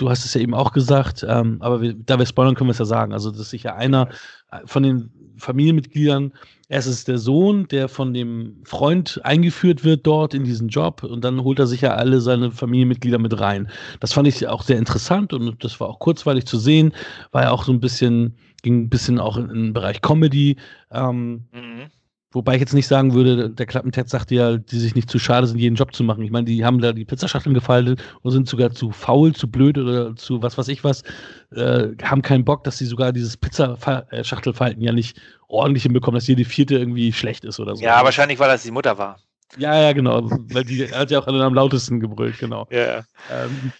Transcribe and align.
du 0.00 0.10
hast 0.10 0.24
es 0.24 0.34
ja 0.34 0.40
eben 0.40 0.54
auch 0.54 0.72
gesagt, 0.72 1.24
ähm, 1.28 1.58
aber 1.60 1.80
wir, 1.80 1.94
da 1.94 2.18
wir 2.18 2.26
spoilern, 2.26 2.54
können 2.54 2.68
wir 2.68 2.72
es 2.72 2.78
ja 2.78 2.84
sagen. 2.84 3.12
Also, 3.12 3.30
das 3.30 3.40
ist 3.40 3.50
sicher 3.50 3.76
einer 3.76 4.08
äh, 4.50 4.60
von 4.64 4.82
den 4.82 5.10
Familienmitgliedern. 5.36 6.32
Erst 6.70 6.86
ist 6.86 7.08
der 7.08 7.18
Sohn, 7.18 7.66
der 7.66 7.88
von 7.88 8.14
dem 8.14 8.62
Freund 8.62 9.20
eingeführt 9.24 9.82
wird 9.82 10.06
dort 10.06 10.34
in 10.34 10.44
diesen 10.44 10.68
Job 10.68 11.02
und 11.02 11.24
dann 11.24 11.42
holt 11.42 11.58
er 11.58 11.66
sich 11.66 11.80
ja 11.80 11.94
alle 11.94 12.20
seine 12.20 12.52
Familienmitglieder 12.52 13.18
mit 13.18 13.40
rein. 13.40 13.68
Das 13.98 14.12
fand 14.12 14.28
ich 14.28 14.46
auch 14.46 14.62
sehr 14.62 14.78
interessant 14.78 15.32
und 15.32 15.64
das 15.64 15.80
war 15.80 15.88
auch 15.88 15.98
kurzweilig 15.98 16.46
zu 16.46 16.58
sehen, 16.58 16.92
war 17.32 17.42
ja 17.42 17.50
auch 17.50 17.64
so 17.64 17.72
ein 17.72 17.80
bisschen, 17.80 18.36
ging 18.62 18.82
ein 18.82 18.88
bisschen 18.88 19.18
auch 19.18 19.36
in, 19.36 19.50
in 19.50 19.62
den 19.64 19.72
Bereich 19.72 20.00
Comedy. 20.00 20.58
Ähm, 20.92 21.46
mhm. 21.52 21.90
Wobei 22.32 22.54
ich 22.54 22.60
jetzt 22.60 22.74
nicht 22.74 22.86
sagen 22.86 23.12
würde, 23.12 23.50
der 23.50 23.66
Klappentet 23.66 24.08
sagte 24.08 24.36
ja, 24.36 24.56
die 24.56 24.78
sich 24.78 24.94
nicht 24.94 25.10
zu 25.10 25.18
schade 25.18 25.48
sind, 25.48 25.58
jeden 25.58 25.74
Job 25.74 25.92
zu 25.92 26.04
machen. 26.04 26.22
Ich 26.22 26.30
meine, 26.30 26.44
die 26.44 26.64
haben 26.64 26.80
da 26.80 26.92
die 26.92 27.04
Pizzaschachteln 27.04 27.54
gefaltet 27.54 28.02
und 28.22 28.30
sind 28.30 28.48
sogar 28.48 28.70
zu 28.70 28.92
faul, 28.92 29.34
zu 29.34 29.50
blöd 29.50 29.76
oder 29.76 30.14
zu 30.14 30.40
was 30.40 30.56
weiß 30.56 30.68
ich 30.68 30.84
was, 30.84 31.02
äh, 31.50 31.88
haben 32.02 32.22
keinen 32.22 32.44
Bock, 32.44 32.62
dass 32.62 32.78
sie 32.78 32.86
sogar 32.86 33.12
dieses 33.12 33.36
Pizzaschachtelfalten 33.36 34.80
ja 34.80 34.92
nicht 34.92 35.20
ordentlich 35.48 35.82
hinbekommen, 35.82 36.18
dass 36.18 36.28
jede 36.28 36.44
vierte 36.44 36.78
irgendwie 36.78 37.12
schlecht 37.12 37.44
ist 37.44 37.58
oder 37.58 37.74
so. 37.74 37.82
Ja, 37.82 38.04
wahrscheinlich, 38.04 38.38
weil 38.38 38.48
das 38.48 38.62
die 38.62 38.70
Mutter 38.70 38.96
war. 38.96 39.18
Ja, 39.56 39.80
ja, 39.80 39.92
genau. 39.92 40.30
Weil 40.52 40.62
die 40.62 40.86
hat 40.86 41.10
ja 41.10 41.18
auch 41.18 41.26
am 41.26 41.54
lautesten 41.54 41.98
gebrüllt, 41.98 42.38
genau. 42.38 42.68
Ja. 42.70 43.02
Ähm, 43.32 43.72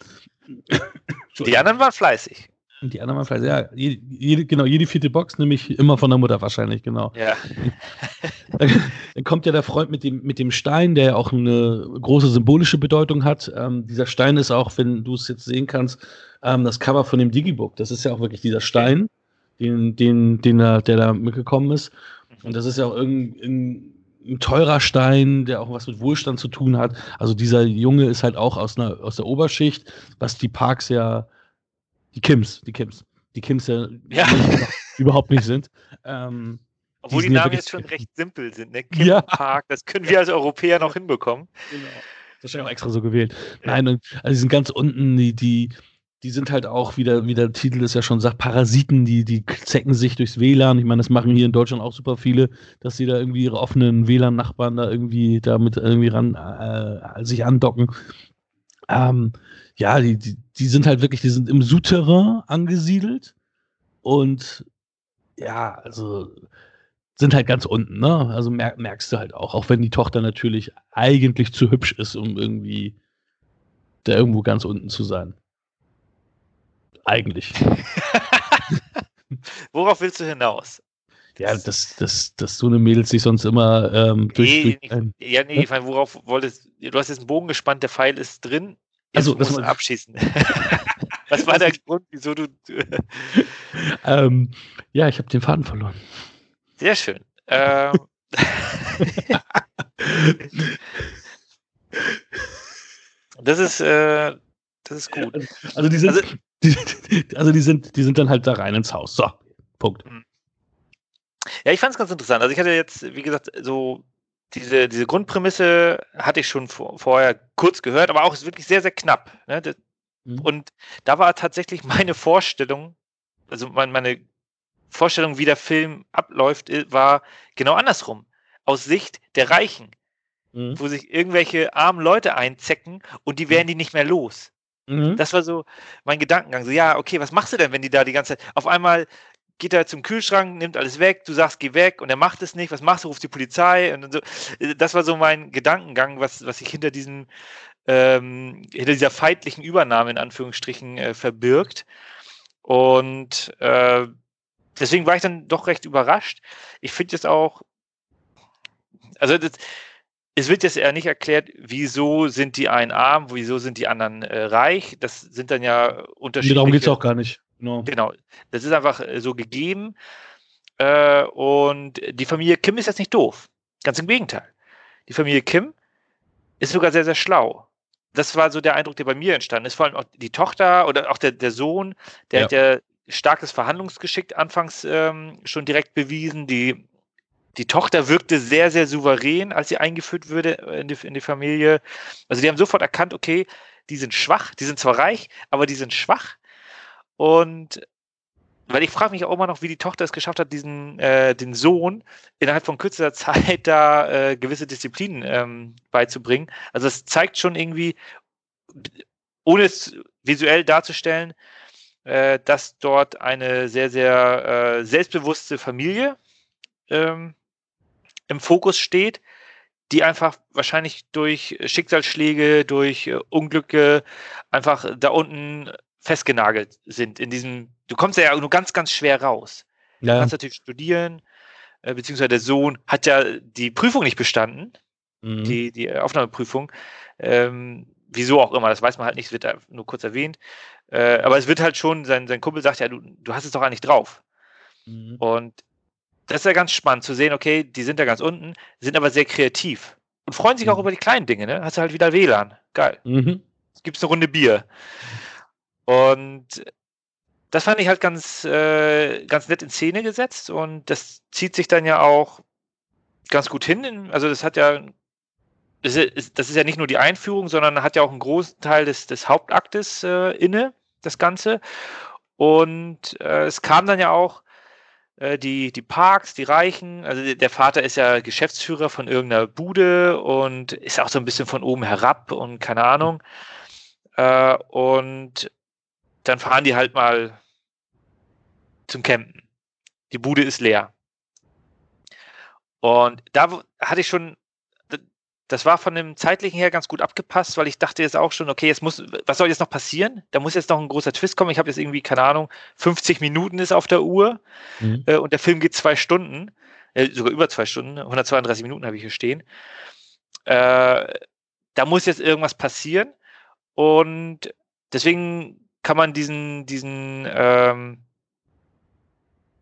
die 1.39 1.57
anderen 1.57 1.79
waren 1.79 1.93
fleißig. 1.93 2.49
Und 2.83 2.95
die 2.95 3.01
anderen 3.01 3.16
waren 3.16 3.26
vielleicht, 3.26 3.45
ja, 3.45 3.68
jede, 3.74 4.01
jede, 4.09 4.47
genau, 4.47 4.64
jede 4.64 4.87
vierte 4.87 5.11
Box 5.11 5.39
nämlich 5.39 5.78
immer 5.78 5.99
von 5.99 6.11
der 6.11 6.18
Mutter 6.18 6.41
wahrscheinlich, 6.41 6.83
genau. 6.83 7.12
Ja. 7.14 7.35
Dann, 8.59 8.68
dann 9.14 9.24
kommt 9.24 9.47
ja 9.47 9.53
der 9.53 9.62
Freund 9.62 9.93
mit 9.93 10.03
dem, 10.03 10.22
mit 10.22 10.41
dem 10.41 10.51
Stein, 10.51 10.97
der 10.97 11.05
ja 11.05 11.14
auch 11.14 11.33
eine 11.33 11.87
große 12.01 12.28
symbolische 12.28 12.78
Bedeutung 12.78 13.22
hat. 13.22 13.51
Ähm, 13.57 13.87
dieser 13.87 14.07
Stein 14.07 14.37
ist 14.37 14.51
auch, 14.51 14.76
wenn 14.76 15.05
du 15.05 15.14
es 15.14 15.28
jetzt 15.28 15.45
sehen 15.45 15.68
kannst, 15.68 16.05
ähm, 16.43 16.64
das 16.64 16.81
Cover 16.81 17.05
von 17.05 17.20
dem 17.20 17.31
Digibook. 17.31 17.76
Das 17.76 17.93
ist 17.93 18.03
ja 18.03 18.12
auch 18.12 18.18
wirklich 18.18 18.41
dieser 18.41 18.61
Stein, 18.61 19.07
den, 19.61 19.95
den, 19.95 20.41
den 20.41 20.59
er, 20.59 20.83
der 20.83 20.97
da 20.97 21.12
mitgekommen 21.12 21.70
ist. 21.70 21.93
Und 22.43 22.57
das 22.57 22.66
ist 22.66 22.78
ja 22.78 22.87
auch 22.87 22.97
irgendein 22.97 23.95
ein 24.26 24.39
teurer 24.39 24.81
Stein, 24.81 25.47
der 25.47 25.62
auch 25.62 25.70
was 25.70 25.87
mit 25.87 26.01
Wohlstand 26.01 26.39
zu 26.39 26.49
tun 26.49 26.76
hat. 26.76 26.95
Also 27.18 27.35
dieser 27.35 27.62
Junge 27.62 28.07
ist 28.07 28.22
halt 28.22 28.37
auch 28.37 28.57
aus, 28.57 28.76
einer, 28.76 29.01
aus 29.03 29.16
der 29.16 29.26
Oberschicht, 29.26 29.91
was 30.18 30.37
die 30.37 30.49
Parks 30.49 30.89
ja, 30.89 31.26
die 32.15 32.21
Kims, 32.21 32.61
die 32.63 32.73
Kims, 32.73 33.05
die 33.35 33.41
Kims 33.41 33.67
ja, 33.67 33.87
Ja. 34.11 34.27
überhaupt 34.99 35.31
nicht 35.31 35.45
sind. 35.45 35.71
Ähm, 36.05 36.59
Obwohl 37.03 37.23
die, 37.23 37.29
ja 37.29 37.35
Namen 37.35 37.45
wirklich- 37.53 37.59
jetzt 37.61 37.71
schon 37.71 37.85
recht 37.85 38.09
simpel 38.15 38.53
sind. 38.53 38.73
Ne? 38.73 38.83
Kim 38.85 39.07
Ja. 39.07 39.23
Park, 39.23 39.65
das 39.69 39.85
können 39.85 40.09
wir 40.09 40.19
als 40.19 40.29
Europäer 40.29 40.79
noch 40.79 40.95
hinbekommen. 40.95 41.49
Genau. 41.71 41.83
Wahrscheinlich 42.43 42.67
auch 42.67 42.73
extra 42.73 42.89
so 42.91 43.03
gewählt. 43.03 43.35
Nein, 43.65 43.87
und, 43.87 44.03
also 44.23 44.29
die 44.31 44.35
sind 44.37 44.49
ganz 44.49 44.71
unten, 44.71 45.17
die, 45.17 45.35
die, 45.35 45.69
die 46.23 46.31
sind 46.31 46.51
halt 46.51 46.67
auch, 46.67 46.97
wie 46.97 47.05
der, 47.05 47.27
wie 47.27 47.35
der 47.35 47.53
Titel 47.53 47.83
es 47.85 47.95
ja 47.95 48.03
schon 48.03 48.21
sagt, 48.21 48.39
Parasiten, 48.39 49.05
die, 49.05 49.25
die 49.25 49.45
zecken 49.47 49.93
sich 49.95 50.17
durchs 50.17 50.39
WLAN. 50.41 50.79
Ich 50.79 50.85
meine, 50.85 51.01
das 51.01 51.11
machen 51.11 51.35
hier 51.37 51.47
in 51.47 51.53
Deutschland 51.53 51.83
auch 51.83 51.93
super 51.93 52.17
viele, 52.17 52.51
dass 52.81 52.97
sie 52.97 53.07
da 53.07 53.19
irgendwie 53.19 53.45
ihre 53.45 53.59
offenen 53.59 54.07
WLAN-Nachbarn 54.09 54.77
da 54.77 54.91
irgendwie 54.91 55.41
damit 55.41 55.77
irgendwie 55.77 56.09
ran 56.09 56.35
äh, 56.35 57.25
sich 57.25 57.45
andocken. 57.45 57.91
Ähm, 58.91 59.32
ja, 59.76 60.01
die, 60.01 60.18
die, 60.18 60.36
die 60.59 60.66
sind 60.66 60.86
halt 60.86 61.01
wirklich, 61.01 61.20
die 61.20 61.30
sind 61.30 61.49
im 61.49 61.62
Souterrain 61.62 62.43
angesiedelt 62.47 63.34
und 64.03 64.64
ja, 65.38 65.74
also 65.76 66.34
sind 67.14 67.34
halt 67.34 67.47
ganz 67.47 67.66
unten, 67.66 68.01
ne? 68.01 68.28
Also 68.28 68.51
mer 68.51 68.74
merkst 68.76 69.12
du 69.12 69.18
halt 69.18 69.34
auch, 69.34 69.55
auch 69.55 69.68
wenn 69.68 69.82
die 69.82 69.91
Tochter 69.91 70.22
natürlich 70.22 70.72
eigentlich 70.91 71.53
zu 71.53 71.70
hübsch 71.70 71.93
ist, 71.93 72.16
um 72.16 72.36
irgendwie 72.36 72.97
da 74.05 74.14
irgendwo 74.14 74.43
ganz 74.43 74.64
unten 74.64 74.88
zu 74.88 75.05
sein. 75.05 75.34
Eigentlich. 77.05 77.53
Worauf 79.72 80.01
willst 80.01 80.20
du 80.20 80.24
hinaus? 80.24 80.82
Ja, 81.39 81.57
dass, 81.57 81.97
dass, 81.97 82.35
dass 82.37 82.59
so 82.59 82.66
eine 82.66 82.78
Mädels 82.78 83.11
sich 83.11 83.22
sonst 83.22 83.45
immer 83.45 83.93
ähm, 83.93 84.28
durch, 84.35 84.64
Nee, 84.64 84.78
durch 84.81 84.93
ein, 84.93 85.14
Ja, 85.18 85.45
nee, 85.45 85.62
ich 85.62 85.70
meine, 85.70 85.87
worauf 85.87 86.18
wolltest 86.24 86.68
du? 86.81 86.99
hast 86.99 87.09
jetzt 87.09 87.18
einen 87.18 87.26
Bogen 87.26 87.49
gespannt, 87.49 87.83
der 87.83 87.91
Pfeil 87.91 88.18
ist 88.18 88.45
drin. 88.45 88.76
Jetzt 89.12 89.28
Also, 89.28 89.35
musst 89.37 89.51
das 89.51 89.57
du 89.57 89.62
war- 89.62 89.68
abschießen. 89.68 90.14
Was 91.31 91.47
war 91.47 91.59
der 91.59 91.72
Grund, 91.72 92.05
wieso 92.11 92.35
du. 92.35 92.47
ähm, 94.05 94.51
ja, 94.93 95.09
ich 95.09 95.18
habe 95.18 95.28
den 95.28 95.41
Faden 95.41 95.64
verloren. 95.64 95.95
Sehr 96.76 96.97
schön. 96.97 97.20
Ähm, 97.47 97.93
das 103.43 103.59
ist, 103.59 103.81
äh, 103.81 104.37
das 104.85 104.99
ist 104.99 105.11
gut. 105.12 105.35
Also 105.74 105.89
die 105.89 105.97
sind, 105.99 106.11
Also- 106.11 106.22
die, 106.62 106.76
also 107.37 107.53
die 107.53 107.61
sind, 107.61 107.97
die 107.97 108.03
sind 108.03 108.18
dann 108.18 108.28
halt 108.28 108.47
da 108.47 108.53
rein 108.53 108.74
ins 108.74 108.93
Haus. 108.93 109.16
So, 109.16 109.31
Punkt. 109.78 110.05
Ja, 111.65 111.73
ich 111.73 111.81
fand 111.81 111.93
es 111.93 111.99
ganz 111.99 112.11
interessant. 112.11 112.43
Also 112.43 112.53
ich 112.53 112.59
hatte 112.59 112.71
jetzt, 112.71 113.03
wie 113.15 113.23
gesagt, 113.23 113.51
so 113.63 114.05
diese, 114.55 114.89
diese 114.89 115.07
Grundprämisse 115.07 116.05
hatte 116.17 116.41
ich 116.41 116.49
schon 116.49 116.69
vor, 116.69 116.99
vorher 116.99 117.41
kurz 117.57 117.83
gehört, 117.83 118.11
aber 118.11 118.25
auch 118.25 118.33
ist 118.33 118.45
wirklich 118.45 118.67
sehr, 118.67 118.83
sehr 118.83 118.91
knapp. 118.91 119.37
Ne? 119.47 119.63
Das, 119.63 119.77
Mhm. 120.25 120.41
und 120.41 120.71
da 121.05 121.19
war 121.19 121.35
tatsächlich 121.35 121.83
meine 121.85 122.13
Vorstellung, 122.15 122.95
also 123.49 123.69
mein, 123.71 123.91
meine 123.91 124.21
Vorstellung, 124.91 125.39
wie 125.39 125.47
der 125.47 125.57
Film 125.57 126.05
abläuft, 126.13 126.71
war 126.93 127.23
genau 127.55 127.75
andersrum. 127.75 128.27
Aus 128.67 128.85
Sicht 128.85 129.21
der 129.35 129.51
Reichen, 129.51 129.91
Mhm. 130.53 130.79
wo 130.79 130.89
sich 130.89 131.11
irgendwelche 131.11 131.75
armen 131.75 132.01
Leute 132.01 132.35
einzecken 132.35 133.03
und 133.25 133.39
die 133.39 133.49
werden 133.49 133.69
die 133.69 133.75
nicht 133.75 133.95
mehr 133.95 134.05
los. 134.05 134.53
Mhm. 134.87 135.17
Das 135.17 135.33
war 135.33 135.43
so 135.43 135.65
mein 136.05 136.19
Gedankengang. 136.19 136.65
So, 136.65 136.71
ja, 136.71 136.99
okay, 136.99 137.21
was 137.21 137.33
machst 137.33 137.53
du 137.53 137.57
denn, 137.57 137.73
wenn 137.73 137.83
die 137.83 137.91
da 137.91 138.05
die 138.05 138.13
ganze 138.13 138.37
Zeit. 138.37 138.53
Auf 138.55 138.67
einmal 138.67 139.07
geht 139.61 139.73
er 139.73 139.87
zum 139.87 140.03
Kühlschrank, 140.03 140.57
nimmt 140.59 140.77
alles 140.77 140.99
weg, 140.99 141.25
du 141.25 141.33
sagst, 141.33 141.61
geh 141.61 141.75
weg 141.75 142.03
und 142.03 142.11
er 142.11 142.17
macht 142.17 142.43
es 142.43 142.57
nicht. 142.57 142.73
Was 142.73 142.83
machst 142.83 143.05
du? 143.05 143.09
Rufst 143.09 143.23
die 143.23 143.29
Polizei 143.29 143.95
und 143.95 144.13
so. 144.13 144.21
Das 144.77 144.95
war 144.95 145.05
so 145.05 145.17
mein 145.17 145.53
Gedankengang, 145.53 146.19
was, 146.19 146.45
was 146.45 146.59
sich 146.59 146.69
hinter 146.69 146.91
diesem, 146.91 147.27
ähm, 147.87 148.63
hinter 148.73 148.93
dieser 148.93 149.11
feindlichen 149.11 149.63
Übernahme 149.63 150.11
in 150.11 150.19
Anführungsstrichen 150.19 150.99
äh, 150.99 151.15
verbirgt. 151.15 151.87
Und 152.63 153.53
äh, 153.61 154.07
deswegen 154.79 155.07
war 155.07 155.17
ich 155.17 155.23
dann 155.23 155.47
doch 155.47 155.67
recht 155.67 155.85
überrascht. 155.85 156.41
Ich 156.81 156.93
finde 156.93 157.13
jetzt 157.13 157.27
auch, 157.27 157.63
also 159.19 159.39
das, 159.39 159.53
es 160.35 160.49
wird 160.49 160.63
jetzt 160.63 160.77
eher 160.77 160.93
nicht 160.93 161.07
erklärt, 161.07 161.51
wieso 161.59 162.29
sind 162.29 162.57
die 162.57 162.69
einen 162.69 162.93
arm, 162.93 163.27
wieso 163.31 163.59
sind 163.59 163.79
die 163.79 163.89
anderen 163.89 164.23
äh, 164.23 164.45
reich. 164.45 164.97
Das 165.01 165.21
sind 165.21 165.51
dann 165.51 165.63
ja 165.63 165.93
Nee, 165.93 166.05
unterschiedliche. 166.17 166.55
darum 166.55 166.73
geht 166.73 166.83
es 166.83 166.89
auch 166.89 167.01
gar 167.01 167.15
nicht. 167.15 167.41
Genau. 167.61 167.83
Genau. 167.85 168.13
Das 168.51 168.65
ist 168.65 168.73
einfach 168.73 169.01
äh, 169.01 169.21
so 169.21 169.35
gegeben. 169.35 169.95
Äh, 170.79 171.25
und 171.25 172.01
die 172.11 172.25
Familie 172.25 172.57
Kim 172.57 172.79
ist 172.79 172.87
jetzt 172.87 172.99
nicht 172.99 173.15
doof. 173.15 173.49
Ganz 173.85 173.99
im 173.99 174.07
Gegenteil. 174.07 174.49
Die 175.09 175.13
Familie 175.13 175.43
Kim 175.43 175.75
ist 176.59 176.73
sogar 176.73 176.91
sehr, 176.93 177.05
sehr 177.05 177.15
schlau. 177.15 177.67
Das 178.13 178.35
war 178.35 178.51
so 178.51 178.61
der 178.61 178.75
Eindruck, 178.77 178.97
der 178.97 179.05
bei 179.05 179.15
mir 179.15 179.35
entstanden 179.35 179.67
ist. 179.67 179.75
Vor 179.75 179.87
allem 179.87 179.97
auch 179.97 180.05
die 180.17 180.31
Tochter 180.31 180.89
oder 180.89 181.11
auch 181.11 181.19
der, 181.19 181.33
der 181.33 181.51
Sohn, 181.51 181.95
der 182.31 182.41
Ja. 182.41 182.45
hat 182.45 182.53
ja 182.53 182.79
starkes 183.09 183.51
Verhandlungsgeschick 183.53 184.37
anfangs 184.37 184.85
ähm, 184.85 185.39
schon 185.45 185.65
direkt 185.65 185.95
bewiesen. 185.95 186.47
Die, 186.47 186.87
die 187.57 187.67
Tochter 187.67 188.09
wirkte 188.09 188.39
sehr, 188.39 188.71
sehr 188.71 188.87
souverän, 188.87 189.53
als 189.53 189.69
sie 189.69 189.79
eingeführt 189.79 190.29
wurde 190.31 190.53
in 190.81 190.89
die, 190.89 190.97
in 191.03 191.15
die 191.15 191.21
Familie. 191.21 191.81
Also 192.29 192.43
die 192.43 192.49
haben 192.49 192.57
sofort 192.57 192.83
erkannt, 192.83 193.15
okay, 193.15 193.47
die 193.91 193.97
sind 193.97 194.15
schwach, 194.15 194.55
die 194.55 194.65
sind 194.65 194.79
zwar 194.79 194.99
reich, 194.99 195.29
aber 195.51 195.67
die 195.67 195.75
sind 195.75 195.93
schwach. 195.93 196.37
Und 197.21 197.87
weil 198.66 198.83
ich 198.83 198.89
frage 198.89 199.11
mich 199.11 199.27
auch 199.27 199.35
immer 199.35 199.47
noch, 199.47 199.61
wie 199.61 199.68
die 199.68 199.77
Tochter 199.77 200.07
es 200.07 200.12
geschafft 200.12 200.41
hat, 200.41 200.55
diesen 200.55 200.99
äh, 201.01 201.35
den 201.35 201.53
Sohn 201.53 202.03
innerhalb 202.39 202.64
von 202.64 202.79
kürzester 202.79 203.12
Zeit 203.53 203.66
da 203.66 204.31
äh, 204.31 204.37
gewisse 204.39 204.66
Disziplinen 204.66 205.23
ähm, 205.27 205.77
beizubringen. 205.91 206.51
Also 206.73 206.87
es 206.87 207.05
zeigt 207.05 207.37
schon 207.37 207.57
irgendwie, 207.57 207.95
ohne 209.45 209.64
es 209.64 209.95
visuell 210.23 210.64
darzustellen, 210.64 211.35
äh, 212.05 212.39
dass 212.43 212.79
dort 212.79 213.21
eine 213.21 213.68
sehr, 213.68 213.91
sehr 213.91 214.79
äh, 214.79 214.85
selbstbewusste 214.87 215.59
Familie 215.59 216.16
ähm, 216.89 217.35
im 218.29 218.41
Fokus 218.41 218.79
steht, 218.79 219.21
die 219.93 220.05
einfach 220.05 220.39
wahrscheinlich 220.53 221.05
durch 221.12 221.59
Schicksalsschläge, 221.66 222.64
durch 222.64 223.09
äh, 223.09 223.18
Unglücke 223.29 224.05
einfach 224.51 224.97
da 224.97 225.11
unten 225.11 225.71
festgenagelt 226.01 226.79
sind. 226.87 227.21
In 227.21 227.31
diesem, 227.31 227.69
du 227.87 227.97
kommst 227.97 228.19
ja 228.19 228.35
nur 228.35 228.51
ganz, 228.51 228.73
ganz 228.73 228.91
schwer 228.91 229.23
raus. 229.23 229.67
Du 230.01 230.07
Ja. 230.09 230.19
kannst 230.19 230.33
natürlich 230.33 230.57
studieren, 230.57 231.23
äh, 231.83 231.95
beziehungsweise 231.95 232.29
der 232.29 232.41
Sohn 232.41 232.79
hat 232.87 233.07
ja 233.07 233.23
die 233.25 233.71
Prüfung 233.71 234.03
nicht 234.05 234.17
bestanden, 234.17 234.73
Mhm. 235.23 235.45
die, 235.45 235.73
die 235.73 235.93
Aufnahmeprüfung. 235.93 236.73
Ähm, 237.19 237.87
wieso 238.09 238.41
auch 238.41 238.53
immer, 238.53 238.71
das 238.71 238.81
weiß 238.81 238.97
man 238.99 239.07
halt 239.07 239.17
nicht, 239.17 239.27
es 239.27 239.33
wird 239.33 239.45
da 239.45 239.59
nur 239.69 239.85
kurz 239.87 240.03
erwähnt. 240.05 240.39
Äh, 240.91 241.19
aber 241.21 241.37
es 241.39 241.47
wird 241.47 241.61
halt 241.61 241.77
schon, 241.77 242.05
sein, 242.07 242.27
sein 242.27 242.41
Kumpel 242.41 242.63
sagt 242.63 242.81
ja, 242.81 242.89
du, 242.89 243.01
du 243.01 243.35
hast 243.35 243.45
es 243.45 243.51
doch 243.53 243.61
eigentlich 243.63 243.83
drauf. 243.83 244.23
Mhm. 244.87 245.17
Und 245.19 245.65
das 246.27 246.39
ist 246.39 246.45
ja 246.47 246.53
ganz 246.53 246.73
spannend 246.73 247.05
zu 247.05 247.15
sehen, 247.15 247.33
okay, 247.35 247.63
die 247.65 247.83
sind 247.83 248.01
da 248.01 248.05
ganz 248.07 248.21
unten, 248.21 248.55
sind 248.81 248.97
aber 248.97 249.11
sehr 249.11 249.25
kreativ 249.27 249.97
und 250.25 250.33
freuen 250.33 250.57
sich 250.57 250.69
auch 250.71 250.77
Mhm. 250.77 250.81
über 250.81 250.91
die 250.93 250.97
kleinen 250.97 251.27
Dinge, 251.27 251.47
ne? 251.47 251.61
Hast 251.63 251.77
du 251.77 251.83
halt 251.83 251.93
wieder 251.93 252.13
WLAN. 252.13 252.57
Geil. 252.73 252.99
Mhm. 253.05 253.43
Es 253.75 254.03
eine 254.03 254.09
Runde 254.09 254.29
Bier. 254.29 254.65
Und 255.91 256.64
das 257.51 257.64
fand 257.64 257.80
ich 257.80 257.88
halt 257.88 258.01
ganz, 258.01 258.45
äh, 258.45 259.26
ganz 259.26 259.49
nett 259.49 259.62
in 259.62 259.70
Szene 259.70 260.03
gesetzt 260.05 260.51
und 260.51 260.88
das 260.88 261.22
zieht 261.32 261.57
sich 261.57 261.66
dann 261.66 261.84
ja 261.84 262.01
auch 262.01 262.41
ganz 263.28 263.49
gut 263.49 263.64
hin. 263.64 263.82
In, 263.84 264.11
also 264.12 264.28
das 264.28 264.45
hat 264.45 264.57
ja, 264.57 264.82
das 265.82 265.97
ist, 265.97 266.38
das 266.38 266.49
ist 266.49 266.57
ja 266.57 266.62
nicht 266.64 266.78
nur 266.78 266.86
die 266.86 266.99
Einführung, 266.99 267.49
sondern 267.49 267.82
hat 267.82 267.97
ja 267.97 268.03
auch 268.03 268.11
einen 268.11 268.20
großen 268.20 268.61
Teil 268.61 268.84
des, 268.84 269.09
des 269.09 269.28
Hauptaktes 269.28 270.05
äh, 270.05 270.30
inne, 270.36 270.74
das 271.03 271.18
Ganze. 271.18 271.61
Und 272.36 273.20
äh, 273.20 273.47
es 273.47 273.62
kam 273.62 273.86
dann 273.86 273.99
ja 273.99 274.11
auch 274.12 274.45
äh, 275.16 275.38
die, 275.38 275.72
die 275.72 275.82
Parks, 275.82 276.34
die 276.34 276.45
Reichen, 276.45 277.05
also 277.05 277.22
der- 277.24 277.34
der 277.36 277.51
Vater 277.51 277.82
ist 277.82 277.97
ja 277.97 278.20
Geschäftsführer 278.20 278.91
von 278.91 279.09
irgendeiner 279.09 279.47
Bude 279.49 280.20
und 280.22 280.72
ist 280.72 281.01
auch 281.01 281.09
so 281.09 281.18
ein 281.18 281.24
bisschen 281.24 281.47
von 281.47 281.64
oben 281.64 281.82
herab 281.82 282.32
und 282.32 282.61
keine 282.61 282.84
Ahnung. 282.84 283.22
Äh, 284.16 284.57
und 284.68 285.51
dann 286.25 286.39
fahren 286.39 286.64
die 286.64 286.75
halt 286.75 286.95
mal 286.95 287.41
zum 288.87 289.03
Campen. 289.03 289.49
Die 290.12 290.18
Bude 290.18 290.43
ist 290.43 290.61
leer. 290.61 290.93
Und 292.81 293.23
da 293.33 293.62
hatte 293.79 294.01
ich 294.01 294.09
schon, 294.09 294.37
da, 294.89 294.99
das 295.49 295.66
war 295.66 295.79
von 295.79 295.95
dem 295.95 296.16
zeitlichen 296.16 296.59
her 296.59 296.71
ganz 296.71 296.89
gut 296.89 297.03
abgepasst, 297.03 297.57
weil 297.57 297.68
ich 297.68 297.79
dachte 297.79 298.03
jetzt 298.03 298.16
auch 298.16 298.33
schon, 298.33 298.51
okay, 298.51 298.66
jetzt 298.66 298.83
muss, 298.83 299.03
was 299.27 299.39
soll 299.39 299.49
jetzt 299.49 299.61
noch 299.61 299.71
passieren? 299.71 300.23
Da 300.31 300.41
muss 300.41 300.55
jetzt 300.55 300.71
noch 300.71 300.81
ein 300.81 300.89
großer 300.89 301.12
Twist 301.12 301.37
kommen. 301.37 301.51
Ich 301.51 301.59
habe 301.59 301.68
jetzt 301.68 301.79
irgendwie, 301.79 302.03
keine 302.03 302.23
Ahnung, 302.23 302.51
50 302.77 303.21
Minuten 303.21 303.59
ist 303.59 303.73
auf 303.73 303.87
der 303.87 304.03
Uhr 304.03 304.41
mhm. 304.81 305.05
äh, 305.07 305.16
und 305.16 305.33
der 305.33 305.39
Film 305.39 305.61
geht 305.61 305.75
zwei 305.75 305.95
Stunden, 305.95 306.51
äh, 306.95 307.11
sogar 307.11 307.33
über 307.33 307.49
zwei 307.49 307.66
Stunden, 307.66 307.99
132 307.99 308.62
Minuten 308.62 308.87
habe 308.87 308.97
ich 308.97 309.03
hier 309.03 309.11
stehen. 309.11 309.43
Äh, 310.45 311.07
da 311.75 311.87
muss 311.87 312.07
jetzt 312.07 312.21
irgendwas 312.21 312.55
passieren 312.55 313.12
und 313.75 314.53
deswegen 314.93 315.70
kann 315.83 315.97
man 315.97 316.12
diesen, 316.12 316.66
diesen, 316.66 317.26
ähm, 317.31 317.99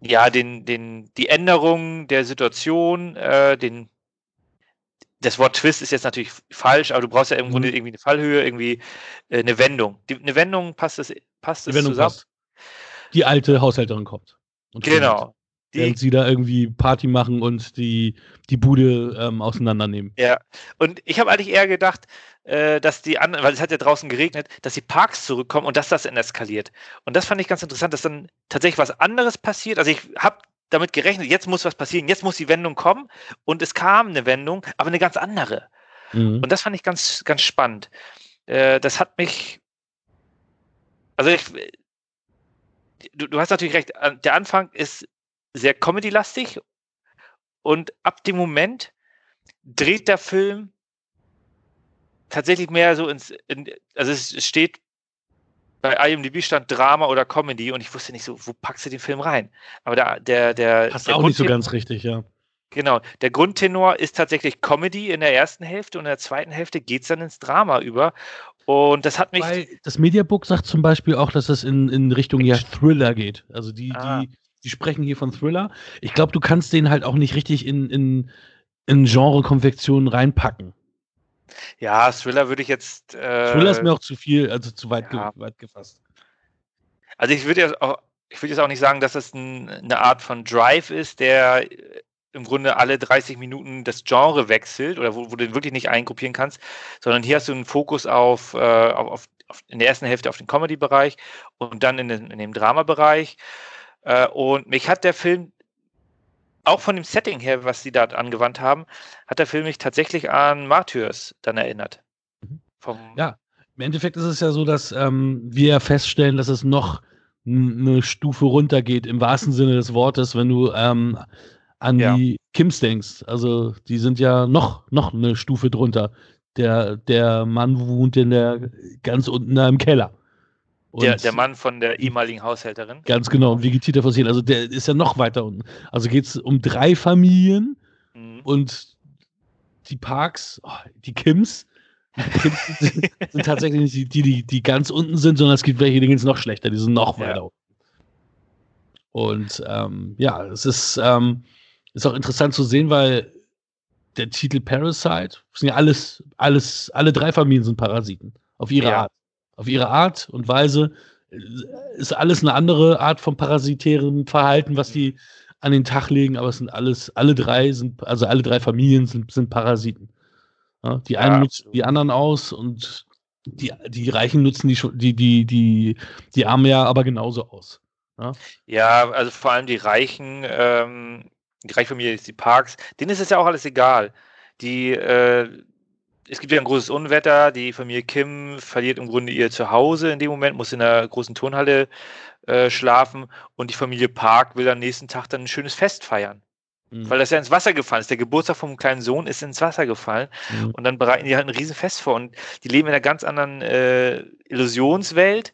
ja, 0.01 0.31
den, 0.31 0.65
den, 0.65 1.13
die 1.17 1.29
Änderung 1.29 2.07
der 2.09 2.25
Situation, 2.25 3.17
äh, 3.17 3.57
den, 3.57 3.89
das 5.21 5.39
Wort 5.39 5.57
Twist 5.57 5.83
ist 5.83 5.91
jetzt 5.91 6.05
natürlich 6.05 6.31
falsch, 6.51 6.93
aber 6.93 7.01
du 7.01 7.09
brauchst 7.09 7.31
ja 7.31 7.37
im 7.37 7.51
Grunde 7.51 7.69
mhm. 7.69 7.75
irgendwie 7.75 7.91
eine 7.91 7.99
Fallhöhe, 7.99 8.45
irgendwie 8.45 8.81
äh, 9.29 9.41
eine 9.41 9.59
Wendung. 9.59 10.01
Die, 10.09 10.17
eine 10.17 10.35
Wendung 10.35 10.75
passt 10.75 10.99
es, 10.99 11.13
passt 11.41 11.67
es 11.67 11.75
zusammen. 11.75 11.97
Passt. 11.97 12.27
Die 13.13 13.25
alte 13.25 13.61
Haushälterin 13.61 14.05
kommt. 14.05 14.39
genau. 14.75 15.35
Während 15.73 15.99
sie 15.99 16.11
da 16.11 16.27
irgendwie 16.27 16.69
Party 16.69 17.07
machen 17.07 17.43
und 17.43 17.77
die, 17.77 18.15
die 18.49 18.57
Bude 18.57 19.17
ähm, 19.19 19.43
auseinandernehmen. 19.43 20.13
Ja, 20.17 20.39
und 20.79 21.03
ich 21.05 21.21
habe 21.21 21.31
eigentlich 21.31 21.51
eher 21.51 21.69
gedacht, 21.69 22.07
äh, 22.45 22.81
dass 22.81 23.03
die 23.03 23.19
anderen, 23.19 23.45
weil 23.45 23.53
es 23.53 23.61
hat 23.61 23.71
ja 23.71 23.77
draußen 23.77 24.09
geregnet, 24.09 24.49
dass 24.63 24.75
die 24.75 24.81
Parks 24.81 25.27
zurückkommen 25.27 25.67
und 25.67 25.77
dass 25.77 25.91
das 25.91 26.05
dann 26.05 26.17
eskaliert. 26.17 26.73
Und 27.05 27.15
das 27.17 27.27
fand 27.27 27.41
ich 27.41 27.49
ganz 27.49 27.63
interessant, 27.63 27.93
dass 27.93 28.03
dann 28.03 28.29
tatsächlich 28.49 28.79
was 28.79 28.99
anderes 28.99 29.37
passiert. 29.37 29.79
Also 29.79 29.91
ich 29.91 30.01
habe 30.17 30.39
damit 30.71 30.95
gerechnet, 30.95 31.29
jetzt 31.29 31.47
muss 31.47 31.67
was 31.67 31.75
passieren, 31.75 32.09
jetzt 32.09 32.25
muss 32.25 32.37
die 32.37 32.49
Wendung 32.49 32.75
kommen 32.75 33.09
und 33.45 33.61
es 33.61 33.75
kam 33.75 34.09
eine 34.09 34.25
Wendung, 34.25 34.65
aber 34.79 34.89
eine 34.89 34.99
ganz 34.99 35.19
andere. 35.19 35.69
Mhm. 36.13 36.43
Und 36.43 36.51
das 36.51 36.63
fand 36.63 36.75
ich 36.77 36.83
ganz, 36.83 37.23
ganz 37.25 37.43
spannend. 37.43 37.91
Äh, 38.47 38.81
das 38.81 39.01
hat 39.01 39.19
mich, 39.19 39.61
also 41.17 41.31
ich, 41.31 41.45
du, 43.13 43.27
du 43.27 43.39
hast 43.39 43.51
natürlich 43.51 43.75
recht, 43.75 43.93
der 44.25 44.35
Anfang 44.35 44.71
ist 44.73 45.07
sehr 45.59 45.75
comedy-lastig 45.75 46.61
und 47.63 47.93
ab 48.03 48.25
dem 48.25 48.37
Moment 48.37 48.93
dreht 49.65 50.09
der 50.09 50.19
Film 50.19 50.73
tatsächlich 52.29 52.71
mehr 52.71 52.97
so 52.97 53.09
ins, 53.09 53.33
in, 53.49 53.71
also 53.95 54.13
es 54.13 54.45
steht 54.45 54.81
bei 55.81 55.95
IMDb 56.11 56.43
stand 56.43 56.71
Drama 56.71 57.07
oder 57.07 57.25
Comedy 57.25 57.71
und 57.73 57.81
ich 57.81 57.93
wusste 57.95 58.13
nicht 58.13 58.25
so, 58.25 58.37
wo 58.47 58.53
packst 58.53 58.87
du 58.87 58.91
den 58.91 58.99
Film 58.99 59.21
rein? 59.21 59.51
Aber 59.85 59.97
der, 59.97 60.21
der, 60.21 60.55
der. 60.55 60.89
Passt 60.89 61.07
der 61.07 61.17
auch 61.17 61.23
nicht 61.23 61.37
so 61.37 61.45
ganz 61.45 61.73
richtig, 61.73 62.03
ja. 62.03 62.25
Genau. 62.71 63.01
Der 63.23 63.31
Grundtenor 63.31 63.99
ist 63.99 64.17
tatsächlich 64.17 64.61
Comedy 64.61 65.11
in 65.11 65.21
der 65.21 65.35
ersten 65.35 65.65
Hälfte 65.65 65.99
und 65.99 66.05
in 66.05 66.11
der 66.11 66.19
zweiten 66.19 66.51
Hälfte 66.51 66.81
geht 66.81 67.03
es 67.03 67.09
dann 67.09 67.21
ins 67.21 67.39
Drama 67.39 67.81
über. 67.81 68.13
Und 68.67 69.07
das 69.07 69.19
hat 69.19 69.33
mich. 69.33 69.43
Weil 69.43 69.67
das 69.85 69.99
Mediabook 69.99 70.45
sagt 70.45 70.67
zum 70.67 70.83
Beispiel 70.83 71.15
auch, 71.15 71.31
dass 71.31 71.49
es 71.49 71.65
in, 71.65 71.89
in 71.89 72.13
Richtung 72.13 72.43
ja 72.43 72.57
Thriller 72.57 73.15
geht. 73.15 73.45
Also 73.51 73.73
die, 73.73 73.93
ah. 73.95 74.21
die, 74.21 74.31
die 74.65 74.71
sprechen 74.71 75.03
hier 75.05 75.17
von 75.17 75.33
Thriller. 75.33 75.71
Ich 76.01 76.15
glaube, 76.15 76.33
du 76.33 76.41
kannst 76.41 76.73
den 76.73 76.91
halt 76.91 77.05
auch 77.05 77.15
nicht 77.15 77.35
richtig 77.35 77.67
in, 77.67 77.91
in, 77.91 78.31
in 78.87 79.05
Genre-Konfektionen 79.05 80.09
reinpacken. 80.09 80.75
Ja, 81.79 82.11
Thriller 82.13 82.49
würde 82.49 82.63
ich 82.63 82.69
jetzt. 82.69 83.15
Äh, 83.15 83.53
Thriller 83.53 83.71
ist 83.71 83.83
mir 83.83 83.93
auch 83.93 84.01
zu 84.01 84.17
viel, 84.17 84.51
also 84.51 84.71
zu 84.71 84.91
weit, 84.91 85.13
ja. 85.13 85.31
ge 85.31 85.41
weit 85.41 85.59
gefasst. 85.59 86.01
Also 87.17 87.35
ich 87.35 87.45
würde 87.47 87.63
jetzt 87.63 87.81
auch, 87.81 87.99
ich 88.29 88.43
würde 88.43 88.51
jetzt 88.51 88.61
auch 88.61 88.69
nicht 88.69 88.79
sagen, 88.79 89.01
dass 89.01 89.15
es 89.15 89.33
ein, 89.35 89.69
eine 89.69 90.01
Art 90.01 90.23
von 90.23 90.45
Drive 90.45 90.91
ist, 90.91 91.21
der 91.21 91.67
im 92.33 92.45
Grunde 92.45 92.77
alle 92.77 92.99
30 92.99 93.39
Minuten 93.39 93.85
das 93.85 94.05
Genre 94.05 94.49
wechselt 94.49 94.99
oder 94.99 95.15
wo, 95.15 95.31
wo 95.31 95.37
du 95.37 95.45
den 95.45 95.55
wirklich 95.55 95.73
nicht 95.73 95.89
eingruppieren 95.89 96.33
kannst, 96.33 96.61
sondern 97.01 97.23
hier 97.23 97.37
hast 97.37 97.49
du 97.49 97.53
einen 97.53 97.65
Fokus 97.65 98.07
auf, 98.07 98.55
äh, 98.55 98.59
auf, 98.59 99.29
auf 99.49 99.61
in 99.67 99.79
der 99.79 99.89
ersten 99.89 100.07
Hälfte 100.07 100.29
auf 100.29 100.37
den 100.37 100.47
Comedy-Bereich 100.47 101.17
und 101.57 101.83
dann 101.83 101.99
in, 101.99 102.09
den, 102.09 102.31
in 102.31 102.39
dem 102.39 102.53
Drama-Bereich. 102.53 103.39
Äh, 104.03 104.29
und 104.29 104.69
mich 104.69 104.89
hat 104.89 105.05
der 105.05 105.15
Film 105.15 105.53
auch 106.65 106.81
von 106.81 106.97
dem 106.97 107.05
Setting 107.05 107.41
her, 107.41 107.65
was 107.65 107.83
sie 107.83 107.93
da 107.93 108.05
angewandt 108.05 108.61
haben, 108.61 108.87
hat 109.27 109.39
der 109.39 109.47
Film 109.47 109.65
mich 109.65 109.79
tatsächlich 109.79 110.31
an 110.31 110.67
Martyrs 110.67 111.35
dann 111.43 111.57
erinnert. 111.57 112.03
Mhm. 112.43 112.61
Vom 112.81 112.99
ja, 113.17 113.37
im 113.77 113.83
Endeffekt 113.83 114.17
ist 114.17 114.25
es 114.25 114.41
ja 114.41 114.51
so, 114.51 114.65
dass 114.65 114.93
ähm, 114.93 115.41
wir 115.45 115.81
feststellen, 115.81 116.37
dass 116.37 116.49
es 116.49 116.65
noch 116.65 117.01
eine 117.47 118.03
Stufe 118.03 118.45
runtergeht, 118.45 119.07
im 119.07 119.21
wahrsten 119.21 119.53
Sinne 119.53 119.75
des 119.75 119.95
Wortes, 119.95 120.35
wenn 120.35 120.49
du 120.49 120.73
ähm, 120.73 121.19
an 121.79 121.99
ja. 121.99 122.17
die 122.17 122.37
Kims 122.53 122.81
denkst. 122.81 123.25
Also 123.27 123.75
die 123.89 123.99
sind 123.99 124.19
ja 124.19 124.47
noch, 124.47 124.91
noch 124.91 125.15
eine 125.15 125.37
Stufe 125.37 125.71
drunter. 125.71 126.11
Der, 126.57 126.97
der 126.97 127.47
Mann 127.47 127.79
wohnt 127.79 128.17
in 128.17 128.31
der 128.31 128.71
ganz 129.03 129.29
unten 129.29 129.55
da 129.55 129.69
im 129.69 129.79
Keller. 129.79 130.13
Der, 130.93 131.17
der, 131.17 131.33
Mann 131.33 131.55
von 131.55 131.81
der 131.81 132.01
ehemaligen 132.01 132.43
Haushälterin. 132.43 133.03
Ganz 133.05 133.29
genau, 133.29 133.53
und 133.53 133.63
vegetiert 133.63 133.97
er 133.97 134.03
fossil. 134.03 134.27
Also 134.27 134.41
der 134.41 134.71
ist 134.71 134.89
ja 134.89 134.95
noch 134.95 135.19
weiter 135.19 135.45
unten. 135.45 135.63
Also 135.93 136.09
geht 136.09 136.25
es 136.25 136.37
um 136.37 136.63
drei 136.63 136.97
Familien 136.97 137.77
mhm. 138.15 138.41
und 138.45 138.97
die 139.89 139.97
Parks, 139.97 140.61
oh, 140.65 140.71
die 141.05 141.13
Kims, 141.13 141.67
die 142.17 142.39
Kims 142.41 142.67
sind, 142.79 143.11
sind, 143.33 143.45
tatsächlich 143.45 143.81
nicht 143.81 144.15
die, 144.15 144.23
die, 144.23 144.43
die 144.43 144.63
ganz 144.63 144.89
unten 144.89 145.19
sind, 145.19 145.37
sondern 145.37 145.55
es 145.55 145.63
gibt 145.63 145.79
welche, 145.79 146.01
die 146.01 146.07
gehen 146.07 146.17
es 146.17 146.25
noch 146.25 146.39
schlechter, 146.39 146.71
die 146.71 146.79
sind 146.79 146.95
noch 146.95 147.19
weiter 147.19 147.45
unten. 147.45 147.57
Und 149.13 149.63
ähm, 149.67 150.15
ja, 150.19 150.45
es 150.47 150.65
ist, 150.65 150.99
ähm, 151.03 151.45
ist 151.93 152.07
auch 152.07 152.15
interessant 152.15 152.55
zu 152.55 152.65
sehen, 152.65 152.89
weil 152.89 153.33
der 154.17 154.31
Titel 154.31 154.61
Parasite 154.61 155.39
sind 155.55 155.69
ja 155.69 155.75
alles, 155.75 156.23
alles, 156.37 156.91
alle 156.91 157.13
drei 157.13 157.33
Familien 157.33 157.65
sind 157.65 157.77
Parasiten. 157.77 158.33
Auf 158.59 158.71
ihre 158.71 158.89
ja. 158.89 159.03
Art 159.03 159.13
auf 159.59 159.69
ihre 159.69 159.89
Art 159.89 160.29
und 160.31 160.49
Weise 160.49 160.93
ist 161.97 162.13
alles 162.13 162.41
eine 162.41 162.55
andere 162.55 163.01
Art 163.01 163.21
von 163.21 163.37
parasitären 163.37 164.27
Verhalten, 164.27 164.77
was 164.77 164.93
die 164.93 165.17
an 165.61 165.73
den 165.73 165.85
Tag 165.85 166.11
legen, 166.11 166.37
aber 166.37 166.49
es 166.49 166.59
sind 166.59 166.73
alles, 166.73 167.15
alle 167.17 167.35
drei 167.35 167.73
sind, 167.73 168.07
also 168.07 168.27
alle 168.27 168.43
drei 168.43 168.61
Familien 168.61 169.07
sind, 169.07 169.31
sind 169.33 169.51
Parasiten. 169.51 170.09
Ja, 170.85 170.99
die 171.09 171.19
einen 171.19 171.35
ja, 171.35 171.41
nutzen 171.41 171.73
die 171.73 171.85
anderen 171.85 172.11
aus 172.11 172.53
und 172.53 173.05
die, 173.45 173.73
die 173.89 174.11
Reichen 174.11 174.43
nutzen 174.43 174.69
die, 174.69 174.77
die, 174.95 175.15
die, 175.15 175.45
die, 175.45 175.97
die 176.37 176.47
Armen 176.47 176.67
ja 176.67 176.85
aber 176.85 177.03
genauso 177.03 177.49
aus. 177.51 177.81
Ja, 178.19 178.33
ja 178.67 179.11
also 179.11 179.33
vor 179.33 179.53
allem 179.53 179.67
die 179.67 179.77
Reichen, 179.77 180.45
ähm, 180.47 181.25
die 181.65 181.75
Reichfamilie 181.75 182.15
ist 182.15 182.29
die 182.29 182.33
Parks, 182.33 182.77
denen 183.01 183.11
ist 183.11 183.21
es 183.21 183.31
ja 183.31 183.39
auch 183.39 183.47
alles 183.47 183.65
egal. 183.65 184.13
Die, 184.61 184.93
äh, 184.93 185.51
es 186.29 186.41
gibt 186.41 186.53
ja 186.53 186.59
ein 186.59 186.65
großes 186.65 186.91
Unwetter. 186.91 187.51
Die 187.53 187.73
Familie 187.73 188.03
Kim 188.03 188.59
verliert 188.59 188.99
im 188.99 189.09
Grunde 189.09 189.33
ihr 189.33 189.51
Zuhause 189.51 190.11
in 190.11 190.19
dem 190.19 190.31
Moment, 190.31 190.57
muss 190.57 190.73
in 190.73 190.83
einer 190.83 191.07
großen 191.07 191.35
Turnhalle 191.35 191.89
äh, 192.47 192.71
schlafen 192.71 193.27
und 193.57 193.71
die 193.71 193.75
Familie 193.75 194.09
Park 194.09 194.57
will 194.57 194.69
am 194.69 194.79
nächsten 194.79 195.09
Tag 195.09 195.29
dann 195.29 195.43
ein 195.43 195.49
schönes 195.49 195.75
Fest 195.75 196.05
feiern. 196.05 196.43
Mhm. 196.91 197.09
Weil 197.11 197.19
das 197.19 197.31
ja 197.31 197.39
ins 197.39 197.51
Wasser 197.51 197.75
gefallen 197.75 198.01
ist. 198.01 198.11
Der 198.11 198.17
Geburtstag 198.17 198.57
vom 198.57 198.77
kleinen 198.77 199.03
Sohn 199.03 199.27
ist 199.27 199.43
ins 199.43 199.61
Wasser 199.61 199.87
gefallen. 199.87 200.29
Mhm. 200.51 200.71
Und 200.71 200.85
dann 200.85 200.99
bereiten 200.99 201.27
die 201.27 201.37
halt 201.37 201.47
ein 201.47 201.55
Riesenfest 201.55 202.01
vor. 202.01 202.15
Und 202.15 202.35
die 202.65 202.69
leben 202.69 202.89
in 202.89 202.95
einer 202.95 203.01
ganz 203.01 203.25
anderen 203.25 203.63
äh, 203.63 204.21
Illusionswelt. 204.49 205.53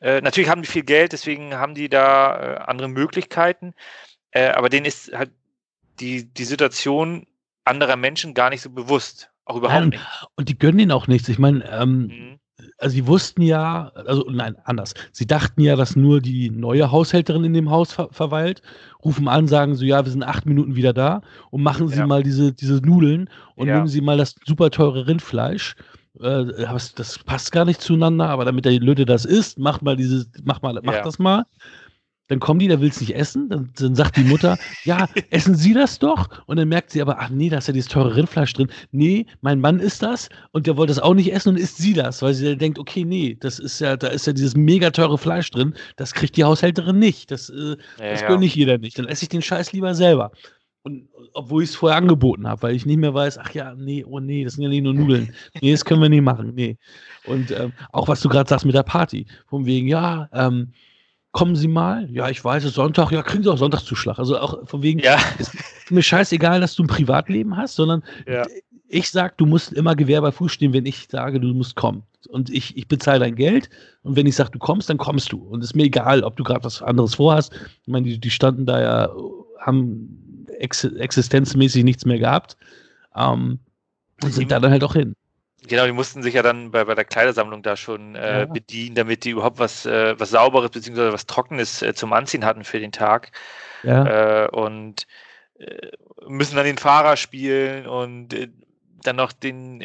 Äh, 0.00 0.20
natürlich 0.20 0.48
haben 0.48 0.62
die 0.62 0.68
viel 0.68 0.84
Geld, 0.84 1.12
deswegen 1.12 1.54
haben 1.54 1.74
die 1.74 1.88
da 1.88 2.40
äh, 2.40 2.58
andere 2.60 2.88
Möglichkeiten. 2.88 3.74
Äh, 4.30 4.50
aber 4.50 4.68
denen 4.68 4.86
ist 4.86 5.12
halt 5.12 5.30
die, 5.98 6.32
die 6.32 6.44
Situation 6.44 7.26
anderer 7.64 7.96
Menschen 7.96 8.34
gar 8.34 8.50
nicht 8.50 8.62
so 8.62 8.70
bewusst. 8.70 9.29
Auch 9.50 9.56
überhaupt 9.56 9.86
nicht. 9.86 10.00
Und 10.36 10.48
die 10.48 10.56
gönnen 10.56 10.78
ihnen 10.78 10.92
auch 10.92 11.08
nichts. 11.08 11.28
Ich 11.28 11.38
meine, 11.40 11.68
ähm, 11.72 12.02
mhm. 12.06 12.38
also 12.78 12.94
sie 12.94 13.06
wussten 13.08 13.42
ja, 13.42 13.90
also 14.06 14.24
nein, 14.30 14.56
anders. 14.62 14.94
Sie 15.10 15.26
dachten 15.26 15.60
ja, 15.60 15.74
dass 15.74 15.96
nur 15.96 16.20
die 16.20 16.50
neue 16.50 16.92
Haushälterin 16.92 17.42
in 17.42 17.54
dem 17.54 17.68
Haus 17.68 17.92
ver 17.92 18.08
verweilt, 18.12 18.62
rufen 19.04 19.26
an, 19.26 19.48
sagen 19.48 19.74
so, 19.74 19.84
ja, 19.84 20.04
wir 20.04 20.12
sind 20.12 20.22
acht 20.22 20.46
Minuten 20.46 20.76
wieder 20.76 20.92
da 20.92 21.22
und 21.50 21.64
machen 21.64 21.88
Sie 21.88 21.98
ja. 21.98 22.06
mal 22.06 22.22
diese, 22.22 22.52
diese 22.52 22.74
Nudeln 22.74 23.28
und 23.56 23.66
ja. 23.66 23.74
nehmen 23.74 23.88
Sie 23.88 24.00
mal 24.00 24.18
das 24.18 24.36
super 24.46 24.70
teure 24.70 25.08
Rindfleisch. 25.08 25.74
Äh, 26.20 26.44
das 26.94 27.18
passt 27.18 27.50
gar 27.50 27.64
nicht 27.64 27.80
zueinander, 27.80 28.28
aber 28.28 28.44
damit 28.44 28.66
der 28.66 28.78
Lütte 28.78 29.04
das 29.04 29.24
isst, 29.24 29.58
macht 29.58 29.82
mal 29.82 29.96
dieses, 29.96 30.30
mach 30.44 30.62
mal, 30.62 30.78
mach 30.84 30.94
ja. 30.94 31.02
das 31.02 31.18
mal. 31.18 31.44
Dann 32.30 32.38
kommen 32.38 32.60
die, 32.60 32.68
der 32.68 32.80
will 32.80 32.90
es 32.90 33.00
nicht 33.00 33.16
essen. 33.16 33.48
Dann, 33.48 33.70
dann, 33.76 33.96
sagt 33.96 34.16
die 34.16 34.22
Mutter, 34.22 34.56
ja, 34.84 35.08
essen 35.30 35.56
Sie 35.56 35.74
das 35.74 35.98
doch. 35.98 36.28
Und 36.46 36.58
dann 36.58 36.68
merkt 36.68 36.90
sie 36.90 37.02
aber, 37.02 37.18
ach 37.18 37.28
nee, 37.28 37.48
da 37.48 37.58
ist 37.58 37.66
ja 37.66 37.72
dieses 37.72 37.90
teure 37.90 38.14
Rindfleisch 38.14 38.52
drin. 38.52 38.70
Nee, 38.92 39.26
mein 39.40 39.58
Mann 39.58 39.80
isst 39.80 40.04
das 40.04 40.28
und 40.52 40.68
der 40.68 40.76
wollte 40.76 40.92
das 40.92 41.02
auch 41.02 41.14
nicht 41.14 41.32
essen 41.32 41.48
und 41.50 41.56
isst 41.58 41.78
sie 41.78 41.92
das, 41.92 42.22
weil 42.22 42.32
sie 42.34 42.44
dann 42.44 42.58
denkt, 42.58 42.78
okay, 42.78 43.04
nee, 43.04 43.36
das 43.40 43.58
ist 43.58 43.80
ja, 43.80 43.96
da 43.96 44.06
ist 44.06 44.28
ja 44.28 44.32
dieses 44.32 44.54
mega 44.54 44.90
teure 44.90 45.18
Fleisch 45.18 45.50
drin. 45.50 45.74
Das 45.96 46.14
kriegt 46.14 46.36
die 46.36 46.44
Haushälterin 46.44 47.00
nicht. 47.00 47.32
Das, 47.32 47.50
äh, 47.50 47.76
ja, 47.98 48.10
das 48.10 48.24
gönnt 48.24 48.40
nicht 48.40 48.54
jeder 48.54 48.78
nicht. 48.78 48.96
Dann 48.96 49.08
esse 49.08 49.24
ich 49.24 49.28
den 49.28 49.42
Scheiß 49.42 49.72
lieber 49.72 49.96
selber. 49.96 50.30
Und 50.82 51.08
obwohl 51.34 51.64
ich 51.64 51.70
es 51.70 51.76
vorher 51.76 51.98
angeboten 51.98 52.46
habe, 52.46 52.62
weil 52.62 52.76
ich 52.76 52.86
nicht 52.86 52.98
mehr 52.98 53.12
weiß, 53.12 53.38
ach 53.38 53.50
ja, 53.54 53.74
nee, 53.74 54.04
oh 54.04 54.20
nee, 54.20 54.44
das 54.44 54.54
sind 54.54 54.62
ja 54.62 54.70
nicht 54.70 54.84
nur 54.84 54.94
Nudeln. 54.94 55.34
Nee, 55.60 55.72
das 55.72 55.84
können 55.84 56.00
wir 56.00 56.08
nicht 56.08 56.22
machen. 56.22 56.52
Nee. 56.54 56.78
Und 57.26 57.50
ähm, 57.50 57.72
auch 57.90 58.06
was 58.06 58.20
du 58.20 58.28
gerade 58.28 58.48
sagst 58.48 58.64
mit 58.64 58.76
der 58.76 58.84
Party. 58.84 59.26
Von 59.48 59.66
wegen, 59.66 59.88
ja, 59.88 60.28
ähm, 60.32 60.72
kommen 61.32 61.56
Sie 61.56 61.68
mal. 61.68 62.08
Ja, 62.10 62.28
ich 62.28 62.44
weiß 62.44 62.64
es, 62.64 62.74
Sonntag, 62.74 63.10
ja, 63.12 63.22
kriegen 63.22 63.42
Sie 63.42 63.50
auch 63.50 63.58
Sonntagszuschlag. 63.58 64.18
Also 64.18 64.38
auch 64.38 64.66
von 64.66 64.82
wegen, 64.82 65.00
ja. 65.00 65.18
ist 65.38 65.52
mir 65.90 66.02
scheißegal, 66.02 66.60
dass 66.60 66.74
du 66.74 66.84
ein 66.84 66.88
Privatleben 66.88 67.56
hast, 67.56 67.76
sondern 67.76 68.02
ja. 68.26 68.44
Ich 68.92 69.08
sag, 69.08 69.38
du 69.38 69.46
musst 69.46 69.72
immer 69.72 69.94
Gewehr 69.94 70.20
bei 70.20 70.32
Fuß 70.32 70.50
stehen, 70.50 70.72
wenn 70.72 70.84
ich 70.84 71.06
sage, 71.08 71.38
du 71.38 71.54
musst 71.54 71.76
kommen. 71.76 72.02
Und 72.28 72.50
ich, 72.50 72.76
ich 72.76 72.88
bezahle 72.88 73.20
dein 73.20 73.36
Geld. 73.36 73.70
Und 74.02 74.16
wenn 74.16 74.26
ich 74.26 74.34
sage, 74.34 74.50
du 74.50 74.58
kommst, 74.58 74.90
dann 74.90 74.98
kommst 74.98 75.30
du. 75.30 75.38
Und 75.38 75.62
es 75.62 75.70
ist 75.70 75.76
mir 75.76 75.84
egal, 75.84 76.24
ob 76.24 76.36
du 76.36 76.42
gerade 76.42 76.64
was 76.64 76.82
anderes 76.82 77.14
vorhast. 77.14 77.52
Ich 77.82 77.88
meine, 77.88 78.08
die, 78.08 78.18
die 78.18 78.30
standen 78.30 78.66
da 78.66 78.80
ja, 78.80 79.10
haben 79.60 80.44
ex 80.58 80.82
existenzmäßig 80.82 81.84
nichts 81.84 82.04
mehr 82.04 82.18
gehabt. 82.18 82.56
Ähm, 83.14 83.60
und 84.24 84.34
sind 84.34 84.50
da 84.50 84.58
dann 84.58 84.72
halt 84.72 84.82
auch 84.82 84.94
hin. 84.94 85.14
Genau, 85.68 85.84
die 85.86 85.92
mussten 85.92 86.22
sich 86.22 86.34
ja 86.34 86.42
dann 86.42 86.70
bei, 86.70 86.84
bei 86.84 86.94
der 86.94 87.04
Kleidersammlung 87.04 87.62
da 87.62 87.76
schon 87.76 88.14
äh, 88.14 88.40
ja. 88.40 88.44
bedienen, 88.46 88.94
damit 88.94 89.24
die 89.24 89.30
überhaupt 89.30 89.58
was, 89.58 89.84
äh, 89.84 90.18
was 90.18 90.30
Sauberes 90.30 90.70
bzw. 90.70 91.12
was 91.12 91.26
Trockenes 91.26 91.82
äh, 91.82 91.94
zum 91.94 92.12
Anziehen 92.12 92.44
hatten 92.44 92.64
für 92.64 92.80
den 92.80 92.92
Tag. 92.92 93.32
Ja. 93.82 94.44
Äh, 94.44 94.48
und 94.48 95.06
äh, 95.58 95.90
müssen 96.26 96.56
dann 96.56 96.64
den 96.64 96.78
Fahrer 96.78 97.16
spielen 97.16 97.86
und 97.86 98.32
äh, 98.32 98.48
dann 99.02 99.16
noch 99.16 99.32
den 99.32 99.82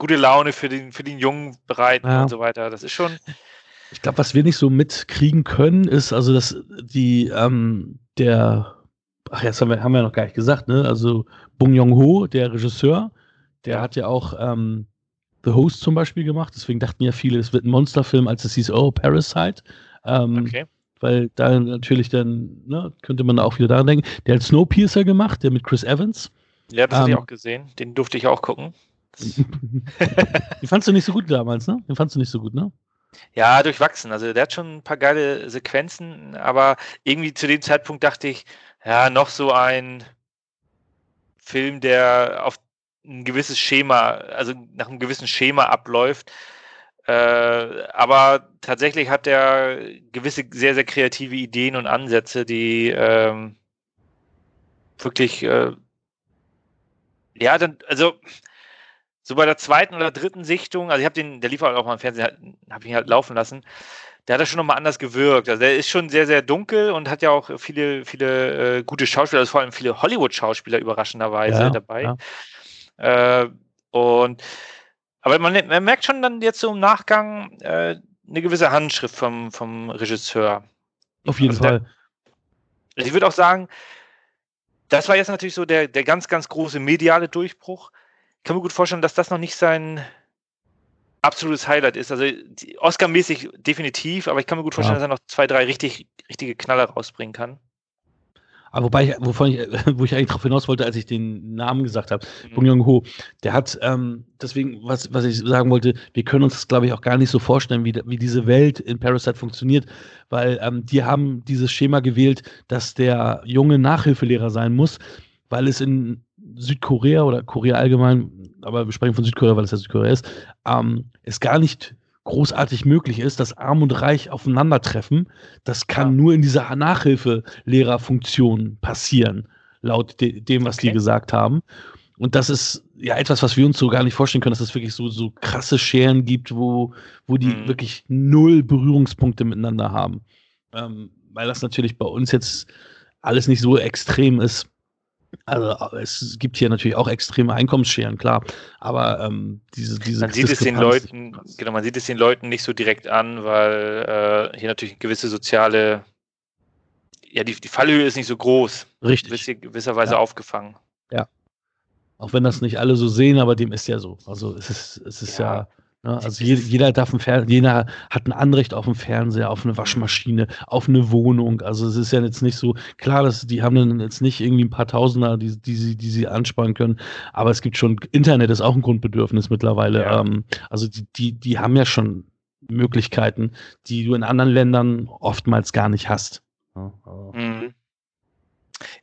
gute 0.00 0.16
Laune 0.16 0.52
für 0.52 0.68
den, 0.68 0.90
für 0.90 1.04
den 1.04 1.18
Jungen 1.18 1.56
bereiten 1.68 2.08
ja. 2.08 2.22
und 2.22 2.28
so 2.28 2.40
weiter. 2.40 2.70
Das 2.70 2.82
ist 2.82 2.92
schon. 2.92 3.16
Ich 3.92 4.02
glaube, 4.02 4.18
was 4.18 4.34
wir 4.34 4.42
nicht 4.42 4.56
so 4.56 4.70
mitkriegen 4.70 5.44
können, 5.44 5.84
ist 5.86 6.12
also, 6.12 6.32
dass 6.32 6.56
die, 6.80 7.28
ähm, 7.28 7.98
der, 8.18 8.74
ach, 9.30 9.42
jetzt 9.42 9.60
haben 9.60 9.68
wir, 9.68 9.82
haben 9.82 9.92
wir 9.92 10.02
noch 10.02 10.12
gar 10.12 10.24
nicht 10.24 10.34
gesagt, 10.34 10.68
ne? 10.68 10.84
Also 10.86 11.26
Bong 11.58 11.74
Joon-ho, 11.74 12.26
der 12.26 12.52
Regisseur, 12.52 13.10
der 13.64 13.80
hat 13.80 13.96
ja 13.96 14.06
auch 14.06 14.34
ähm, 14.38 14.86
The 15.44 15.52
Host 15.52 15.80
zum 15.80 15.94
Beispiel 15.94 16.24
gemacht. 16.24 16.52
Deswegen 16.54 16.80
dachten 16.80 17.02
ja 17.02 17.12
viele, 17.12 17.38
es 17.38 17.52
wird 17.52 17.64
ein 17.64 17.70
Monsterfilm, 17.70 18.28
als 18.28 18.44
es 18.44 18.54
hieß, 18.54 18.70
oh, 18.70 18.90
Parasite. 18.90 19.62
Ähm, 20.04 20.44
okay. 20.46 20.66
Weil 21.00 21.30
da 21.34 21.58
natürlich 21.58 22.10
dann, 22.10 22.62
ne, 22.66 22.92
könnte 23.02 23.24
man 23.24 23.38
auch 23.38 23.58
wieder 23.58 23.68
daran 23.68 23.86
denken. 23.86 24.06
Der 24.26 24.34
hat 24.34 24.42
Snowpiercer 24.42 25.04
gemacht, 25.04 25.42
der 25.42 25.50
mit 25.50 25.64
Chris 25.64 25.82
Evans. 25.82 26.30
Ja, 26.70 26.86
das 26.86 26.98
ähm, 26.98 27.00
habe 27.00 27.10
ich 27.10 27.16
auch 27.16 27.26
gesehen. 27.26 27.70
Den 27.78 27.94
durfte 27.94 28.18
ich 28.18 28.26
auch 28.26 28.42
gucken. 28.42 28.74
Den 29.18 30.68
fandst 30.68 30.86
du 30.88 30.92
nicht 30.92 31.04
so 31.04 31.12
gut 31.12 31.30
damals, 31.30 31.66
ne? 31.66 31.78
Den 31.88 31.96
fandst 31.96 32.14
du 32.14 32.20
nicht 32.20 32.30
so 32.30 32.40
gut, 32.40 32.54
ne? 32.54 32.70
Ja, 33.34 33.62
durchwachsen. 33.62 34.12
Also 34.12 34.32
der 34.32 34.42
hat 34.42 34.52
schon 34.52 34.76
ein 34.76 34.82
paar 34.82 34.96
geile 34.96 35.50
Sequenzen, 35.50 36.36
aber 36.36 36.76
irgendwie 37.02 37.34
zu 37.34 37.46
dem 37.46 37.60
Zeitpunkt 37.60 38.04
dachte 38.04 38.28
ich, 38.28 38.44
ja, 38.84 39.10
noch 39.10 39.28
so 39.28 39.52
ein 39.52 40.04
Film, 41.38 41.80
der 41.80 42.42
auf 42.44 42.56
ein 43.04 43.24
gewisses 43.24 43.58
Schema, 43.58 44.10
also 44.10 44.52
nach 44.74 44.88
einem 44.88 44.98
gewissen 44.98 45.26
Schema 45.26 45.64
abläuft. 45.64 46.30
Äh, 47.06 47.12
aber 47.92 48.50
tatsächlich 48.60 49.08
hat 49.08 49.26
er 49.26 49.78
gewisse 50.12 50.44
sehr, 50.50 50.74
sehr 50.74 50.84
kreative 50.84 51.34
Ideen 51.34 51.76
und 51.76 51.86
Ansätze, 51.86 52.44
die 52.44 52.90
ähm, 52.90 53.56
wirklich, 54.98 55.42
äh, 55.42 55.72
ja, 57.34 57.58
dann, 57.58 57.78
also 57.88 58.14
so 59.22 59.34
bei 59.34 59.46
der 59.46 59.56
zweiten 59.56 59.94
oder 59.94 60.10
dritten 60.10 60.44
Sichtung, 60.44 60.90
also 60.90 61.00
ich 61.00 61.04
habe 61.04 61.14
den, 61.14 61.40
der 61.40 61.50
lief 61.50 61.62
halt 61.62 61.76
auch 61.76 61.86
mal 61.86 61.94
im 61.94 61.98
Fernsehen, 61.98 62.58
habe 62.70 62.84
ich 62.84 62.90
ihn 62.90 62.96
halt 62.96 63.08
laufen 63.08 63.34
lassen, 63.34 63.64
der 64.28 64.34
hat 64.34 64.40
das 64.42 64.48
schon 64.48 64.58
nochmal 64.58 64.76
anders 64.76 64.98
gewirkt. 64.98 65.48
Also 65.48 65.60
der 65.60 65.76
ist 65.76 65.88
schon 65.88 66.08
sehr, 66.08 66.26
sehr 66.26 66.42
dunkel 66.42 66.90
und 66.90 67.08
hat 67.08 67.22
ja 67.22 67.30
auch 67.30 67.58
viele, 67.58 68.04
viele 68.04 68.78
äh, 68.78 68.82
gute 68.84 69.06
Schauspieler, 69.06 69.40
also 69.40 69.50
vor 69.50 69.60
allem 69.60 69.72
viele 69.72 70.00
Hollywood-Schauspieler 70.02 70.78
überraschenderweise 70.78 71.62
ja, 71.62 71.70
dabei. 71.70 72.02
Ja. 72.02 72.16
Äh, 73.00 73.48
und 73.90 74.42
aber 75.22 75.38
man, 75.38 75.66
man, 75.66 75.84
merkt 75.84 76.04
schon 76.04 76.22
dann 76.22 76.40
jetzt 76.40 76.60
so 76.60 76.72
im 76.72 76.80
Nachgang 76.80 77.58
äh, 77.60 77.96
eine 78.28 78.42
gewisse 78.42 78.70
Handschrift 78.70 79.14
vom, 79.14 79.50
vom 79.52 79.90
Regisseur. 79.90 80.64
Auf 81.26 81.40
jeden 81.40 81.52
also 81.52 81.64
Fall. 81.64 81.86
Der, 82.96 83.06
ich 83.06 83.12
würde 83.12 83.26
auch 83.26 83.32
sagen, 83.32 83.68
das 84.88 85.08
war 85.08 85.16
jetzt 85.16 85.28
natürlich 85.28 85.54
so 85.54 85.64
der, 85.64 85.88
der 85.88 86.04
ganz, 86.04 86.28
ganz 86.28 86.48
große 86.48 86.80
mediale 86.80 87.28
Durchbruch. 87.28 87.90
Ich 88.38 88.44
kann 88.44 88.56
mir 88.56 88.62
gut 88.62 88.72
vorstellen, 88.72 89.02
dass 89.02 89.14
das 89.14 89.30
noch 89.30 89.38
nicht 89.38 89.54
sein 89.54 90.04
absolutes 91.22 91.68
Highlight 91.68 91.96
ist. 91.96 92.10
Also 92.10 92.24
Oscar-mäßig 92.78 93.50
definitiv, 93.56 94.28
aber 94.28 94.40
ich 94.40 94.46
kann 94.46 94.58
mir 94.58 94.64
gut 94.64 94.74
vorstellen, 94.74 95.00
ja. 95.00 95.06
dass 95.06 95.10
er 95.10 95.14
noch 95.14 95.26
zwei, 95.26 95.46
drei 95.46 95.64
richtig, 95.64 96.06
richtige 96.28 96.54
Knaller 96.56 96.84
rausbringen 96.84 97.32
kann. 97.32 97.58
Aber 98.70 98.86
wobei 98.86 99.04
ich, 99.04 99.14
wovon 99.20 99.52
ich, 99.52 99.58
wo 99.94 100.04
ich 100.04 100.14
eigentlich 100.14 100.28
darauf 100.28 100.42
hinaus 100.42 100.68
wollte, 100.68 100.84
als 100.84 100.96
ich 100.96 101.06
den 101.06 101.54
Namen 101.54 101.82
gesagt 101.82 102.10
habe, 102.10 102.26
mhm. 102.48 102.54
Bong 102.54 102.66
Joon-ho, 102.66 103.02
der 103.42 103.52
hat, 103.52 103.78
ähm, 103.82 104.24
deswegen, 104.40 104.80
was, 104.82 105.12
was 105.12 105.24
ich 105.24 105.38
sagen 105.38 105.70
wollte, 105.70 105.94
wir 106.14 106.24
können 106.24 106.44
uns 106.44 106.54
das, 106.54 106.68
glaube 106.68 106.86
ich, 106.86 106.92
auch 106.92 107.00
gar 107.00 107.18
nicht 107.18 107.30
so 107.30 107.38
vorstellen, 107.38 107.84
wie, 107.84 107.94
wie 108.06 108.16
diese 108.16 108.46
Welt 108.46 108.80
in 108.80 108.98
Parasite 108.98 109.34
funktioniert, 109.36 109.86
weil 110.28 110.58
ähm, 110.62 110.86
die 110.86 111.02
haben 111.04 111.44
dieses 111.46 111.70
Schema 111.70 112.00
gewählt, 112.00 112.42
dass 112.68 112.94
der 112.94 113.42
junge 113.44 113.78
Nachhilfelehrer 113.78 114.50
sein 114.50 114.74
muss, 114.74 114.98
weil 115.48 115.68
es 115.68 115.80
in 115.80 116.22
Südkorea 116.54 117.22
oder 117.22 117.42
Korea 117.42 117.76
allgemein, 117.76 118.30
aber 118.62 118.86
wir 118.86 118.92
sprechen 118.92 119.14
von 119.14 119.24
Südkorea, 119.24 119.56
weil 119.56 119.64
es 119.64 119.70
ja 119.70 119.78
Südkorea 119.78 120.12
ist, 120.12 120.28
ähm, 120.66 121.04
es 121.22 121.40
gar 121.40 121.58
nicht 121.58 121.94
großartig 122.30 122.84
möglich 122.84 123.18
ist, 123.18 123.40
dass 123.40 123.58
Arm 123.58 123.82
und 123.82 124.00
Reich 124.00 124.30
aufeinandertreffen. 124.30 125.28
Das 125.64 125.88
kann 125.88 126.08
ja. 126.08 126.14
nur 126.14 126.32
in 126.32 126.42
dieser 126.42 126.74
Nachhilfelehrerfunktion 126.76 128.78
passieren, 128.80 129.48
laut 129.82 130.20
de 130.20 130.40
dem, 130.40 130.64
was 130.64 130.78
okay. 130.78 130.88
die 130.88 130.92
gesagt 130.92 131.32
haben. 131.32 131.60
Und 132.18 132.34
das 132.34 132.50
ist 132.50 132.84
ja 132.96 133.16
etwas, 133.16 133.42
was 133.42 133.56
wir 133.56 133.66
uns 133.66 133.78
so 133.78 133.88
gar 133.88 134.04
nicht 134.04 134.14
vorstellen 134.14 134.42
können, 134.42 134.52
dass 134.52 134.60
es 134.60 134.74
wirklich 134.74 134.94
so, 134.94 135.08
so 135.08 135.30
krasse 135.30 135.78
Scheren 135.78 136.24
gibt, 136.24 136.54
wo, 136.54 136.94
wo 137.26 137.36
die 137.36 137.48
mhm. 137.48 137.66
wirklich 137.66 138.04
null 138.08 138.62
Berührungspunkte 138.62 139.44
miteinander 139.44 139.90
haben. 139.90 140.20
Ähm, 140.72 141.10
weil 141.32 141.48
das 141.48 141.62
natürlich 141.62 141.98
bei 141.98 142.06
uns 142.06 142.30
jetzt 142.30 142.68
alles 143.22 143.48
nicht 143.48 143.60
so 143.60 143.76
extrem 143.76 144.40
ist. 144.40 144.68
Also 145.46 145.96
es 145.96 146.36
gibt 146.38 146.56
hier 146.56 146.68
natürlich 146.68 146.96
auch 146.96 147.08
extreme 147.08 147.54
Einkommensscheren, 147.54 148.18
klar. 148.18 148.44
Aber 148.78 149.20
ähm, 149.20 149.60
diese, 149.74 149.98
diese 149.98 150.20
man 150.20 150.32
sieht 150.32 150.50
es 150.50 150.58
den 150.58 150.76
Leuten, 150.76 151.36
genau, 151.56 151.72
man 151.72 151.82
sieht 151.82 151.96
es 151.96 152.06
den 152.06 152.18
Leuten 152.18 152.48
nicht 152.48 152.62
so 152.62 152.72
direkt 152.72 153.06
an, 153.06 153.44
weil 153.44 154.52
äh, 154.54 154.58
hier 154.58 154.68
natürlich 154.68 154.94
eine 154.94 154.98
gewisse 154.98 155.28
soziale, 155.28 156.04
ja, 157.30 157.44
die, 157.44 157.54
die 157.54 157.68
Fallhöhe 157.68 158.04
ist 158.04 158.16
nicht 158.16 158.26
so 158.26 158.36
groß. 158.36 158.86
Richtig. 159.02 159.32
Wirst 159.32 159.44
hier 159.44 159.54
gewisserweise 159.54 160.14
ja. 160.14 160.18
aufgefangen. 160.18 160.76
Ja. 161.10 161.28
Auch 162.18 162.32
wenn 162.32 162.44
das 162.44 162.60
nicht 162.60 162.78
alle 162.78 162.96
so 162.96 163.08
sehen, 163.08 163.38
aber 163.38 163.56
dem 163.56 163.72
ist 163.72 163.86
ja 163.86 163.98
so. 163.98 164.18
Also 164.26 164.54
es 164.56 164.68
ist, 164.68 164.98
es 165.06 165.22
ist 165.22 165.38
ja, 165.38 165.54
ja? 165.54 165.68
Also 166.02 166.42
jeder, 166.42 166.62
jeder 166.62 166.92
darf 166.92 167.12
ein 167.12 167.20
Fernseher, 167.20 167.50
jeder 167.50 167.86
hat 168.08 168.26
ein 168.26 168.32
Anrecht 168.32 168.72
auf 168.72 168.86
einen 168.86 168.94
Fernseher, 168.94 169.50
auf 169.50 169.66
eine 169.66 169.76
Waschmaschine, 169.76 170.46
auf 170.66 170.88
eine 170.88 171.10
Wohnung. 171.10 171.60
Also 171.60 171.86
es 171.86 171.96
ist 171.96 172.12
ja 172.12 172.22
jetzt 172.22 172.40
nicht 172.40 172.56
so, 172.56 172.74
klar, 172.96 173.22
dass 173.22 173.46
die 173.46 173.62
haben 173.62 173.76
dann 173.76 174.00
jetzt 174.00 174.22
nicht 174.22 174.40
irgendwie 174.40 174.64
ein 174.64 174.70
paar 174.70 174.86
Tausender, 174.86 175.36
die, 175.36 175.60
die, 175.60 175.76
sie, 175.76 175.96
die 175.96 176.10
sie 176.10 176.26
ansparen 176.26 176.72
können, 176.72 176.98
aber 177.34 177.50
es 177.50 177.60
gibt 177.60 177.76
schon, 177.76 177.98
Internet 178.12 178.50
ist 178.50 178.62
auch 178.62 178.74
ein 178.74 178.80
Grundbedürfnis 178.80 179.50
mittlerweile. 179.50 180.02
Ja. 180.02 180.20
Ähm, 180.20 180.44
also 180.70 180.88
die, 180.88 181.06
die, 181.16 181.32
die 181.32 181.58
haben 181.58 181.76
ja 181.76 181.84
schon 181.84 182.24
Möglichkeiten, 182.62 183.52
die 183.86 184.04
du 184.04 184.14
in 184.14 184.22
anderen 184.22 184.50
Ländern 184.50 185.08
oftmals 185.20 185.72
gar 185.72 185.90
nicht 185.90 186.08
hast. 186.08 186.42
Ja, 186.76 186.92
mhm. 187.34 187.74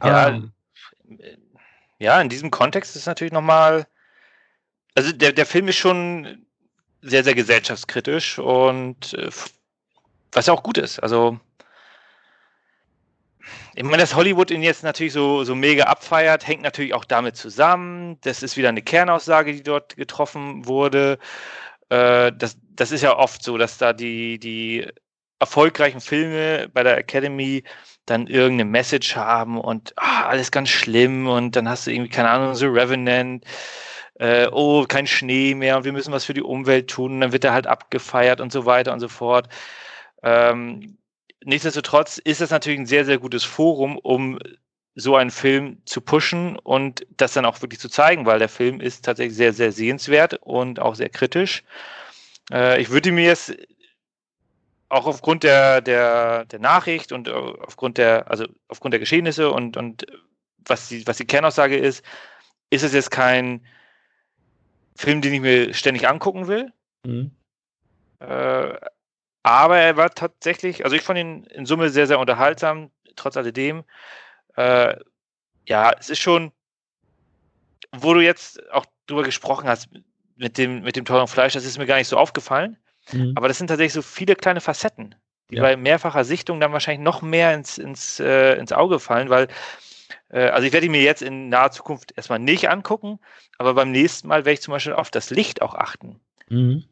ja, 0.01 0.29
ähm, 0.29 0.51
ja, 1.99 2.19
in 2.21 2.29
diesem 2.29 2.49
Kontext 2.49 2.95
ist 2.95 3.01
es 3.01 3.05
natürlich 3.05 3.33
nochmal, 3.33 3.85
also 4.95 5.11
der, 5.11 5.31
der 5.31 5.45
Film 5.45 5.67
ist 5.67 5.77
schon 5.77 6.46
sehr, 7.09 7.23
sehr 7.23 7.35
gesellschaftskritisch 7.35 8.39
und 8.39 9.13
äh, 9.13 9.29
was 10.31 10.47
ja 10.47 10.53
auch 10.53 10.63
gut 10.63 10.77
ist. 10.77 10.99
Also, 10.99 11.39
ich 13.75 13.83
meine, 13.83 13.97
dass 13.97 14.15
Hollywood 14.15 14.51
ihn 14.51 14.63
jetzt 14.63 14.83
natürlich 14.83 15.13
so, 15.13 15.43
so 15.43 15.55
mega 15.55 15.85
abfeiert, 15.85 16.47
hängt 16.47 16.63
natürlich 16.63 16.93
auch 16.93 17.05
damit 17.05 17.37
zusammen. 17.37 18.17
Das 18.21 18.43
ist 18.43 18.57
wieder 18.57 18.69
eine 18.69 18.81
Kernaussage, 18.81 19.53
die 19.53 19.63
dort 19.63 19.95
getroffen 19.95 20.65
wurde. 20.65 21.19
Äh, 21.89 22.31
das, 22.33 22.57
das 22.71 22.91
ist 22.91 23.03
ja 23.03 23.15
oft 23.15 23.43
so, 23.43 23.57
dass 23.57 23.77
da 23.77 23.93
die, 23.93 24.39
die 24.39 24.87
erfolgreichen 25.39 26.01
Filme 26.01 26.69
bei 26.73 26.83
der 26.83 26.97
Academy 26.97 27.63
dann 28.05 28.27
irgendeine 28.27 28.69
Message 28.69 29.15
haben 29.15 29.59
und 29.59 29.93
ah, 29.97 30.25
alles 30.25 30.51
ganz 30.51 30.69
schlimm 30.69 31.27
und 31.27 31.55
dann 31.55 31.69
hast 31.69 31.87
du 31.87 31.91
irgendwie, 31.91 32.09
keine 32.09 32.29
Ahnung, 32.29 32.55
so 32.55 32.67
Revenant 32.67 33.45
äh, 34.19 34.47
oh, 34.51 34.85
kein 34.87 35.07
Schnee 35.07 35.55
mehr 35.55 35.77
und 35.77 35.83
wir 35.83 35.93
müssen 35.93 36.11
was 36.11 36.25
für 36.25 36.33
die 36.33 36.41
Umwelt 36.41 36.89
tun, 36.89 37.13
und 37.13 37.21
dann 37.21 37.31
wird 37.31 37.43
er 37.43 37.53
halt 37.53 37.67
abgefeiert 37.67 38.41
und 38.41 38.51
so 38.51 38.65
weiter 38.65 38.93
und 38.93 38.99
so 38.99 39.07
fort. 39.07 39.47
Ähm, 40.23 40.97
nichtsdestotrotz 41.43 42.17
ist 42.17 42.41
das 42.41 42.49
natürlich 42.49 42.79
ein 42.79 42.85
sehr, 42.85 43.05
sehr 43.05 43.19
gutes 43.19 43.43
Forum, 43.43 43.97
um 43.97 44.39
so 44.95 45.15
einen 45.15 45.29
Film 45.29 45.77
zu 45.85 46.01
pushen 46.01 46.57
und 46.57 47.05
das 47.15 47.33
dann 47.33 47.45
auch 47.45 47.61
wirklich 47.61 47.79
zu 47.79 47.89
zeigen, 47.89 48.25
weil 48.25 48.39
der 48.39 48.49
Film 48.49 48.81
ist 48.81 49.05
tatsächlich 49.05 49.37
sehr, 49.37 49.53
sehr 49.53 49.71
sehenswert 49.71 50.33
und 50.41 50.79
auch 50.79 50.95
sehr 50.95 51.09
kritisch. 51.09 51.63
Äh, 52.51 52.81
ich 52.81 52.89
würde 52.89 53.11
mir 53.11 53.25
jetzt 53.25 53.55
auch 54.89 55.05
aufgrund 55.05 55.43
der, 55.43 55.81
der, 55.81 56.45
der 56.45 56.59
Nachricht 56.59 57.11
und 57.11 57.29
aufgrund 57.29 57.99
der, 57.99 58.31
also 58.31 58.45
aufgrund 58.69 58.93
der 58.93 58.99
Geschehnisse 58.99 59.51
und, 59.51 59.77
und 59.77 60.07
was 60.65 60.87
die, 60.87 61.05
was 61.05 61.17
die 61.17 61.25
Kernaussage 61.25 61.77
ist, 61.77 62.03
ist 62.69 62.83
es 62.83 62.93
jetzt 62.93 63.11
kein 63.11 63.61
Film, 64.97 65.21
den 65.21 65.33
ich 65.33 65.41
mir 65.41 65.73
ständig 65.73 66.07
angucken 66.07 66.47
will. 66.47 66.73
Mhm. 67.05 67.31
Äh, 68.19 68.73
aber 69.43 69.77
er 69.77 69.95
war 69.95 70.09
tatsächlich, 70.09 70.83
also 70.83 70.95
ich 70.95 71.03
fand 71.03 71.19
ihn 71.19 71.43
in 71.45 71.65
Summe 71.65 71.89
sehr, 71.89 72.07
sehr 72.07 72.19
unterhaltsam, 72.19 72.91
trotz 73.15 73.37
alledem. 73.37 73.83
Äh, 74.55 74.95
ja, 75.67 75.93
es 75.97 76.09
ist 76.09 76.19
schon, 76.19 76.51
wo 77.95 78.13
du 78.13 78.21
jetzt 78.21 78.61
auch 78.71 78.85
drüber 79.05 79.23
gesprochen 79.23 79.69
hast, 79.69 79.89
mit 80.35 80.57
dem, 80.57 80.81
mit 80.81 80.95
dem 80.95 81.05
teuren 81.05 81.27
Fleisch, 81.27 81.53
das 81.53 81.65
ist 81.65 81.77
mir 81.77 81.85
gar 81.85 81.97
nicht 81.97 82.07
so 82.07 82.17
aufgefallen. 82.17 82.77
Mhm. 83.11 83.33
Aber 83.35 83.47
das 83.47 83.57
sind 83.57 83.67
tatsächlich 83.67 83.93
so 83.93 84.01
viele 84.01 84.35
kleine 84.35 84.61
Facetten, 84.61 85.15
die 85.49 85.55
ja. 85.55 85.61
bei 85.61 85.77
mehrfacher 85.77 86.23
Sichtung 86.23 86.59
dann 86.59 86.73
wahrscheinlich 86.73 87.03
noch 87.03 87.21
mehr 87.21 87.53
ins, 87.53 87.77
ins, 87.77 88.19
äh, 88.19 88.55
ins 88.55 88.73
Auge 88.73 88.99
fallen, 88.99 89.29
weil, 89.29 89.47
also 90.29 90.67
ich 90.67 90.73
werde 90.73 90.85
ihn 90.87 90.91
mir 90.91 91.01
jetzt 91.01 91.21
in 91.21 91.49
naher 91.49 91.71
Zukunft 91.71 92.13
erstmal 92.17 92.39
nicht 92.39 92.69
angucken, 92.69 93.19
aber 93.57 93.73
beim 93.73 93.91
nächsten 93.91 94.27
Mal 94.27 94.39
werde 94.39 94.53
ich 94.53 94.61
zum 94.61 94.73
Beispiel 94.73 94.93
auf 94.93 95.09
das 95.09 95.29
Licht 95.29 95.61
auch 95.61 95.73
achten. 95.73 96.19
Mhm. 96.49 96.83